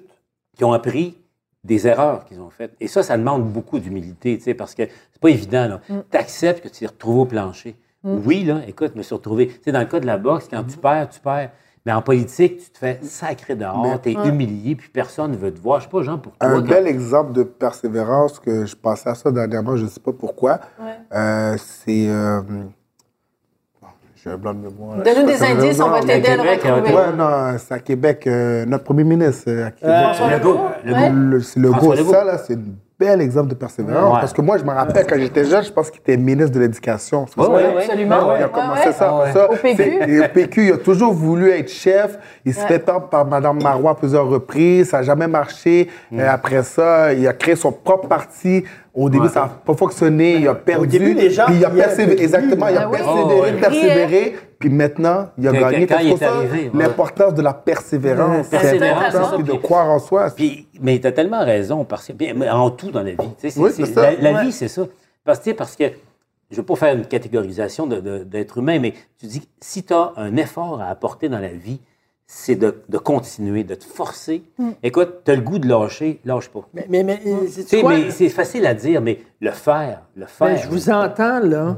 Qui 0.56 0.64
ont 0.64 0.72
appris 0.72 1.16
des 1.62 1.86
erreurs 1.86 2.24
qu'ils 2.26 2.40
ont 2.40 2.50
faites. 2.50 2.74
Et 2.80 2.88
ça, 2.88 3.02
ça 3.02 3.16
demande 3.16 3.44
beaucoup 3.50 3.78
d'humilité, 3.78 4.36
tu 4.36 4.44
sais, 4.44 4.54
parce 4.54 4.74
que 4.74 4.82
c'est 5.12 5.20
pas 5.20 5.30
évident. 5.30 5.66
Là. 5.68 5.80
Tu 6.10 6.16
acceptes 6.16 6.62
que 6.62 6.68
tu 6.68 6.80
t'es 6.80 6.86
retrouvé 6.86 7.20
au 7.20 7.24
plancher. 7.24 7.76
Oui, 8.04 8.44
là, 8.44 8.60
écoute, 8.68 8.90
je 8.92 8.98
me 8.98 9.02
suis 9.02 9.14
retrouvé. 9.14 9.46
Tu 9.48 9.60
sais, 9.64 9.72
dans 9.72 9.80
le 9.80 9.86
cas 9.86 9.98
de 9.98 10.04
la 10.06 10.18
boxe, 10.18 10.46
quand 10.50 10.62
tu 10.64 10.76
perds, 10.76 11.08
tu 11.08 11.20
perds. 11.20 11.50
Mais 11.86 11.92
en 11.92 12.02
politique, 12.02 12.58
tu 12.64 12.70
te 12.70 12.78
fais 12.78 12.98
sacré 13.02 13.56
dehors, 13.56 14.00
tu 14.02 14.10
es 14.10 14.12
humilié, 14.12 14.74
puis 14.74 14.88
personne 14.90 15.32
ne 15.32 15.36
veut 15.36 15.52
te 15.52 15.60
voir. 15.60 15.80
Je 15.80 15.84
sais 15.84 15.90
pas, 15.90 16.02
Jean, 16.02 16.18
pour 16.18 16.32
toi. 16.36 16.48
Un 16.48 16.60
quand- 16.62 16.68
bel 16.68 16.86
exemple 16.86 17.32
de 17.32 17.42
persévérance, 17.42 18.40
que 18.40 18.64
je 18.66 18.74
pensais 18.76 19.08
à 19.08 19.14
ça 19.14 19.30
dernièrement, 19.30 19.76
je 19.76 19.84
ne 19.84 19.88
sais 19.88 20.00
pas 20.00 20.12
pourquoi. 20.12 20.60
Ouais. 20.80 20.98
Euh, 21.14 21.56
c'est. 21.58 22.08
euh, 22.08 22.40
J'ai 24.24 24.30
un 24.30 24.36
blanc 24.38 24.54
de 24.54 24.60
mémoire. 24.60 24.96
Donne-nous 25.02 25.26
des 25.26 25.42
indices, 25.42 25.80
on 25.80 25.90
va 25.90 26.00
t'aider 26.00 26.28
à 26.28 26.36
le 26.36 26.42
Québec, 26.42 26.60
retrouver. 26.64 26.94
Ouais, 26.94 27.12
non, 27.16 27.58
c'est 27.58 27.74
à 27.74 27.78
Québec. 27.78 28.26
euh, 28.26 28.64
notre 28.64 28.84
premier 28.84 29.04
ministre 29.04 29.44
euh, 29.48 29.66
à 29.66 29.70
Québec. 29.70 29.94
Le- 30.84 31.40
C'est 31.40 31.60
le 31.60 31.68
Legault. 31.68 31.94
ça, 32.10 32.24
là, 32.24 32.38
c'est 32.38 32.54
un 32.54 32.58
bel 32.98 33.20
exemple 33.20 33.48
de 33.48 33.54
persévérance. 33.54 34.14
Ouais. 34.14 34.20
Parce 34.20 34.32
que 34.32 34.40
moi, 34.40 34.56
je 34.58 34.64
me 34.64 34.70
rappelle, 34.70 35.06
quand 35.06 35.16
j'étais 35.18 35.44
jeune, 35.44 35.64
je 35.64 35.72
pense 35.72 35.90
qu'il 35.90 36.00
était 36.00 36.16
ministre 36.16 36.52
de 36.52 36.60
l'Éducation. 36.60 37.26
Ouais, 37.36 37.46
ouais, 37.46 37.52
ouais. 37.74 37.84
Absolument. 37.84 38.36
Il 38.36 38.42
a 38.44 38.48
commencé 38.48 38.86
ouais. 38.86 38.92
ça? 38.92 39.08
Ah 39.10 39.24
ouais. 39.24 39.32
ça. 39.32 39.50
Au 39.50 39.56
PQ. 39.56 39.82
Et 40.08 40.20
Au 40.20 40.28
PQ, 40.28 40.66
il 40.68 40.72
a 40.72 40.76
toujours 40.78 41.12
voulu 41.12 41.50
être 41.50 41.70
chef. 41.70 42.18
Il 42.44 42.54
se 42.54 42.60
Ouais. 42.60 42.66
fait 42.68 42.78
par 43.10 43.26
Mme 43.26 43.62
Marois 43.62 43.92
à 43.92 43.94
plusieurs 43.94 44.28
reprises. 44.28 44.90
Ça 44.90 44.98
n'a 44.98 45.02
jamais 45.02 45.26
marché. 45.26 45.88
Mm. 46.10 46.20
Et 46.20 46.24
après 46.24 46.62
ça, 46.62 47.12
il 47.12 47.26
a 47.26 47.32
créé 47.32 47.56
son 47.56 47.72
propre 47.72 48.06
parti. 48.08 48.64
Au 48.94 49.10
début, 49.10 49.24
Ouais. 49.24 49.28
ça 49.32 49.40
n'a 49.40 49.50
pas 49.66 49.74
fonctionné. 49.74 50.36
Il 50.36 50.46
a 50.46 50.54
perdu. 50.54 50.86
début, 50.86 51.14
les 51.14 51.30
gens 51.30 51.46
Puis 51.46 51.56
il 51.56 51.64
a 51.64 51.70
persévéré. 51.70 52.22
Exactement. 52.22 52.68
Il 52.68 52.76
a 52.76 52.82
Ah 52.84 52.88
oui. 52.88 52.98
persévéré, 52.98 53.40
ouais. 53.40 53.60
persévéré. 53.60 54.36
Puis 54.64 54.74
maintenant, 54.74 55.28
il 55.36 55.46
a 55.48 55.52
Que- 55.52 55.56
gagné. 55.60 55.86
quand 55.86 55.98
il 55.98 56.08
est 56.12 56.22
arrivé, 56.22 56.70
ouais. 56.72 56.82
L'importance 56.82 57.34
de 57.34 57.42
la 57.42 57.52
persévérance. 57.52 58.46
Puis 58.48 59.44
de 59.44 59.52
croire 59.54 59.90
en 59.90 59.98
soi. 59.98 60.30
Puis, 60.34 60.66
mais 60.80 60.98
tu 60.98 61.06
as 61.06 61.12
tellement 61.12 61.44
raison, 61.44 61.84
parce 61.84 62.06
que, 62.08 62.12
mais 62.34 62.48
en 62.48 62.70
tout 62.70 62.90
dans 62.90 63.02
la 63.02 63.10
vie. 63.10 63.16
tu 63.16 63.24
sais, 63.38 63.50
c'est- 63.50 63.60
Oui, 63.60 63.70
c'est- 63.74 63.84
c'est 63.86 63.92
ça. 63.92 64.12
La, 64.12 64.30
la 64.30 64.32
Ouais. 64.38 64.44
vie, 64.44 64.52
c'est 64.52 64.68
ça. 64.68 64.86
Parce, 65.24 65.38
que, 65.38 65.44
tu 65.44 65.50
sais, 65.50 65.54
parce 65.54 65.76
que, 65.76 65.84
je 66.50 66.56
ne 66.56 66.56
veux 66.56 66.62
pas 66.66 66.76
faire 66.76 66.94
une 66.96 67.06
catégorisation 67.06 67.86
de- 67.86 68.00
de- 68.00 68.24
d'être 68.24 68.58
humain, 68.58 68.78
mais 68.78 68.92
tu 69.18 69.26
dis, 69.26 69.46
si 69.60 69.82
tu 69.82 69.92
as 69.92 70.12
un 70.16 70.36
effort 70.36 70.80
à 70.80 70.86
apporter 70.88 71.28
dans 71.28 71.38
la 71.40 71.48
vie, 71.48 71.80
c'est 72.26 72.54
de, 72.56 72.82
de 72.88 72.96
continuer, 72.98 73.64
de 73.64 73.74
te 73.74 73.84
forcer. 73.84 74.42
Écoute, 74.82 75.24
tu 75.26 75.30
as 75.30 75.34
le 75.36 75.42
goût 75.42 75.58
de 75.58 75.68
lâcher, 75.68 76.20
lâche 76.24 76.48
pas. 76.48 76.66
Mais, 76.72 76.86
mais, 76.88 77.04
mais 77.04 77.18
Tu 77.18 77.48
c'est 77.50 77.62
sais, 77.62 77.80
quoi? 77.82 77.90
mais 77.98 78.10
c'est 78.10 78.30
facile 78.30 78.64
à 78.66 78.72
dire, 78.72 79.02
mais 79.02 79.18
le 79.40 79.50
faire, 79.50 80.00
le 80.16 80.24
faire. 80.26 80.48
Ben, 80.48 80.56
je 80.56 80.68
vous 80.68 80.88
entends, 80.88 81.40
là. 81.40 81.76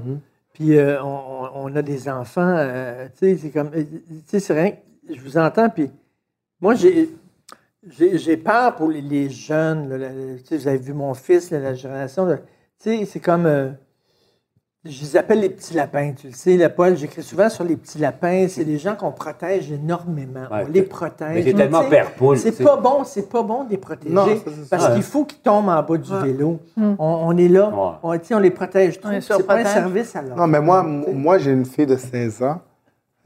Puis 0.56 0.78
euh, 0.78 1.02
on, 1.02 1.76
a 1.76 1.82
des 1.82 2.08
enfants. 2.08 2.56
euh, 2.56 3.08
tu 3.08 3.18
sais, 3.18 3.36
c'est 3.36 3.50
comme. 3.50 3.70
euh, 3.74 3.84
Tu 3.84 4.22
sais, 4.24 4.40
c'est 4.40 4.54
rien. 4.54 4.72
Je 5.06 5.20
vous 5.20 5.36
entends. 5.36 5.68
Puis 5.68 5.90
moi, 6.62 6.74
j'ai. 6.74 7.10
J'ai 7.88 8.36
peur 8.38 8.74
pour 8.74 8.88
les, 8.88 9.28
jeunes. 9.28 10.38
tu 10.38 10.46
sais, 10.46 10.56
vous 10.56 10.68
avez 10.68 10.78
vu 10.78 10.94
mon 10.94 11.12
fils, 11.12 11.50
la 11.50 11.74
génération. 11.74 12.26
Tu 12.26 12.38
sais, 12.78 13.04
c'est 13.04 13.20
comme. 13.20 13.76
Je 14.88 15.02
les 15.02 15.16
appelle 15.16 15.40
les 15.40 15.48
petits 15.50 15.74
lapins. 15.74 16.12
Tu 16.12 16.28
le 16.28 16.32
sais, 16.32 16.56
le 16.56 16.68
Paul, 16.68 16.96
j'écris 16.96 17.22
souvent 17.22 17.48
sur 17.48 17.64
les 17.64 17.76
petits 17.76 17.98
lapins. 17.98 18.46
C'est 18.48 18.64
les 18.64 18.78
gens 18.78 18.94
qu'on 18.94 19.12
protège 19.12 19.70
énormément. 19.70 20.40
Ouais, 20.50 20.64
on 20.66 20.72
les 20.72 20.82
protège. 20.82 21.44
mais 21.44 21.52
tellement 21.52 21.84
père 21.88 22.12
poule, 22.12 22.38
C'est 22.38 22.62
pas 22.62 22.76
bon, 22.76 23.04
c'est 23.04 23.28
pas 23.28 23.42
bon 23.42 23.64
de 23.64 23.70
les 23.70 23.76
protéger. 23.78 24.14
Non, 24.14 24.26
ça, 24.26 24.34
c'est 24.44 24.70
parce 24.70 24.92
qu'il 24.94 25.02
faut 25.02 25.24
qu'ils 25.24 25.40
tombent 25.40 25.68
en 25.68 25.82
bas 25.82 25.96
du 25.96 26.12
vélo. 26.22 26.60
On, 26.76 26.94
on 26.98 27.36
est 27.36 27.48
là. 27.48 27.68
Ouais. 28.02 28.18
On, 28.30 28.38
les 28.38 28.50
protège 28.50 29.00
les 29.10 29.20
C'est 29.20 29.46
pas 29.46 29.56
un 29.56 29.64
service 29.64 30.14
à 30.16 30.22
l'homme. 30.22 30.36
Non, 30.38 30.46
mais 30.46 30.60
moi, 30.60 30.82
moi 30.82 31.38
j'ai 31.38 31.52
une 31.52 31.64
fille 31.64 31.86
de 31.86 31.96
16 31.96 32.42
ans. 32.42 32.60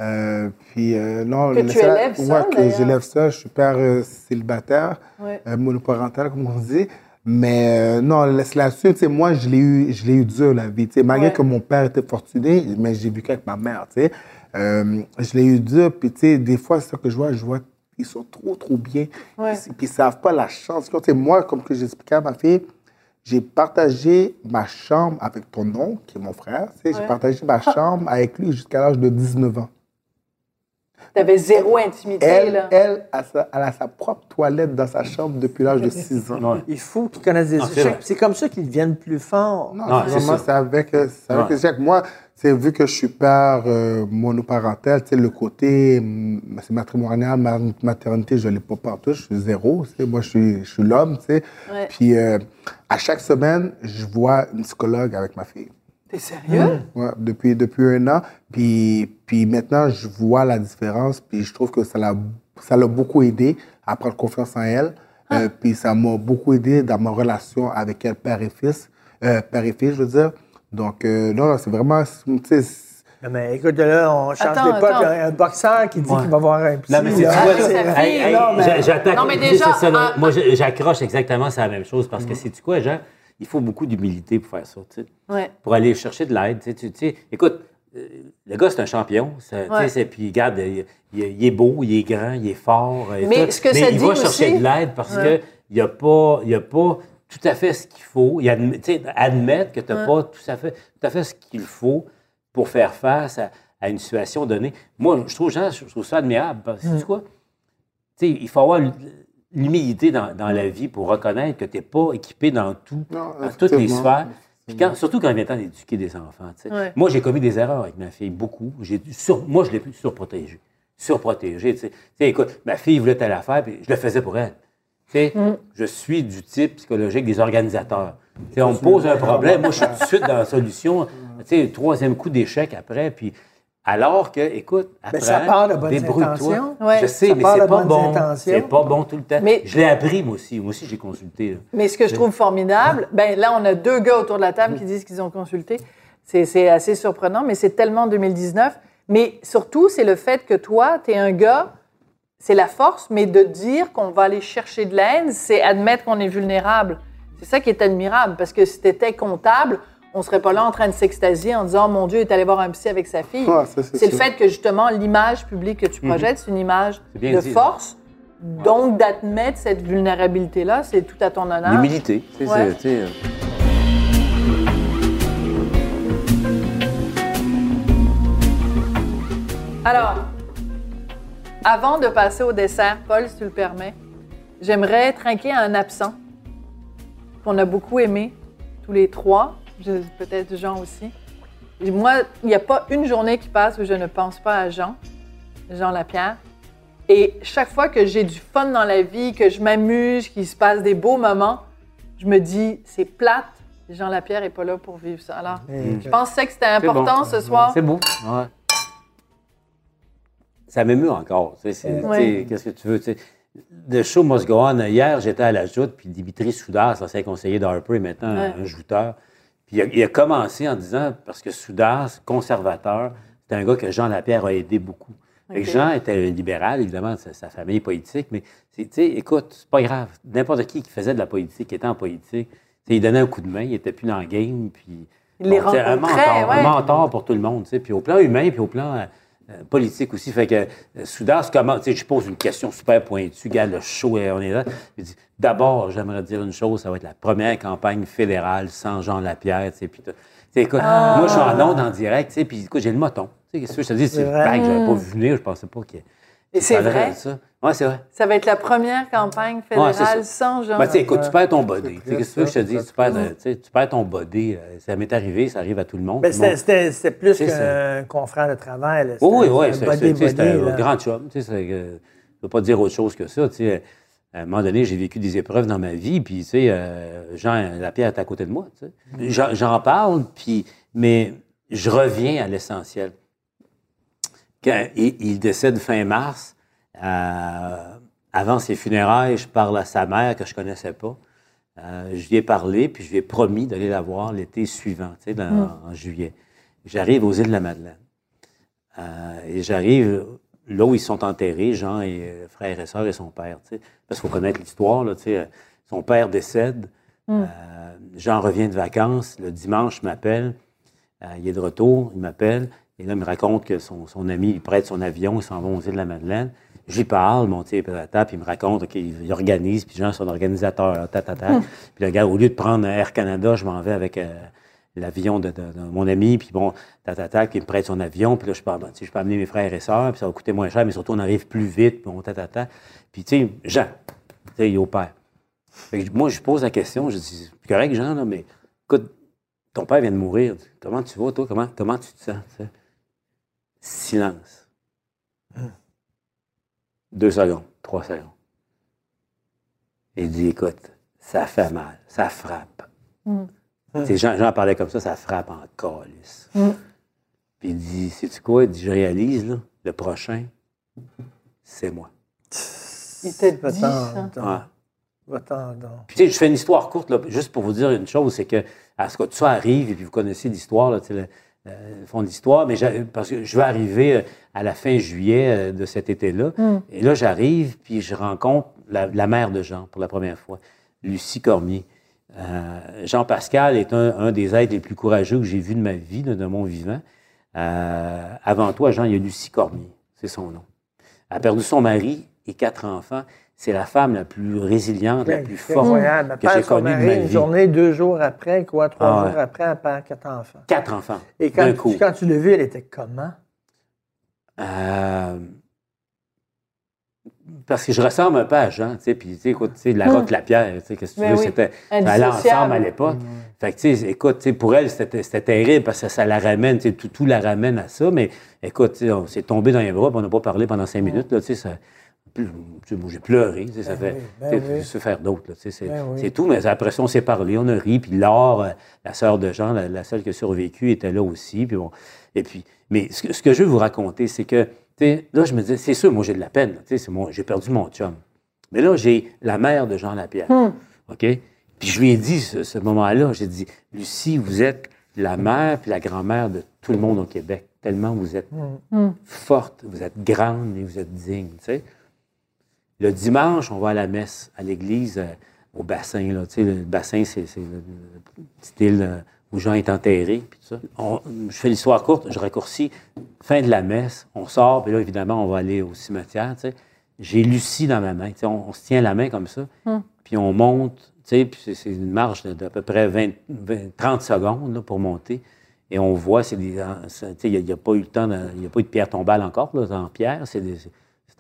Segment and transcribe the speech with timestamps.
[0.01, 3.29] Euh, puis, euh, non, Que tu ça- élèves seul, Ouais, que j'élève ça.
[3.29, 5.43] Je suis père euh, célibataire, Ouais.
[5.47, 6.89] euh, monoparental, comme on dit.
[7.25, 10.69] Mais euh, non, là-dessus, tu sais, moi, je l'ai eu, je l'ai eu dur, la
[10.69, 10.89] vie.
[10.89, 11.33] Tu sais, malgré Ouais.
[11.35, 14.11] que mon père était fortuné, mais j'ai vécu avec ma mère, tu sais.
[14.57, 17.33] Euh, je l'ai eu dur, puis tu sais, des fois, c'est ça que je vois,
[17.33, 17.61] je vois,
[17.99, 19.07] ils sont trop, trop bien.
[19.37, 19.53] Ouais.
[19.53, 20.89] Puis, puis ils savent pas la chance.
[20.91, 22.63] Tu sais, moi, comme que j'expliquais à ma fille,
[23.23, 26.69] j'ai partagé ma chambre avec ton oncle, qui est mon frère.
[26.83, 29.69] tu sais, J'ai partagé ma chambre avec lui jusqu'à l'âge de 19 ans.
[31.15, 32.69] T'avais zéro intimité, Elle, là.
[32.71, 36.31] elle, a sa, elle a sa propre toilette dans sa chambre depuis l'âge de 6
[36.31, 36.59] ans.
[36.69, 37.97] Il faut qu'ils connaissent des échecs.
[38.01, 39.73] C'est comme ça qu'ils deviennent plus forts.
[39.75, 40.43] Non, Non, vraiment, ça.
[40.45, 41.79] c'est avec, euh, c'est avec échecs.
[41.81, 42.03] Moi,
[42.37, 46.01] c'est vu que je suis père euh, monoparental, tu sais, le côté,
[46.63, 50.09] c'est matrimonial, ma- maternité, je ne l'ai pas partout, je suis zéro, tu sais.
[50.09, 51.43] Moi, je suis, je suis l'homme, tu sais.
[51.73, 51.87] Ouais.
[51.91, 52.39] Puis, euh,
[52.89, 55.69] à chaque semaine, je vois une psychologue avec ma fille.
[56.11, 56.81] T'es sérieux?
[56.95, 58.23] Ouais, depuis, depuis un an.
[58.53, 61.21] Puis, puis maintenant, je vois la différence.
[61.21, 62.15] Puis je trouve que ça l'a,
[62.61, 63.57] ça l'a beaucoup aidé
[63.87, 64.95] à prendre confiance en elle.
[65.33, 68.91] Euh, puis ça m'a beaucoup aidé dans ma relation avec elle, père et fils.
[69.23, 70.33] Euh, père et fils, je veux dire.
[70.73, 72.03] Donc, euh, non, non, c'est vraiment.
[73.23, 74.91] Non, mais écoute, là, on change d'époque.
[75.05, 76.23] Un boxeur qui dit Ouais.
[76.23, 76.91] qu'il va voir un petit.
[76.93, 77.35] Non, mais c'est vois,
[77.95, 79.17] Ah, hey, hey, Non, mais- j'a- j'attaque.
[79.17, 80.13] Non, mais déjà, ça, là.
[80.15, 82.37] ah, moi, j'accroche exactement c'est la même chose parce que Mm.
[82.37, 82.99] c'est tu quoi, Jean?
[83.41, 85.07] Il faut beaucoup d'humilité pour faire ça, tu sais.
[85.29, 85.51] Ouais.
[85.63, 86.59] pour aller chercher de l'aide.
[86.61, 87.61] Tu sais, tu- tu sais, écoute,
[87.97, 88.07] euh,
[88.47, 89.33] le gars, c'est un champion.
[89.39, 90.05] ça, Ouais.
[90.05, 93.15] Puis, regarde, il, il- il est beau, il est grand, il est fort.
[93.15, 93.53] et Mais tout.
[93.53, 95.43] ce que Mais ça il dit va chercher de l'aide parce Ouais.
[95.69, 98.41] qu'il n'a pas, il a pas tout à fait ce qu'il faut.
[98.41, 98.81] Il admet,
[99.17, 102.05] admettre que tu n'as pas tout à, fait, tout à fait ce qu'il faut
[102.53, 104.75] pour faire face à, à une situation donnée.
[104.99, 106.61] Moi, je trouve, je trouve ça admirable.
[106.65, 107.03] Parce que, Mm.
[107.05, 107.23] quoi?
[108.21, 108.81] Il faut avoir
[109.53, 113.33] l'humilité dans, dans la vie pour reconnaître que tu n'es pas équipé dans tout, Non,
[113.41, 114.29] dans toutes les sphères.
[114.67, 116.53] Puis quand- surtout quand il vient le temps d'éduquer des enfants.
[116.71, 116.93] Ouais.
[116.95, 118.73] Moi, j'ai commis des erreurs avec ma fille, beaucoup.
[119.11, 120.61] Sur- moi, je l'ai pu surprotéger.
[120.97, 121.75] Surprotéger.
[121.75, 121.91] Tu sais.
[122.21, 124.53] Écoute, ma fille voulait telle affaire, puis je le faisais pour elle.
[125.07, 125.33] Tu sais,
[125.75, 128.17] Je suis du type psychologique des organisateurs.
[128.51, 130.45] Tu sais, on me pose un problème, moi, je suis tout de suite dans la
[130.45, 131.07] solution.
[131.41, 133.33] Tu sais, troisième coup d'échec après, puis
[133.85, 136.77] Alors que, écoute, après, Mais ça part de bonnes intentions.
[136.81, 136.99] Ouais.
[137.01, 138.11] Je sais, Ça mais c'est de pas bonnes bon.
[138.11, 138.53] intentions.
[138.53, 139.41] C'est pas bon tout le temps.
[139.43, 140.61] Mais- Je l'ai appris, moi aussi.
[140.61, 141.53] Moi aussi, j'ai consulté.
[141.53, 141.57] là.
[141.73, 144.53] Mais ce que je trouve formidable, ben là, on a deux gars autour de la
[144.53, 145.79] table qui disent qu'ils ont consulté.
[146.25, 148.79] C'est c'est assez surprenant, mais c'est tellement 2019.
[149.09, 151.73] Mais surtout, c'est le fait que toi, tu es un gars,
[152.39, 156.21] c'est la force, mais de dire qu'on va aller chercher de l'aide, c'est admettre qu'on
[156.21, 156.99] est vulnérable.
[157.41, 159.81] C'est ça qui est admirable, parce que si tu étais comptable,
[160.13, 162.33] on serait pas là en train de s'extasier en disant, oh, mon Dieu, il est
[162.33, 163.47] allé voir un psy avec sa fille.
[163.47, 167.01] Ouais, ça, c'est le fait que justement, l'image publique que tu projettes, c'est une image
[167.15, 167.53] bien de dit.
[167.53, 167.97] force.
[168.41, 171.73] Donc, d'admettre cette vulnérabilité-là, c'est tout à ton honneur.
[171.73, 172.25] L'humilité.
[172.41, 172.75] Ouais.
[172.87, 173.07] euh,
[179.85, 180.15] Alors,
[181.65, 183.95] avant de passer au dessert, Paul, si tu le permets,
[184.61, 186.15] j'aimerais trinquer un absent
[187.45, 188.35] qu'on a beaucoup aimé,
[188.85, 189.60] tous les trois,
[190.19, 191.11] peut-être Jean aussi.
[191.81, 194.57] Et moi, il n'y a pas une journée qui passe où je ne pense pas
[194.59, 194.97] à Jean,
[195.71, 196.37] Jean Lapierre.
[197.09, 200.55] Et chaque fois que j'ai du fun dans la vie, que je m'amuse, qu'il se
[200.55, 201.61] passe des beaux moments,
[202.19, 203.47] je me dis, c'est plate,
[203.89, 205.37] Jean Lapierre n'est pas là pour vivre ça.
[205.37, 206.91] Alors, Et je pensais que c'était bon.
[206.91, 207.71] important ce soir.
[207.75, 207.99] C'est beau.
[208.29, 208.45] Ouais.
[210.69, 211.57] Ça m'émeut encore.
[211.65, 212.47] Ouais.
[212.49, 212.99] Qu'est-ce que tu veux?
[213.01, 213.17] tu sais.
[213.91, 214.79] The show must go on.
[214.79, 218.55] Hier, j'étais à la joute, puis Dimitri Soudard, ancien conseiller d'Harper, est maintenant Ouais.
[218.57, 219.17] un jouteur.
[219.71, 223.13] Puis il a, il a commencé en disant, parce que Soudard, conservateur,
[223.49, 225.15] c'est un gars que Jean Lapierre a aidé beaucoup.
[225.55, 228.43] Jean était un libéral, évidemment, sa, sa famille politique, mais
[228.73, 230.09] tu sais, écoute, c'est pas grave.
[230.25, 232.49] N'importe qui qui faisait de la politique, qui était en politique,
[232.89, 235.07] il donnait un coup de main, il était plus dans le game, puis...
[235.39, 236.59] Il les sais, un mentor, ouais.
[236.59, 238.95] un mentor pour tout le monde, tu sais, puis au plan humain, puis au plan
[238.95, 239.05] euh,
[239.51, 240.33] euh, politique aussi.
[240.33, 243.81] Fait que euh, Soudas, comment, tu sais, je pose une question super pointue, gars, le
[243.81, 244.65] show, euh, on est là.
[245.41, 249.73] D'abord, j'aimerais dire une chose, ça va être la première campagne fédérale sans Jean Lapierre,
[249.73, 250.03] tu sais, puis
[250.57, 251.15] écoute, Ah.
[251.19, 253.29] moi, je suis en onde en direct, tu sais, puis écoute, j'ai le moton.
[253.53, 255.67] Tu sais, qu'est-ce que je te dis, c'est vague, j'avais pas vu venir, je pensais
[255.67, 256.03] pas qu'il.
[256.53, 257.13] Et c'est vrai?
[257.13, 257.39] ça.
[257.63, 258.01] Ouais, c'est vrai.
[258.11, 260.79] Ça va être la première campagne fédérale sans Jean.
[260.79, 261.89] Ben, tu sais, écoute, tu perds ton body.
[261.89, 262.87] Tu sais, c'est Qu'est-ce que je te ça, dise?
[262.87, 263.13] Tu perds,
[263.63, 264.57] tu perds ton body.
[264.81, 266.23] Ça m'est arrivé, ça arrive à tout le monde.
[266.23, 269.17] Ben, c'était- plus qu'un confrère de travail.
[269.21, 271.29] Oui, oui, C'était un grand chum.
[271.31, 271.99] Tu sais, euh, je ne
[272.43, 273.49] veux pas dire autre chose que ça.
[273.49, 273.83] Tu sais.
[274.33, 277.37] À un moment donné, j'ai vécu des épreuves dans ma vie, puis, tu sais, euh,
[277.37, 278.69] Jean Lapierre est à côté de moi.
[278.79, 278.93] tu sais.
[279.31, 280.65] J'en, j'en parle, puis,
[280.95, 281.35] mais
[281.71, 283.13] je reviens à l'essentiel.
[284.63, 286.55] Quand il, il décède fin mars,
[287.03, 287.97] euh,
[288.33, 291.17] avant ses funérailles, je parle à sa mère que je connaissais pas.
[291.79, 295.11] Euh, je lui ai parlé, puis je lui ai promis d'aller la voir l'été suivant,
[295.19, 296.35] tu sais, dans- en juillet.
[296.85, 297.99] J'arrive aux îles de la Madeleine.
[298.99, 300.27] Euh, et j'arrive
[300.69, 303.59] là où ils sont enterrés, Jean et euh, frère et sœur et son père.
[303.63, 303.81] tu sais.
[304.09, 305.05] Parce qu'il faut connaître l'histoire.
[305.07, 305.45] Euh,
[305.89, 306.89] son père décède.
[307.29, 307.47] Euh,
[308.17, 309.39] Jean revient de vacances.
[309.39, 310.55] Le dimanche, il m'appelle.
[311.23, 312.13] Euh, il est de retour.
[312.15, 312.71] Il m'appelle.
[312.99, 315.39] Et là, il me raconte que son, son ami lui prête son avion.
[315.41, 316.51] Ils s'en vont aux îles de la Madeleine.
[316.87, 320.27] J'y parle, mon petit patata, puis il me raconte qu'il il organise, puis Jean, son
[320.27, 321.61] organisateur, là, tatata.
[321.95, 324.19] Puis le gars, au lieu de prendre Air Canada, je m'en vais avec
[324.97, 326.73] l'avion de, de- de mon ami, puis bon,
[327.05, 329.37] tatata, puis il me prête son avion, puis là, je peux, sais, je peux amener
[329.37, 331.67] mes frères et sœurs, puis ça va coûter moins cher, mais surtout, on arrive plus
[331.67, 332.69] vite, puis bon, tatata.
[333.13, 333.87] Puis, tu sais, Jean,
[334.49, 335.15] tu sais, il est au père.
[335.69, 338.45] Fait que moi, je pose la question, je dis, correct, Jean, là, mais
[338.85, 339.13] écoute,
[339.73, 340.57] ton père vient de mourir.
[340.81, 341.47] Comment tu vas, toi?
[341.47, 342.39] Comment, comment tu te sens?
[342.57, 342.71] tu sais?
[343.81, 344.69] Silence.
[347.13, 348.31] Deux secondes, trois secondes.
[350.17, 352.83] Il dit, écoute, ça fait mal, ça frappe.
[353.25, 353.60] Tu
[354.07, 356.51] sais, Jean, Jean parlait comme ça, ça frappe en calice.
[357.59, 358.65] Puis il dit, sais-tu quoi?
[358.65, 360.45] Il dit, je réalise, là, le prochain,
[361.63, 362.11] c'est moi.
[363.25, 364.29] Il t'a dit ça.
[366.09, 368.35] Puis, tu sais, je fais une histoire courte, là, juste pour vous dire une chose,
[368.35, 368.65] c'est que,
[368.99, 371.27] à ce que tout ça arrive, et puis vous connaissez l'histoire, là, tu sais, le,
[372.01, 372.75] le fond de l'histoire, mais
[373.13, 374.23] parce que je vais arriver euh,
[374.55, 376.53] à la fin juillet euh, de cet été-là,
[376.91, 380.59] et là, j'arrive, puis je rencontre la, la mère de Jean pour la première fois,
[381.03, 381.85] Lucie Cormier.
[382.39, 385.95] Euh, Jean-Pascal est un, un des êtres les plus courageux que j'ai vu de ma
[385.95, 387.01] vie, là, de mon vivant.
[387.57, 390.63] Euh, avant toi, Jean, il y a Lucie Cormier, c'est son nom.
[391.29, 393.23] Elle a perdu son mari et quatre enfants.
[393.57, 396.39] C'est la femme la plus résiliente, la plus forte incroyable.
[396.41, 397.33] Que j'ai connue de ma une vie.
[397.33, 400.61] journée, deux jours après, quoi, trois Ah jours après, elle perd quatre enfants.
[400.67, 401.21] Quatre enfants.
[401.39, 401.93] Et quand, d'un coup.
[401.93, 403.33] tu, quand tu l'as vue, elle était comment?
[404.61, 405.39] Euh,
[407.67, 409.81] parce que je ressemble un peu à Jean, tu sais, puis tu sais, écoute, tu
[409.81, 411.45] sais, la roque, la pierre, tu sais, qu'est-ce que tu Ben veux, oui.
[411.47, 412.33] c'était, Indissociable.
[412.35, 413.17] ensemble à l'époque.
[413.61, 416.39] Fait que, tu sais, écoute, tu sais, pour elle, c'était terrible parce que ça la
[416.39, 418.31] ramène, tu sais, tout, tout la ramène à ça, mais
[418.63, 420.87] écoute, tu sais, on s'est tombé dans les bras, puis on n'a pas parlé pendant
[420.87, 421.79] cinq minutes, là, tu sais, ça-
[423.09, 424.13] j'ai pleuré, tu sais, ça fait.
[424.15, 424.85] oui, ben oui.
[424.85, 426.31] se faire d'autres, tu sais, c'est Ben oui.
[426.31, 426.47] tout.
[426.47, 427.99] Mais après ça, on s'est parlé, on a ri.
[427.99, 428.69] Puis Laure, euh,
[429.05, 431.67] la sœur de Jean, la, la seule qui a survécu, était là aussi.
[431.67, 431.91] Puis bon,
[432.35, 434.69] et puis, mais ce que, ce que je veux vous raconter, c'est que,
[435.01, 436.77] là, je me disais, c'est sûr, moi, j'ai de la peine.
[437.31, 438.15] j'ai perdu mon chum.
[438.73, 440.49] Mais là, j'ai la mère de Jean Lapierre.
[441.09, 441.27] OK?
[441.79, 445.81] Puis je lui ai dit, ce, ce moment-là, j'ai dit, Lucie, vous êtes la mère
[445.81, 447.67] puis la grand-mère de tout le monde au Québec.
[447.81, 448.49] Tellement vous êtes
[449.25, 451.49] forte, vous êtes grande et vous êtes digne.
[453.01, 455.25] Le dimanche, on va à la messe, à l'église, euh,
[455.73, 456.33] au bassin.
[456.33, 457.83] Là, le bassin, c'est le
[458.61, 459.19] petit île euh,
[459.53, 460.43] où Jean est enterré.
[460.49, 460.81] Puis tout ça.
[460.99, 462.91] On- je fais l'histoire courte, je raccourcis.
[463.43, 466.55] Fin de la messe, on sort, puis là, évidemment, on va aller au cimetière.
[466.55, 466.75] tu sais.
[467.19, 468.31] J'ai Lucie dans ma main.
[468.31, 469.67] tu sais, On, on se tient la main comme ça,
[470.25, 471.13] puis on monte.
[471.25, 474.99] tu sais, Puis c'est- une marche d'à peu près 20, 20 30 secondes là, pour
[474.99, 475.41] monter.
[475.91, 476.77] Et on voit, c'est des.
[477.45, 479.09] Il n'y a, pas eu le temps, de- il n'y a pas eu de pierre
[479.09, 480.43] tombale encore, là, en pierre.
[480.47, 480.63] C'est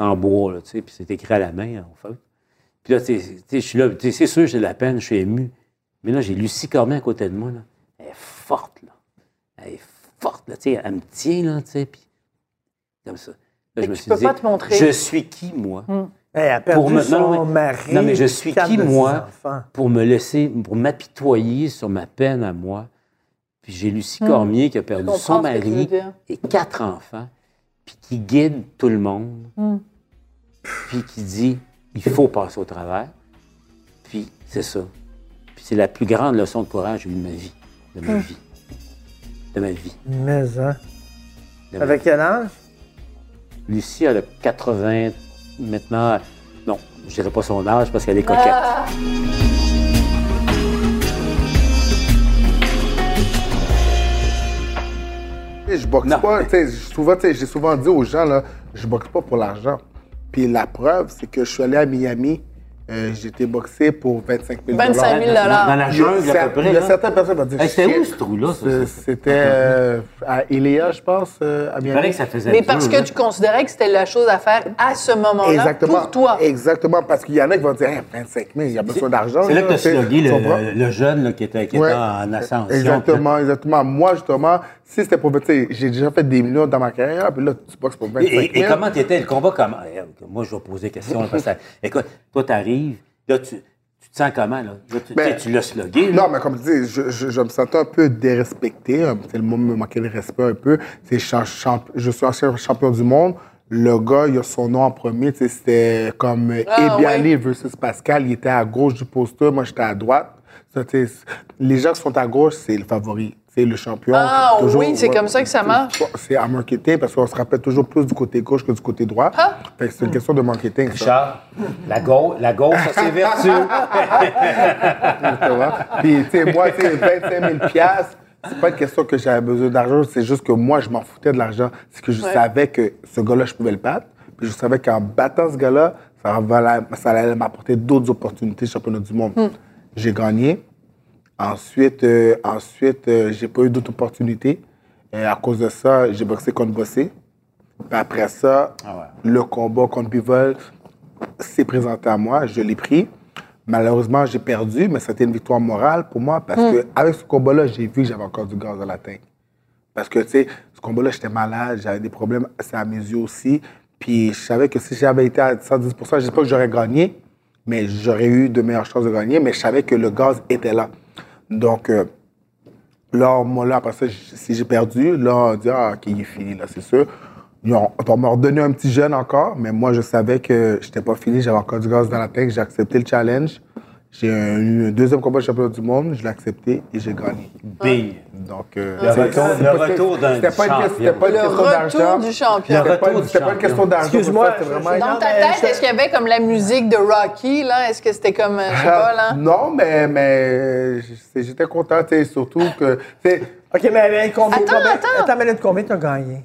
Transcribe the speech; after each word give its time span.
en 0.00 0.16
bois, 0.16 0.54
là, 0.54 0.60
tu 0.60 0.70
sais, 0.70 0.82
puis 0.82 0.92
c'est 0.96 1.10
écrit 1.10 1.34
à 1.34 1.38
la 1.38 1.52
main, 1.52 1.80
en 1.82 1.94
fait. 1.94 2.14
Puis 2.82 2.94
là, 2.94 3.00
tu 3.00 3.20
sais, 3.20 3.40
je 3.52 3.58
suis 3.60 3.78
là, 3.78 3.88
c'est 3.98 4.26
sûr, 4.26 4.46
j'ai 4.46 4.58
de 4.58 4.62
la 4.62 4.74
peine, 4.74 4.98
je 5.00 5.04
suis 5.06 5.16
ému. 5.18 5.50
Mais 6.02 6.12
là, 6.12 6.20
j'ai 6.20 6.34
Lucie 6.34 6.68
Cormier 6.68 6.96
à 6.96 7.00
côté 7.00 7.28
de 7.28 7.34
moi, 7.36 7.50
là. 7.52 7.60
Elle 8.50 8.54
est 8.54 8.58
forte, 8.58 8.82
là. 8.82 8.92
Elle 9.58 9.72
est 9.74 9.80
forte, 10.20 10.48
là, 10.48 10.56
tu 10.56 10.62
sais, 10.74 10.80
elle 10.82 10.94
me 10.94 11.00
tient, 11.10 11.42
là, 11.44 11.62
tu 11.62 11.70
sais, 11.70 11.86
puis 11.86 12.06
comme 13.06 13.16
ça. 13.16 13.32
Là, 13.76 13.82
je 13.84 13.88
me 13.88 13.94
tu 13.94 14.02
suis 14.02 14.10
peux 14.10 14.16
dit, 14.16 14.24
pas 14.24 14.34
te 14.34 14.42
montrer. 14.44 14.76
je 14.76 14.90
suis 14.90 15.26
qui, 15.28 15.52
moi, 15.54 15.84
Elle 16.32 16.50
a 16.52 16.60
perdu 16.60 16.80
Pour 16.80 16.90
me- 16.90 17.02
son 17.02 17.18
non, 17.20 17.44
mais- 17.46 17.52
mari. 17.52 17.94
non, 17.94 18.02
mais 18.02 18.14
je 18.14 18.24
suis 18.24 18.52
qui, 18.54 18.78
moi, 18.78 19.28
pour 19.72 19.88
me 19.90 20.02
laisser, 20.04 20.48
pour 20.48 20.76
m'apitoyer 20.76 21.68
sur 21.68 21.88
ma 21.88 22.06
peine 22.06 22.42
à 22.44 22.52
moi. 22.52 22.88
Puis 23.62 23.72
j'ai 23.72 23.90
Lucie 23.90 24.18
Cormier 24.20 24.70
qui 24.70 24.78
a 24.78 24.82
perdu 24.82 25.04
Hmm. 25.10 25.16
Son 25.16 25.42
mari 25.42 25.88
et 26.28 26.36
quatre 26.36 26.82
enfants, 26.82 27.28
puis 27.84 27.96
qui 28.00 28.18
guide 28.18 28.62
tout 28.78 28.88
le 28.88 28.98
monde, 28.98 29.44
Hmm. 29.56 29.78
puis 30.88 31.02
qui 31.04 31.22
dit 31.22 31.58
il 31.94 32.02
faut 32.02 32.28
passer 32.28 32.58
au 32.60 32.64
travers. 32.64 33.08
Puis 34.04 34.28
c'est 34.46 34.62
ça. 34.62 34.80
Puis 35.56 35.64
c'est 35.64 35.76
la 35.76 35.88
plus 35.88 36.06
grande 36.06 36.36
leçon 36.36 36.62
de 36.62 36.68
courage 36.68 37.04
que 37.04 37.10
j'ai 37.10 37.14
eue 37.14 37.18
de 37.18 37.28
ma 37.28 37.34
vie. 37.34 37.52
De 37.94 38.00
ma 38.06 38.14
vie. 38.18 38.36
De 39.54 39.60
ma 39.60 39.70
vie. 39.70 39.96
Mais, 40.06 40.58
hein? 40.58 40.76
de 41.72 41.78
ma 41.78 41.84
Avec 41.84 42.02
quel 42.02 42.20
âge? 42.20 42.48
Lucie, 43.68 44.04
elle 44.04 44.18
a 44.18 44.22
80 44.42 45.10
maintenant. 45.58 46.18
Non, 46.66 46.78
je 47.08 47.14
dirais 47.14 47.30
pas 47.30 47.42
son 47.42 47.66
âge 47.66 47.90
parce 47.90 48.04
qu'elle 48.04 48.18
est 48.18 48.22
coquette. 48.22 48.44
Ah. 48.46 48.86
Je 55.68 55.86
boxe 55.86 56.08
Non. 56.08 56.20
pas, 56.20 56.42
souvent, 56.92 57.14
j'ai 57.22 57.34
souvent 57.46 57.76
dit 57.76 57.88
aux 57.88 58.02
gens, 58.02 58.24
là, 58.24 58.42
je 58.74 58.86
boxe 58.86 59.08
pas 59.08 59.22
pour 59.22 59.36
l'argent. 59.36 59.78
Puis 60.32 60.50
la 60.50 60.66
preuve, 60.66 61.12
c'est 61.16 61.28
que 61.28 61.44
je 61.44 61.50
suis 61.50 61.62
allé 61.62 61.76
à 61.76 61.86
Miami, 61.86 62.40
euh, 62.90 63.10
j'ai 63.14 63.28
été 63.28 63.46
boxé 63.46 63.92
pour 63.92 64.20
25 64.26 64.60
000 64.66 64.76
25 64.78 65.22
000 65.24 65.34
Dans, 65.34 65.66
dans 65.66 65.76
la 65.76 65.90
jungle, 65.90 66.30
à 66.30 66.48
peu 66.48 66.60
près. 66.60 66.70
Il 66.70 66.74
y 66.74 66.76
a 66.76 66.80
là. 66.80 66.86
certaines 66.86 67.12
personnes 67.14 67.34
qui 67.36 67.40
vont 67.40 67.46
dire 67.46 67.60
Hey, 67.60 67.68
C'était 67.68 67.98
où 67.98 68.04
ce 68.04 68.14
trou-là? 68.16 68.48
ça, 68.48 68.54
C'est- 68.64 68.86
ça? 68.86 69.02
C'était 69.04 69.30
euh, 69.34 70.00
à 70.26 70.42
Iléa, 70.50 70.90
je 70.90 71.00
pense, 71.00 71.38
euh, 71.42 71.70
à 71.74 71.80
Miami. 71.80 72.08
que 72.10 72.14
ça 72.16 72.26
faisait 72.26 72.50
Mais 72.50 72.62
parce 72.62 72.88
que 72.88 72.96
là. 72.96 73.02
tu 73.02 73.12
considérais 73.14 73.64
que 73.64 73.70
c'était 73.70 73.88
la 73.90 74.06
chose 74.06 74.28
à 74.28 74.38
faire 74.38 74.64
à 74.78 74.94
ce 74.94 75.12
moment-là 75.16 75.74
pour 75.74 76.10
toi. 76.10 76.38
Exactement, 76.40 77.02
parce 77.02 77.24
qu'il 77.24 77.36
y 77.36 77.42
en 77.42 77.50
a 77.50 77.56
qui 77.56 77.62
vont 77.62 77.72
dire 77.74 77.88
Hey, 77.88 78.00
25 78.12 78.48
000, 78.56 78.68
il 78.68 78.72
y 78.74 78.78
a 78.78 78.82
besoin 78.82 79.08
d'argent. 79.08 79.42
C'est 79.46 79.54
là 79.54 79.62
que 79.62 79.68
tu 79.68 79.72
as 79.74 79.78
tu 79.78 79.90
slogué 79.90 80.22
tu 80.22 80.28
le, 80.28 80.72
le 80.84 80.90
jeune 80.90 81.22
là, 81.24 81.32
qui 81.32 81.44
était, 81.44 81.66
qui 81.66 81.78
Ouais. 81.78 81.88
était 81.90 81.98
en 81.98 82.32
ascension. 82.32 82.74
Exactement, 82.74 83.38
exactement. 83.38 83.84
Moi, 83.84 84.14
justement, 84.14 84.60
si 84.84 85.02
c'était 85.02 85.16
pour. 85.18 85.30
Tu 85.40 85.46
sais, 85.46 85.66
j'ai 85.70 85.90
déjà 85.90 86.10
fait 86.10 86.24
des 86.28 86.42
millions 86.42 86.66
dans 86.66 86.78
ma 86.80 86.90
carrière, 86.90 87.32
puis 87.32 87.44
là, 87.44 87.52
tu 87.54 87.76
boxes 87.78 87.94
pour 87.96 88.08
25 88.08 88.26
Et, 88.26 88.30
000. 88.30 88.40
et- 88.52 88.58
et 88.58 88.64
comment 88.66 88.90
t'étais? 88.90 89.20
Le 89.20 89.26
combat? 89.26 89.52
Comment? 89.56 89.76
Moi, 90.28 90.44
je 90.44 90.54
vais 90.56 90.60
poser 90.60 90.88
des 90.88 90.90
questions. 90.90 91.20
là, 91.20 91.28
parce 91.30 91.44
que, 91.44 91.50
écoute, 91.82 92.06
toi, 92.32 92.42
t'arrives, 92.44 92.79
là, 93.28 93.38
tu, 93.38 93.56
tu 94.00 94.10
te 94.10 94.16
sens 94.16 94.30
comment? 94.34 94.62
Là? 94.62 94.76
Là, 94.92 95.00
tu, 95.06 95.14
Ben, 95.14 95.36
tu 95.36 95.50
l'as 95.50 95.62
slogué. 95.62 96.10
là. 96.12 96.22
Non, 96.22 96.28
mais 96.32 96.38
comme 96.40 96.56
tu 96.58 96.64
dis, 96.64 96.88
je, 96.88 97.10
je, 97.10 97.30
je 97.30 97.40
me 97.40 97.48
sentais 97.48 97.78
un 97.78 97.84
peu 97.84 98.08
dérespecté. 98.08 99.04
hein, 99.04 99.18
C'est 99.30 99.38
le 99.38 99.42
mot 99.44 99.56
me 99.56 99.74
manquait 99.76 100.00
de 100.00 100.08
respect 100.08 100.44
un 100.44 100.54
peu. 100.54 100.78
C'est 101.04 101.18
cha- 101.18 101.44
champ- 101.44 101.84
je 101.94 102.10
suis 102.10 102.26
ancien 102.26 102.54
champion 102.56 102.90
du 102.90 103.02
monde. 103.02 103.34
Le 103.68 103.98
gars, 104.00 104.26
il 104.26 104.36
a 104.38 104.42
son 104.42 104.68
nom 104.68 104.82
en 104.82 104.90
premier. 104.90 105.32
C'était 105.32 106.12
comme 106.18 106.50
euh, 106.50 106.64
Ah, 106.66 106.96
Ebialé 106.96 107.36
versus 107.36 107.76
Pascal. 107.76 108.26
Il 108.26 108.32
était 108.32 108.48
à 108.48 108.64
gauche 108.64 108.94
du 108.94 109.04
poster, 109.04 109.52
moi 109.52 109.62
j'étais 109.64 109.82
à 109.82 109.94
droite. 109.94 110.34
Ça, 110.74 110.82
les 111.58 111.78
gens 111.78 111.92
qui 111.92 112.00
sont 112.00 112.16
à 112.16 112.26
gauche, 112.26 112.54
c'est 112.54 112.76
le 112.76 112.84
favori. 112.84 113.36
C'est 113.60 113.66
le 113.66 113.76
champion. 113.76 114.14
Ah, 114.16 114.56
Toujours, 114.60 114.80
oui, 114.80 114.92
c'est 114.96 115.08
comme 115.10 115.28
ça 115.28 115.42
que 115.42 115.48
ça 115.48 115.62
marche. 115.62 116.02
C'est 116.16 116.36
à 116.36 116.46
marketing 116.48 116.98
parce 116.98 117.14
qu'on 117.14 117.26
se 117.26 117.34
rappelle 117.34 117.60
toujours 117.60 117.86
plus 117.86 118.06
du 118.06 118.14
côté 118.14 118.40
gauche 118.40 118.64
que 118.64 118.72
du 118.72 118.80
côté 118.80 119.04
droit. 119.06 119.30
Ah. 119.36 119.58
Fait 119.78 119.88
que 119.88 119.92
c'est 119.94 120.04
une 120.06 120.10
question 120.10 120.32
de 120.32 120.40
marketing. 120.40 120.86
ça. 120.92 120.92
Richard, 120.92 121.38
la 121.88 122.00
gauche, 122.00 122.36
la 122.40 122.52
gauche, 122.54 122.76
ça 122.94 123.02
c'est 123.02 123.10
vertu. 123.10 123.48
Tu 125.42 125.54
vois? 125.54 125.72
Puis, 126.00 126.24
tu 126.30 126.30
sais, 126.30 126.52
moi, 126.52 126.70
tu 126.70 126.80
sais, 126.80 126.88
25 126.96 127.30
000 127.58 127.70
piastres, 127.70 128.16
c'est 128.48 128.60
pas 128.60 128.68
une 128.70 128.76
question 128.76 129.04
que 129.04 129.18
j'avais 129.18 129.40
besoin 129.40 129.68
d'argent, 129.68 130.02
c'est 130.10 130.22
juste 130.22 130.42
que 130.46 130.52
moi, 130.52 130.80
je 130.80 130.88
m'en 130.88 131.02
foutais 131.02 131.32
de 131.32 131.38
l'argent. 131.38 131.70
C'est 131.90 132.02
que 132.02 132.12
je 132.12 132.22
Ouais. 132.22 132.32
savais 132.32 132.68
que 132.68 132.92
ce 133.12 133.20
gars-là, 133.20 133.44
je 133.44 133.54
pouvais 133.54 133.72
le 133.72 133.76
battre. 133.76 134.06
Puis 134.38 134.46
je 134.48 134.52
savais 134.52 134.78
qu'en 134.78 135.00
battant 135.00 135.50
ce 135.50 135.56
gars-là, 135.56 135.94
ça, 136.24 136.38
va- 136.40 136.80
ça 136.94 137.10
allait 137.10 137.34
m'apporter 137.34 137.76
d'autres 137.76 138.08
opportunités 138.10 138.64
championnat 138.66 139.00
du 139.00 139.12
monde. 139.12 139.32
J'ai 139.94 140.12
gagné. 140.12 140.64
Ensuite, 141.40 142.04
euh, 142.04 142.36
ensuite 142.44 143.08
euh, 143.08 143.32
j'ai 143.32 143.48
pas 143.48 143.62
eu 143.62 143.70
d'autres 143.70 143.88
opportunités. 143.88 144.60
Et 145.10 145.24
à 145.24 145.34
cause 145.36 145.58
de 145.58 145.70
ça, 145.70 146.12
j'ai 146.12 146.24
boxé 146.26 146.52
contre 146.52 146.72
Bossé. 146.72 147.10
Puis 147.88 147.98
après 147.98 148.28
ça, 148.28 148.76
le 149.24 149.42
combat 149.44 149.86
contre 149.88 150.10
Bivol 150.10 150.54
s'est 151.38 151.64
présenté 151.64 152.10
à 152.10 152.18
moi. 152.18 152.46
Je 152.46 152.60
l'ai 152.60 152.76
pris. 152.76 153.08
Malheureusement, 153.66 154.26
j'ai 154.26 154.38
perdu, 154.38 154.86
mais 154.88 155.00
c'était 155.00 155.24
une 155.24 155.32
victoire 155.32 155.60
morale 155.60 156.08
pour 156.10 156.20
moi 156.20 156.40
parce 156.40 156.60
que 156.60 156.86
avec 156.94 157.14
ce 157.14 157.24
combat-là, 157.24 157.66
j'ai 157.66 157.86
vu 157.86 158.02
que 158.02 158.04
j'avais 158.04 158.22
encore 158.22 158.46
du 158.46 158.56
gaz 158.56 158.80
à 158.80 158.84
la 158.84 158.98
tête. 158.98 159.22
Parce 159.94 160.08
que, 160.08 160.18
tu 160.18 160.28
sais, 160.28 160.46
ce 160.74 160.80
combat-là, 160.80 161.10
j'étais 161.10 161.28
malade, 161.28 161.80
j'avais 161.82 162.00
des 162.00 162.10
problèmes 162.10 162.46
c'est 162.60 162.76
à 162.76 162.84
mes 162.84 162.98
yeux 162.98 163.18
aussi. 163.18 163.62
Puis 163.98 164.34
je 164.34 164.38
savais 164.38 164.68
que 164.68 164.78
si 164.78 164.94
j'avais 164.94 165.24
été 165.24 165.40
à 165.40 165.58
110 165.58 165.94
je 165.98 166.16
ne 166.16 166.20
sais 166.20 166.30
pas 166.30 166.42
que 166.42 166.48
j'aurais 166.48 166.68
gagné, 166.68 167.18
mais 167.66 167.86
j'aurais 167.86 168.26
eu 168.26 168.48
de 168.50 168.60
meilleures 168.60 168.86
chances 168.86 169.04
de 169.04 169.10
gagner, 169.10 169.40
mais 169.40 169.52
je 169.54 169.58
savais 169.58 169.82
que 169.82 169.94
le 169.94 170.10
gaz 170.10 170.42
était 170.50 170.74
là. 170.74 170.90
Donc, 171.50 171.90
euh, 171.90 172.04
là, 173.12 173.42
moi, 173.42 173.66
là, 173.66 173.76
après 173.76 173.92
ça, 173.92 174.06
si 174.08 174.54
j'ai 174.54 174.64
perdu, 174.64 175.16
là, 175.16 175.34
on 175.34 175.56
dit, 175.56 175.68
ah, 175.68 175.92
OK, 175.94 176.06
il 176.06 176.20
est 176.20 176.24
fini, 176.24 176.54
là, 176.54 176.66
c'est 176.68 176.80
sûr. 176.80 177.06
On 177.64 178.16
m'a 178.16 178.28
redonné 178.28 178.60
un 178.60 178.72
petit 178.72 178.90
jeune 178.90 179.12
encore, 179.12 179.56
mais 179.56 179.72
moi, 179.72 179.92
je 179.92 180.00
savais 180.00 180.38
que 180.38 180.78
j'étais 180.80 181.02
pas 181.02 181.14
fini, 181.14 181.42
j'avais 181.42 181.58
encore 181.58 181.80
du 181.80 181.88
gaz 181.88 182.08
dans 182.08 182.18
la 182.18 182.28
tête, 182.28 182.50
j'ai 182.50 182.60
accepté 182.60 182.98
le 182.98 183.04
challenge. 183.04 183.60
J'ai 184.12 184.26
eu 184.26 184.88
un 184.88 184.90
deuxième 184.90 185.20
combat 185.20 185.38
de 185.38 185.44
championnat 185.44 185.68
du 185.68 185.80
monde, 185.80 186.14
je 186.14 186.22
l'ai 186.24 186.28
accepté 186.28 186.82
et 186.92 186.98
j'ai 186.98 187.14
gagné. 187.14 187.48
Bing. 187.62 188.14
Donc, 188.34 188.66
euh, 188.76 188.96
Le 189.00 189.12
c'est- 189.12 189.22
retour- 189.22 189.44
le 189.60 189.78
pas- 189.78 189.84
retour 189.86 190.18
d'un 190.18 190.34
C'était 190.34 190.50
pas, 190.50 190.64
une, 190.66 190.70
champion. 190.72 190.88
c'était 190.98 191.12
pas 191.12 191.28
une 191.28 191.32
Le 191.34 191.38
question 191.38 191.50
retour 191.56 191.70
d'argent. 191.70 192.18
du 192.18 192.32
champion. 192.32 192.76
C'était 192.76 192.88
pas, 192.88 192.92
retour 193.06 193.08
une- 193.08 193.20
du 193.22 193.28
c'était 193.28 193.44
pas 193.44 193.52
une 193.52 193.58
question 193.58 193.86
d'argent. 193.86 194.04
Excuse-moi, 194.06 194.50
vraiment 194.60 194.90
Dans 194.98 195.18
ta 195.20 195.26
mais 195.32 195.40
tête, 195.40 195.50
je- 195.62 195.66
est-ce 195.68 195.80
qu'il 195.80 195.88
y 195.96 196.00
avait 196.00 196.10
comme 196.10 196.26
la 196.26 196.40
musique 196.40 196.88
de 196.88 196.96
Rocky, 196.96 197.62
là? 197.62 197.88
Est-ce 197.88 198.02
que 198.02 198.12
c'était 198.12 198.32
comme, 198.32 198.58
euh, 198.58 198.70
je 198.74 198.78
sais 198.78 198.84
pas, 198.84 199.12
là? 199.14 199.32
Non, 199.34 199.70
mais, 199.76 200.08
mais 200.08 201.00
j'étais 201.36 201.64
content, 201.66 202.02
tu 202.02 202.08
sais, 202.16 202.24
surtout 202.24 202.64
que, 202.80 202.98
tu 203.24 203.42
OK, 203.72 203.82
mais, 203.84 204.10
mais 204.10 204.32
combien, 204.34 204.56
Attends, 204.58 204.72
combien, 204.74 204.90
attends. 204.90 205.06
attends 205.24 205.36
minute, 205.38 205.58
combien 205.62 205.84
t'as 205.84 205.96
gagné? 205.96 206.42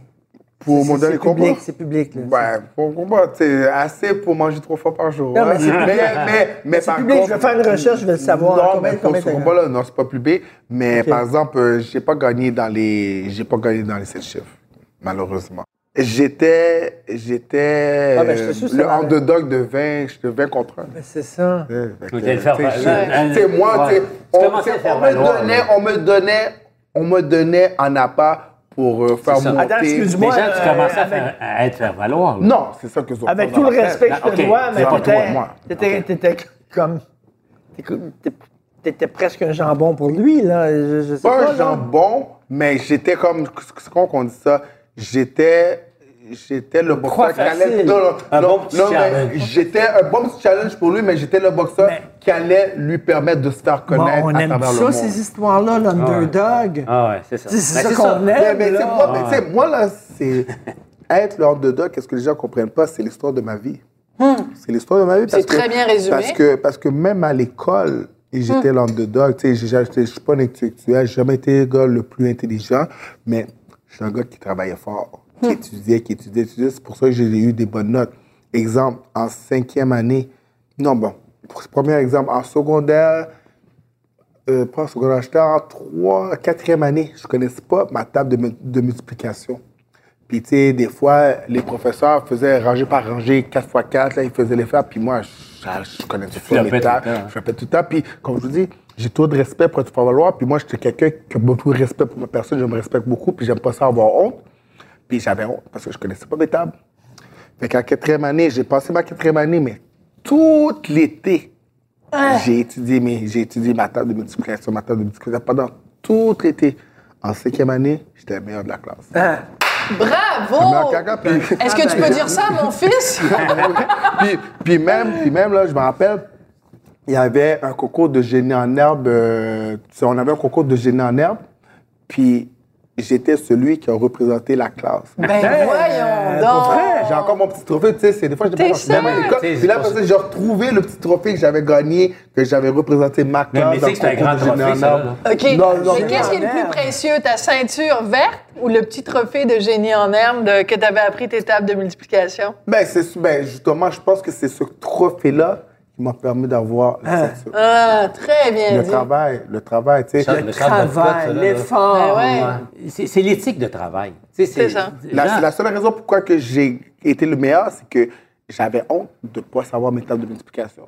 Pour 0.65 0.83
mon 0.83 0.95
C'est- 0.95 0.99
dernier 1.01 1.13
c'est 1.15 1.19
combat. 1.19 1.35
public, 1.43 1.57
c'est 1.61 1.77
public, 1.77 2.15
là. 2.15 2.21
Ouais, 2.55 2.59
pour 2.75 2.89
mon 2.89 2.93
combat, 3.05 3.31
sais, 3.33 3.67
assez 3.69 4.13
pour 4.15 4.35
manger 4.35 4.59
trois 4.59 4.75
fois 4.77 4.93
par 4.93 5.11
jour. 5.11 5.33
Non, 5.33 5.43
hein. 5.43 5.45
mais 5.53 5.59
c'est 5.59 5.71
public. 5.71 5.95
mais, 6.25 6.47
mais 6.65 6.79
C'est 6.81 6.85
par 6.87 6.95
public, 6.97 7.15
contre- 7.17 7.29
je 7.29 7.33
vais 7.35 7.39
faire 7.39 7.59
une 7.59 7.67
recherche, 7.71 7.99
je 8.01 8.05
vais 8.05 8.11
le 8.13 8.17
savoir. 8.17 8.57
Non, 8.57 8.63
Combien- 8.73 8.91
mais 8.91 8.97
pour 8.97 9.15
ce 9.15 9.29
combat-là, 9.29 9.67
non, 9.69 9.81
c'est 9.85 9.95
pas 9.95 10.05
public. 10.05 10.41
Mais 10.69 11.01
Ok. 11.01 11.09
par 11.09 11.21
exemple, 11.21 11.57
euh, 11.57 11.79
j'ai 11.79 11.99
pas 12.01 12.15
gagné 12.15 12.51
dans 12.51 12.67
les, 12.67 13.29
j'ai 13.29 13.43
pas 13.43 13.57
gagné 13.57 13.83
dans 13.83 13.97
les 13.97 14.05
sept 14.05 14.23
chiffres, 14.23 14.43
malheureusement. 15.01 15.63
J'étais, 15.97 17.03
j'étais 17.07 18.17
Ah, 18.19 18.23
ben, 18.25 18.37
c'est 18.53 18.73
le 18.73 18.89
underdog 18.89 19.47
de 19.47 19.57
20, 19.57 20.07
j'étais 20.09 20.27
20 20.27 20.47
contre 20.49 20.79
1. 20.79 20.87
Mais 20.93 20.99
c'est 21.01 21.21
ça. 21.21 21.65
Sais, 21.69 23.47
moi, 23.47 23.87
on, 24.33 24.49
me 24.49 25.13
donnait, 25.13 25.61
on 25.73 25.81
me 25.81 25.97
donnait, 25.97 26.55
on 26.93 27.03
me 27.03 27.21
donnait 27.21 27.75
en 27.77 27.95
appât 27.95 28.54
pour 28.75 29.03
euh, 29.05 29.15
faire 29.17 29.37
ça. 29.37 29.51
monter. 29.53 29.63
Attends, 29.73 29.83
excuse-moi. 29.83 30.35
Déjà, 30.35 30.51
tu 30.51 30.59
euh, 30.59 30.71
commençais 30.71 30.99
à, 30.99 31.05
faire- 31.05 31.35
à 31.39 31.65
être 31.65 31.75
faire 31.77 31.93
valoir. 31.93 32.39
là. 32.39 32.45
Non, 32.45 32.67
c'est 32.81 32.89
ça 32.89 33.01
que 33.01 33.15
je 33.15 33.25
Avec 33.25 33.51
tout 33.53 33.63
le 33.63 33.69
respect 33.69 34.09
que 34.09 34.15
je 34.15 34.21
te 34.21 34.27
Ok, 34.41 34.45
dois, 34.47 34.71
mais 34.71 34.77
c'est 34.79 34.83
pas 34.85 34.99
t'étais- 34.99 35.13
toi, 35.13 35.31
moi. 35.31 35.47
t'étais 35.67 36.35
comme... 36.73 36.99
t'étais- 38.83 39.07
presque 39.07 39.41
un 39.41 39.51
jambon 39.51 39.95
pour 39.95 40.09
lui, 40.09 40.41
là. 40.41 40.69
Je, 40.71 41.01
je 41.01 41.15
sais 41.15 41.21
pas 41.21 41.37
pas, 41.37 41.43
un 41.43 41.51
là. 41.51 41.57
jambon, 41.57 42.27
mais 42.49 42.77
j'étais 42.77 43.15
comme. 43.15 43.45
C'est 43.77 43.89
comment 43.91 44.07
qu'on 44.07 44.23
dit 44.25 44.33
ça? 44.43 44.61
J'étais. 44.95 45.84
J'étais 46.31 46.81
le 46.81 46.95
boxeur 46.95 47.33
qui 47.33 47.39
allait. 47.41 47.83
Non, 47.83 47.97
non, 47.99 48.17
Un 48.31 48.41
non, 48.41 48.47
bon 48.57 48.61
mais 48.73 48.79
challenge. 48.79 49.31
J'étais 49.35 49.81
un 49.81 50.09
bon 50.09 50.23
petit 50.29 50.41
challenge 50.41 50.75
pour 50.77 50.91
lui, 50.91 51.01
mais 51.01 51.17
j'étais 51.17 51.39
le 51.39 51.51
boxeur 51.51 51.87
Mais- 51.89 52.01
qui 52.19 52.31
allait 52.31 52.73
lui 52.77 52.97
permettre 52.97 53.41
de 53.41 53.51
se 53.51 53.61
faire 53.61 53.83
Bon, 53.87 53.97
connaître 53.97 54.25
on 54.25 54.33
à 54.35 54.41
aime 54.41 54.49
travers 54.49 54.71
le 54.71 54.77
ça, 54.77 54.83
monde. 54.83 54.93
ces 54.93 55.19
histoires-là, 55.19 55.79
l'underdog. 55.79 56.83
Ah 56.87 57.09
ouais, 57.09 57.21
c'est 57.29 57.37
ça. 57.37 57.49
C'est 57.49 57.57
ça 57.59 57.89
c'est 57.89 57.93
qu'on 57.95 58.27
aime, 58.27 58.57
mais 58.57 58.71
tu 58.71 58.77
sais, 58.77 58.79
là. 58.79 59.41
moi, 59.53 59.67
là, 59.67 59.87
c'est. 60.17 60.45
Être 61.09 61.37
le 61.37 61.45
underdog, 61.45 61.91
qu'est-ce 61.91 62.07
que 62.07 62.15
les 62.15 62.23
gens 62.23 62.31
ne 62.31 62.35
comprennent 62.35 62.69
pas, 62.71 62.87
c'est 62.87 63.03
l'histoire 63.03 63.31
de 63.31 63.41
ma 63.41 63.55
vie. 63.57 63.79
C'est 64.19 64.71
l'histoire 64.71 65.01
de 65.01 65.05
ma 65.05 65.19
vie. 65.19 65.25
C'est 65.27 65.43
très 65.45 65.69
bien 65.69 65.85
résumé. 65.85 66.09
Parce 66.09 66.31
que, 66.31 66.55
parce 66.55 66.77
que 66.79 66.89
même 66.89 67.23
à 67.23 67.33
l'école, 67.33 68.07
j'étais 68.33 68.73
l'underdog. 68.73 69.35
Tu 69.35 69.55
sais, 69.55 69.67
je 69.67 69.99
ne 69.99 70.05
suis 70.07 70.19
pas 70.21 70.33
un 70.33 70.39
intellectuel, 70.39 71.05
j'ai 71.05 71.13
jamais 71.15 71.35
été 71.35 71.59
le 71.59 71.65
gars 71.65 71.85
le 71.85 72.01
plus 72.01 72.27
intelligent, 72.29 72.85
mais 73.27 73.45
je 73.87 73.97
suis 73.97 74.05
un 74.05 74.09
gars 74.09 74.23
qui 74.23 74.39
travaillait 74.39 74.75
fort, 74.77 75.24
qui 75.41 75.49
étudiait, 75.51 76.01
qui 76.01 76.13
étudiait, 76.13 76.43
étudiait. 76.43 76.69
C'est 76.69 76.83
pour 76.83 76.95
ça 76.97 77.07
que 77.07 77.11
j'ai 77.11 77.23
eu 77.25 77.53
des 77.53 77.65
bonnes 77.65 77.91
notes. 77.91 78.11
Exemple, 78.53 78.99
en 79.13 79.27
cinquième 79.27 79.91
année, 79.91 80.29
non, 80.77 80.95
bon, 80.95 81.13
pour 81.49 81.61
ce 81.61 81.67
premier 81.67 81.93
exemple, 81.95 82.29
en 82.29 82.43
secondaire, 82.43 83.27
euh, 84.49 84.65
pas 84.65 84.83
en 84.83 84.87
secondaire, 84.87 85.21
j'étais 85.21 85.39
en 85.39 85.59
trois, 85.59 86.35
quatrième 86.37 86.83
année, 86.83 87.11
je 87.21 87.27
connaissais 87.27 87.61
pas 87.61 87.87
ma 87.91 88.05
table 88.05 88.29
de, 88.29 88.37
mu- 88.37 88.55
de 88.61 88.81
multiplication. 88.81 89.59
Puis, 90.27 90.41
tu 90.41 90.49
sais, 90.49 90.73
des 90.73 90.87
fois, 90.87 91.35
les 91.47 91.61
professeurs 91.61 92.27
faisaient 92.27 92.59
rangée 92.63 92.85
par 92.85 93.07
rangée, 93.07 93.43
4 93.43 93.63
x 93.65 93.83
4, 93.91 94.15
là, 94.15 94.23
ils 94.23 94.31
faisaient 94.31 94.55
les 94.55 94.65
faire, 94.65 94.83
puis 94.87 94.99
moi, 94.99 95.21
je, 95.21 95.29
je 96.01 96.05
connaissais 96.07 96.39
pas 96.39 96.63
les 96.63 96.69
tables. 96.81 97.03
tout 97.03 97.09
le 97.09 97.13
temps, 97.15 97.21
hein. 97.21 97.23
Je 97.27 97.31
flippais 97.31 97.53
tout 97.53 97.65
le 97.65 97.69
temps. 97.69 97.83
Puis, 97.87 98.03
comme 98.23 98.37
je 98.37 98.41
vous 98.41 98.47
dis, 98.47 98.69
j'ai 98.97 99.09
trop 99.09 99.27
de 99.27 99.37
respect 99.37 99.67
pour 99.67 99.81
être 99.81 99.93
valoir, 99.93 100.35
puis 100.37 100.47
moi, 100.47 100.57
j'étais 100.59 100.77
quelqu'un 100.77 101.09
qui 101.29 101.35
a 101.37 101.39
beaucoup 101.39 101.71
de 101.73 101.77
respect 101.77 102.05
pour 102.05 102.17
ma 102.17 102.27
personne, 102.27 102.57
je 102.59 102.65
me 102.65 102.73
respecte 102.75 103.07
beaucoup, 103.07 103.33
puis 103.33 103.45
j'aime 103.45 103.59
pas 103.59 103.73
ça 103.73 103.85
avoir 103.85 104.13
honte. 104.15 104.35
Puis 105.07 105.19
j'avais 105.19 105.45
honte 105.45 105.63
parce 105.71 105.85
que 105.85 105.91
je 105.91 105.97
connaissais 105.97 106.25
pas 106.25 106.35
mes 106.35 106.47
tables. 106.47 106.73
Fait 107.59 107.69
qu'en 107.69 107.81
quatrième 107.83 108.23
année, 108.25 108.49
j'ai 108.49 108.63
passé 108.63 108.91
ma 108.91 109.03
quatrième 109.03 109.37
année, 109.37 109.59
mais 109.59 109.81
tout 110.23 110.71
l'été, 110.89 111.53
j'ai 112.43 112.59
étudié, 112.61 112.99
mes- 112.99 113.27
j'ai 113.27 113.41
étudié 113.41 113.73
ma 113.73 113.87
table 113.87 114.09
de 114.09 114.17
multiplication, 114.17 114.71
ma 114.71 114.81
table 114.81 114.99
de 114.99 115.03
multiplication 115.05 115.45
pendant 115.45 115.69
tout 116.01 116.35
l'été. 116.43 116.77
En 117.21 117.33
cinquième 117.33 117.69
année, 117.71 118.05
j'étais 118.15 118.35
le 118.35 118.41
meilleur 118.41 118.63
de 118.63 118.69
la 118.69 118.77
classe. 118.77 119.09
Ah, 119.15 119.39
Bravo! 119.97 120.91
Est-ce 121.59 121.75
que 121.75 121.87
tu 121.89 121.97
peux 121.97 122.09
dire 122.13 122.27
ça 122.29 122.43
à 122.49 122.63
mon 122.63 122.71
fils? 122.71 123.21
puis, 124.19 124.39
puis 124.63 124.79
même, 124.79 125.11
puis 125.21 125.31
même 125.31 125.53
là, 125.53 125.65
je 125.67 125.73
me 125.73 125.79
rappelle, 125.79 126.23
il 127.07 127.13
y 127.13 127.17
avait 127.17 127.59
un 127.61 127.73
concours 127.73 128.09
de 128.09 128.21
génie 128.21 128.53
en 128.53 128.75
herbe. 128.77 129.07
euh, 129.07 129.77
tu 129.89 129.97
sais, 129.97 130.05
on 130.05 130.17
avait 130.17 130.31
un 130.31 130.35
concours 130.35 130.63
de 130.63 130.75
génie 130.75 131.01
en 131.01 131.15
herbe, 131.17 131.37
puis 132.07 132.49
j'étais 132.97 133.35
celui 133.37 133.77
qui 133.77 133.89
a 133.89 133.93
représenté 133.93 134.55
la 134.55 134.69
classe. 134.69 135.03
Ben 135.17 135.27
voyons 135.27 136.39
donc! 136.41 136.65
vrai? 136.73 137.05
J'ai 137.07 137.13
encore 137.13 137.35
mon 137.37 137.47
petit 137.47 137.63
trophée, 137.65 137.93
tu 137.93 137.99
sais, 137.99 138.13
c'est 138.13 138.29
des 138.29 138.35
fois, 138.35 138.47
je 138.47 138.53
T'es 138.53 138.69
pas 138.69 138.75
sûr? 138.75 138.95
à 138.95 139.01
l'école. 139.21 139.37
T'sais, 139.39 139.53
Puis 139.55 139.67
là, 139.67 139.77
pas 139.79 139.83
ça, 139.85 140.03
j'ai 140.03 140.13
retrouvé 140.13 140.71
le 140.71 140.81
petit 140.81 140.97
trophée 140.97 141.33
que 141.33 141.39
j'avais 141.39 141.61
gagné, 141.61 142.15
que 142.35 142.43
j'avais 142.43 142.69
représenté 142.69 143.23
ma 143.23 143.47
Mais- 143.51 143.59
classe. 143.59 143.71
mais 143.73 143.79
dans 143.79 143.87
c'est 143.87 143.93
que 144.01 144.05
un 144.07 144.15
grand 144.15 144.35
trophée, 144.37 144.63
en 144.63 144.75
ça, 144.75 144.87
herbe. 144.87 145.15
OK. 145.31 145.43
Non, 145.57 145.77
non, 145.83 145.93
Mais 145.99 146.07
qu'est-ce 146.07 146.29
qui 146.29 146.35
est 146.37 146.39
le 146.39 146.47
plus 146.49 146.65
précieux, 146.71 147.13
ta 147.23 147.37
ceinture 147.37 148.03
verte 148.03 148.39
ou 148.61 148.69
le 148.69 148.81
petit 148.81 149.03
trophée 149.03 149.45
de 149.45 149.59
génie 149.59 149.93
en 149.93 150.11
herbe 150.13 150.43
de- 150.45 150.63
que 150.63 150.75
tu 150.75 150.85
avais 150.85 151.01
appris 151.01 151.27
tes 151.27 151.43
tables 151.43 151.67
de 151.67 151.73
multiplication? 151.73 152.55
Ben, 152.67 152.85
c'est, 152.85 153.17
ben, 153.17 153.43
justement, 153.45 153.91
je 153.91 153.99
pense 153.99 154.21
que 154.21 154.31
c'est 154.31 154.47
ce 154.47 154.63
trophée-là 154.63 155.63
qui 155.95 156.01
m'a 156.01 156.13
permis 156.13 156.47
d'avoir 156.47 156.99
ceinture. 157.03 157.51
Ah, 157.53 158.09
très 158.13 158.51
bien 158.51 158.77
Le 158.77 158.83
dit. 158.83 158.89
travail, 158.89 159.41
le 159.49 159.61
travail, 159.61 160.05
tu 160.05 160.21
sais. 160.21 160.41
Le 160.41 160.51
travail, 160.51 161.33
l'effort. 161.35 161.95
Ben 161.95 162.15
ouais. 162.17 162.43
Ouais. 162.85 163.07
C'est 163.07 163.21
l'éthique 163.21 163.57
de 163.59 163.67
travail. 163.67 164.13
C'est 164.31 164.45
ça. 164.45 164.91
La, 165.11 165.51
seule 165.51 165.67
raison 165.67 165.91
pourquoi 165.91 166.21
que 166.21 166.37
j'ai 166.37 166.79
été 167.03 167.25
le 167.25 167.35
meilleur, 167.35 167.71
c'est 167.71 167.87
que 167.87 168.11
j'avais 168.49 168.83
honte 168.89 169.09
de 169.23 169.39
ne 169.39 169.45
pas 169.45 169.63
savoir 169.63 169.91
mes 169.91 170.01
tables 170.01 170.21
de 170.21 170.27
multiplication. 170.27 170.87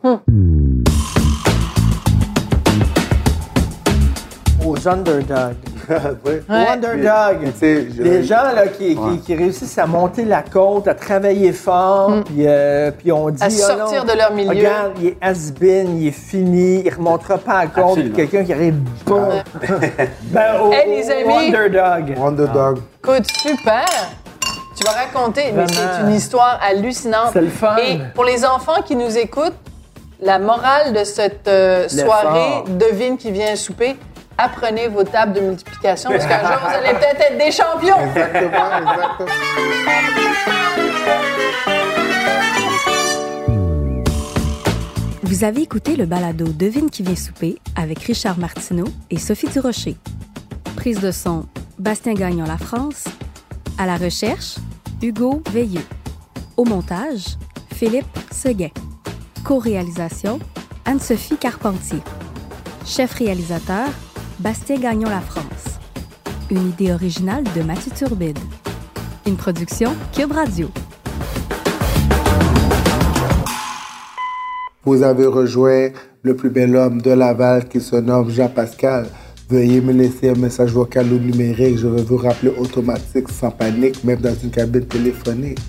Aux 4.65 4.87
underdogs. 4.87 5.55
Ouais. 5.89 6.41
Sais, 7.59 7.87
je- 7.95 8.01
Les 8.03 8.23
gens 8.23 8.43
là, 8.53 8.67
qui, 8.67 8.95
qui- 8.95 9.19
qui 9.25 9.35
réussissent 9.35 9.77
à 9.77 9.85
monter 9.85 10.25
la 10.25 10.41
côte, 10.41 10.87
à 10.87 10.93
travailler 10.93 11.51
fort, 11.53 12.23
puis, 12.25 12.43
euh, 12.47 12.91
puis 12.91 13.11
on 13.11 13.29
dit... 13.29 13.41
À 13.43 13.49
sortir 13.49 13.87
Ah 14.03 14.05
non, 14.05 14.13
de 14.13 14.17
leur 14.17 14.33
milieu. 14.33 14.49
Regarde, 14.49 14.91
il 14.99 15.07
est 15.07 15.17
has-been, 15.21 15.99
il 16.01 16.07
est 16.07 16.11
fini, 16.11 16.81
il 16.85 16.93
remontera 16.93 17.37
pas 17.37 17.53
à 17.53 17.63
la 17.65 17.67
côte. 17.71 18.13
Quelqu'un 18.13 18.43
qui 18.43 18.53
arrive 18.53 18.75
bon. 19.05 19.29
ben, 20.31 20.59
au, 20.61 20.71
Hey, 20.71 20.89
les 20.97 21.09
amis. 21.09 21.47
underdog. 21.47 22.15
Underdog. 22.21 22.79
Écoute, 23.03 23.25
super! 23.41 23.85
Tu 24.77 24.83
vas 24.83 24.91
raconter, 24.91 25.51
mais 25.55 25.65
c'est 25.67 26.03
une 26.07 26.13
histoire 26.13 26.59
hallucinante. 26.61 27.29
C'est 27.33 27.41
le 27.41 27.47
fun. 27.47 27.75
Et 27.77 27.97
pour 28.13 28.23
les 28.25 28.45
enfants 28.45 28.81
qui 28.85 28.95
nous 28.95 29.17
écoutent, 29.17 29.55
la 30.21 30.37
morale 30.39 30.93
de 30.93 31.03
cette 31.03 31.47
euh, 31.47 31.87
soirée, 31.87 32.63
devine 32.69 33.17
qui 33.17 33.31
vient 33.31 33.55
souper, 33.55 33.95
apprenez 34.37 34.87
vos 34.87 35.03
tables 35.03 35.33
de 35.33 35.41
multiplication 35.41 36.11
parce 36.11 36.25
qu'un 36.25 36.39
jour, 36.39 36.57
vous 36.61 36.75
allez 36.75 36.93
peut-être 36.93 37.21
être 37.21 37.37
des 37.37 37.51
champions. 37.51 37.97
Vous 45.23 45.43
avez 45.43 45.61
écouté 45.61 45.95
le 45.95 46.05
balado 46.05 46.45
Devine 46.45 46.89
qui 46.89 47.03
vient 47.03 47.15
souper 47.15 47.59
avec 47.75 47.99
Richard 47.99 48.39
Martineau 48.39 48.87
et 49.09 49.17
Sophie 49.17 49.49
Durocher. 49.49 49.95
Prise 50.75 50.99
de 50.99 51.11
son, 51.11 51.45
Bastien 51.77 52.13
Gagnon 52.13 52.45
La 52.45 52.57
France. 52.57 53.05
À 53.77 53.85
la 53.85 53.97
recherche, 53.97 54.55
Hugo 55.01 55.43
Veilleux. 55.51 55.85
Au 56.55 56.63
montage, 56.65 57.37
Philippe 57.75 58.05
Seguin. 58.31 58.69
Co-réalisation, 59.43 60.39
Anne-Sophie 60.85 61.37
Carpentier. 61.37 61.99
Chef 62.85 63.13
réalisateur, 63.13 63.89
Bastien 64.39 64.77
Gagnon 64.77 65.09
La 65.09 65.19
France. 65.19 65.79
Une 66.51 66.69
idée 66.69 66.91
originale 66.91 67.43
de 67.55 67.63
Mathieu 67.63 67.91
Turbide. 67.91 68.37
Une 69.25 69.35
production 69.35 69.95
Cube 70.13 70.31
Radio. 70.31 70.69
Vous 74.85 75.01
avez 75.01 75.25
rejoint 75.25 75.89
le 76.21 76.35
plus 76.35 76.51
bel 76.51 76.75
homme 76.75 77.01
de 77.01 77.11
Laval 77.11 77.67
qui 77.67 77.81
se 77.81 77.95
nomme 77.95 78.29
Jean-Pascal. 78.29 79.07
Veuillez 79.49 79.81
me 79.81 79.91
laisser 79.91 80.29
un 80.29 80.35
message 80.35 80.71
vocal 80.71 81.11
ou 81.11 81.17
numérique. 81.17 81.79
Je 81.79 81.87
vais 81.87 82.03
vous 82.03 82.17
rappeler 82.17 82.51
automatique, 82.59 83.29
sans 83.29 83.49
panique, 83.49 84.03
même 84.03 84.19
dans 84.19 84.35
une 84.35 84.51
cabine 84.51 84.85
téléphonique. 84.85 85.59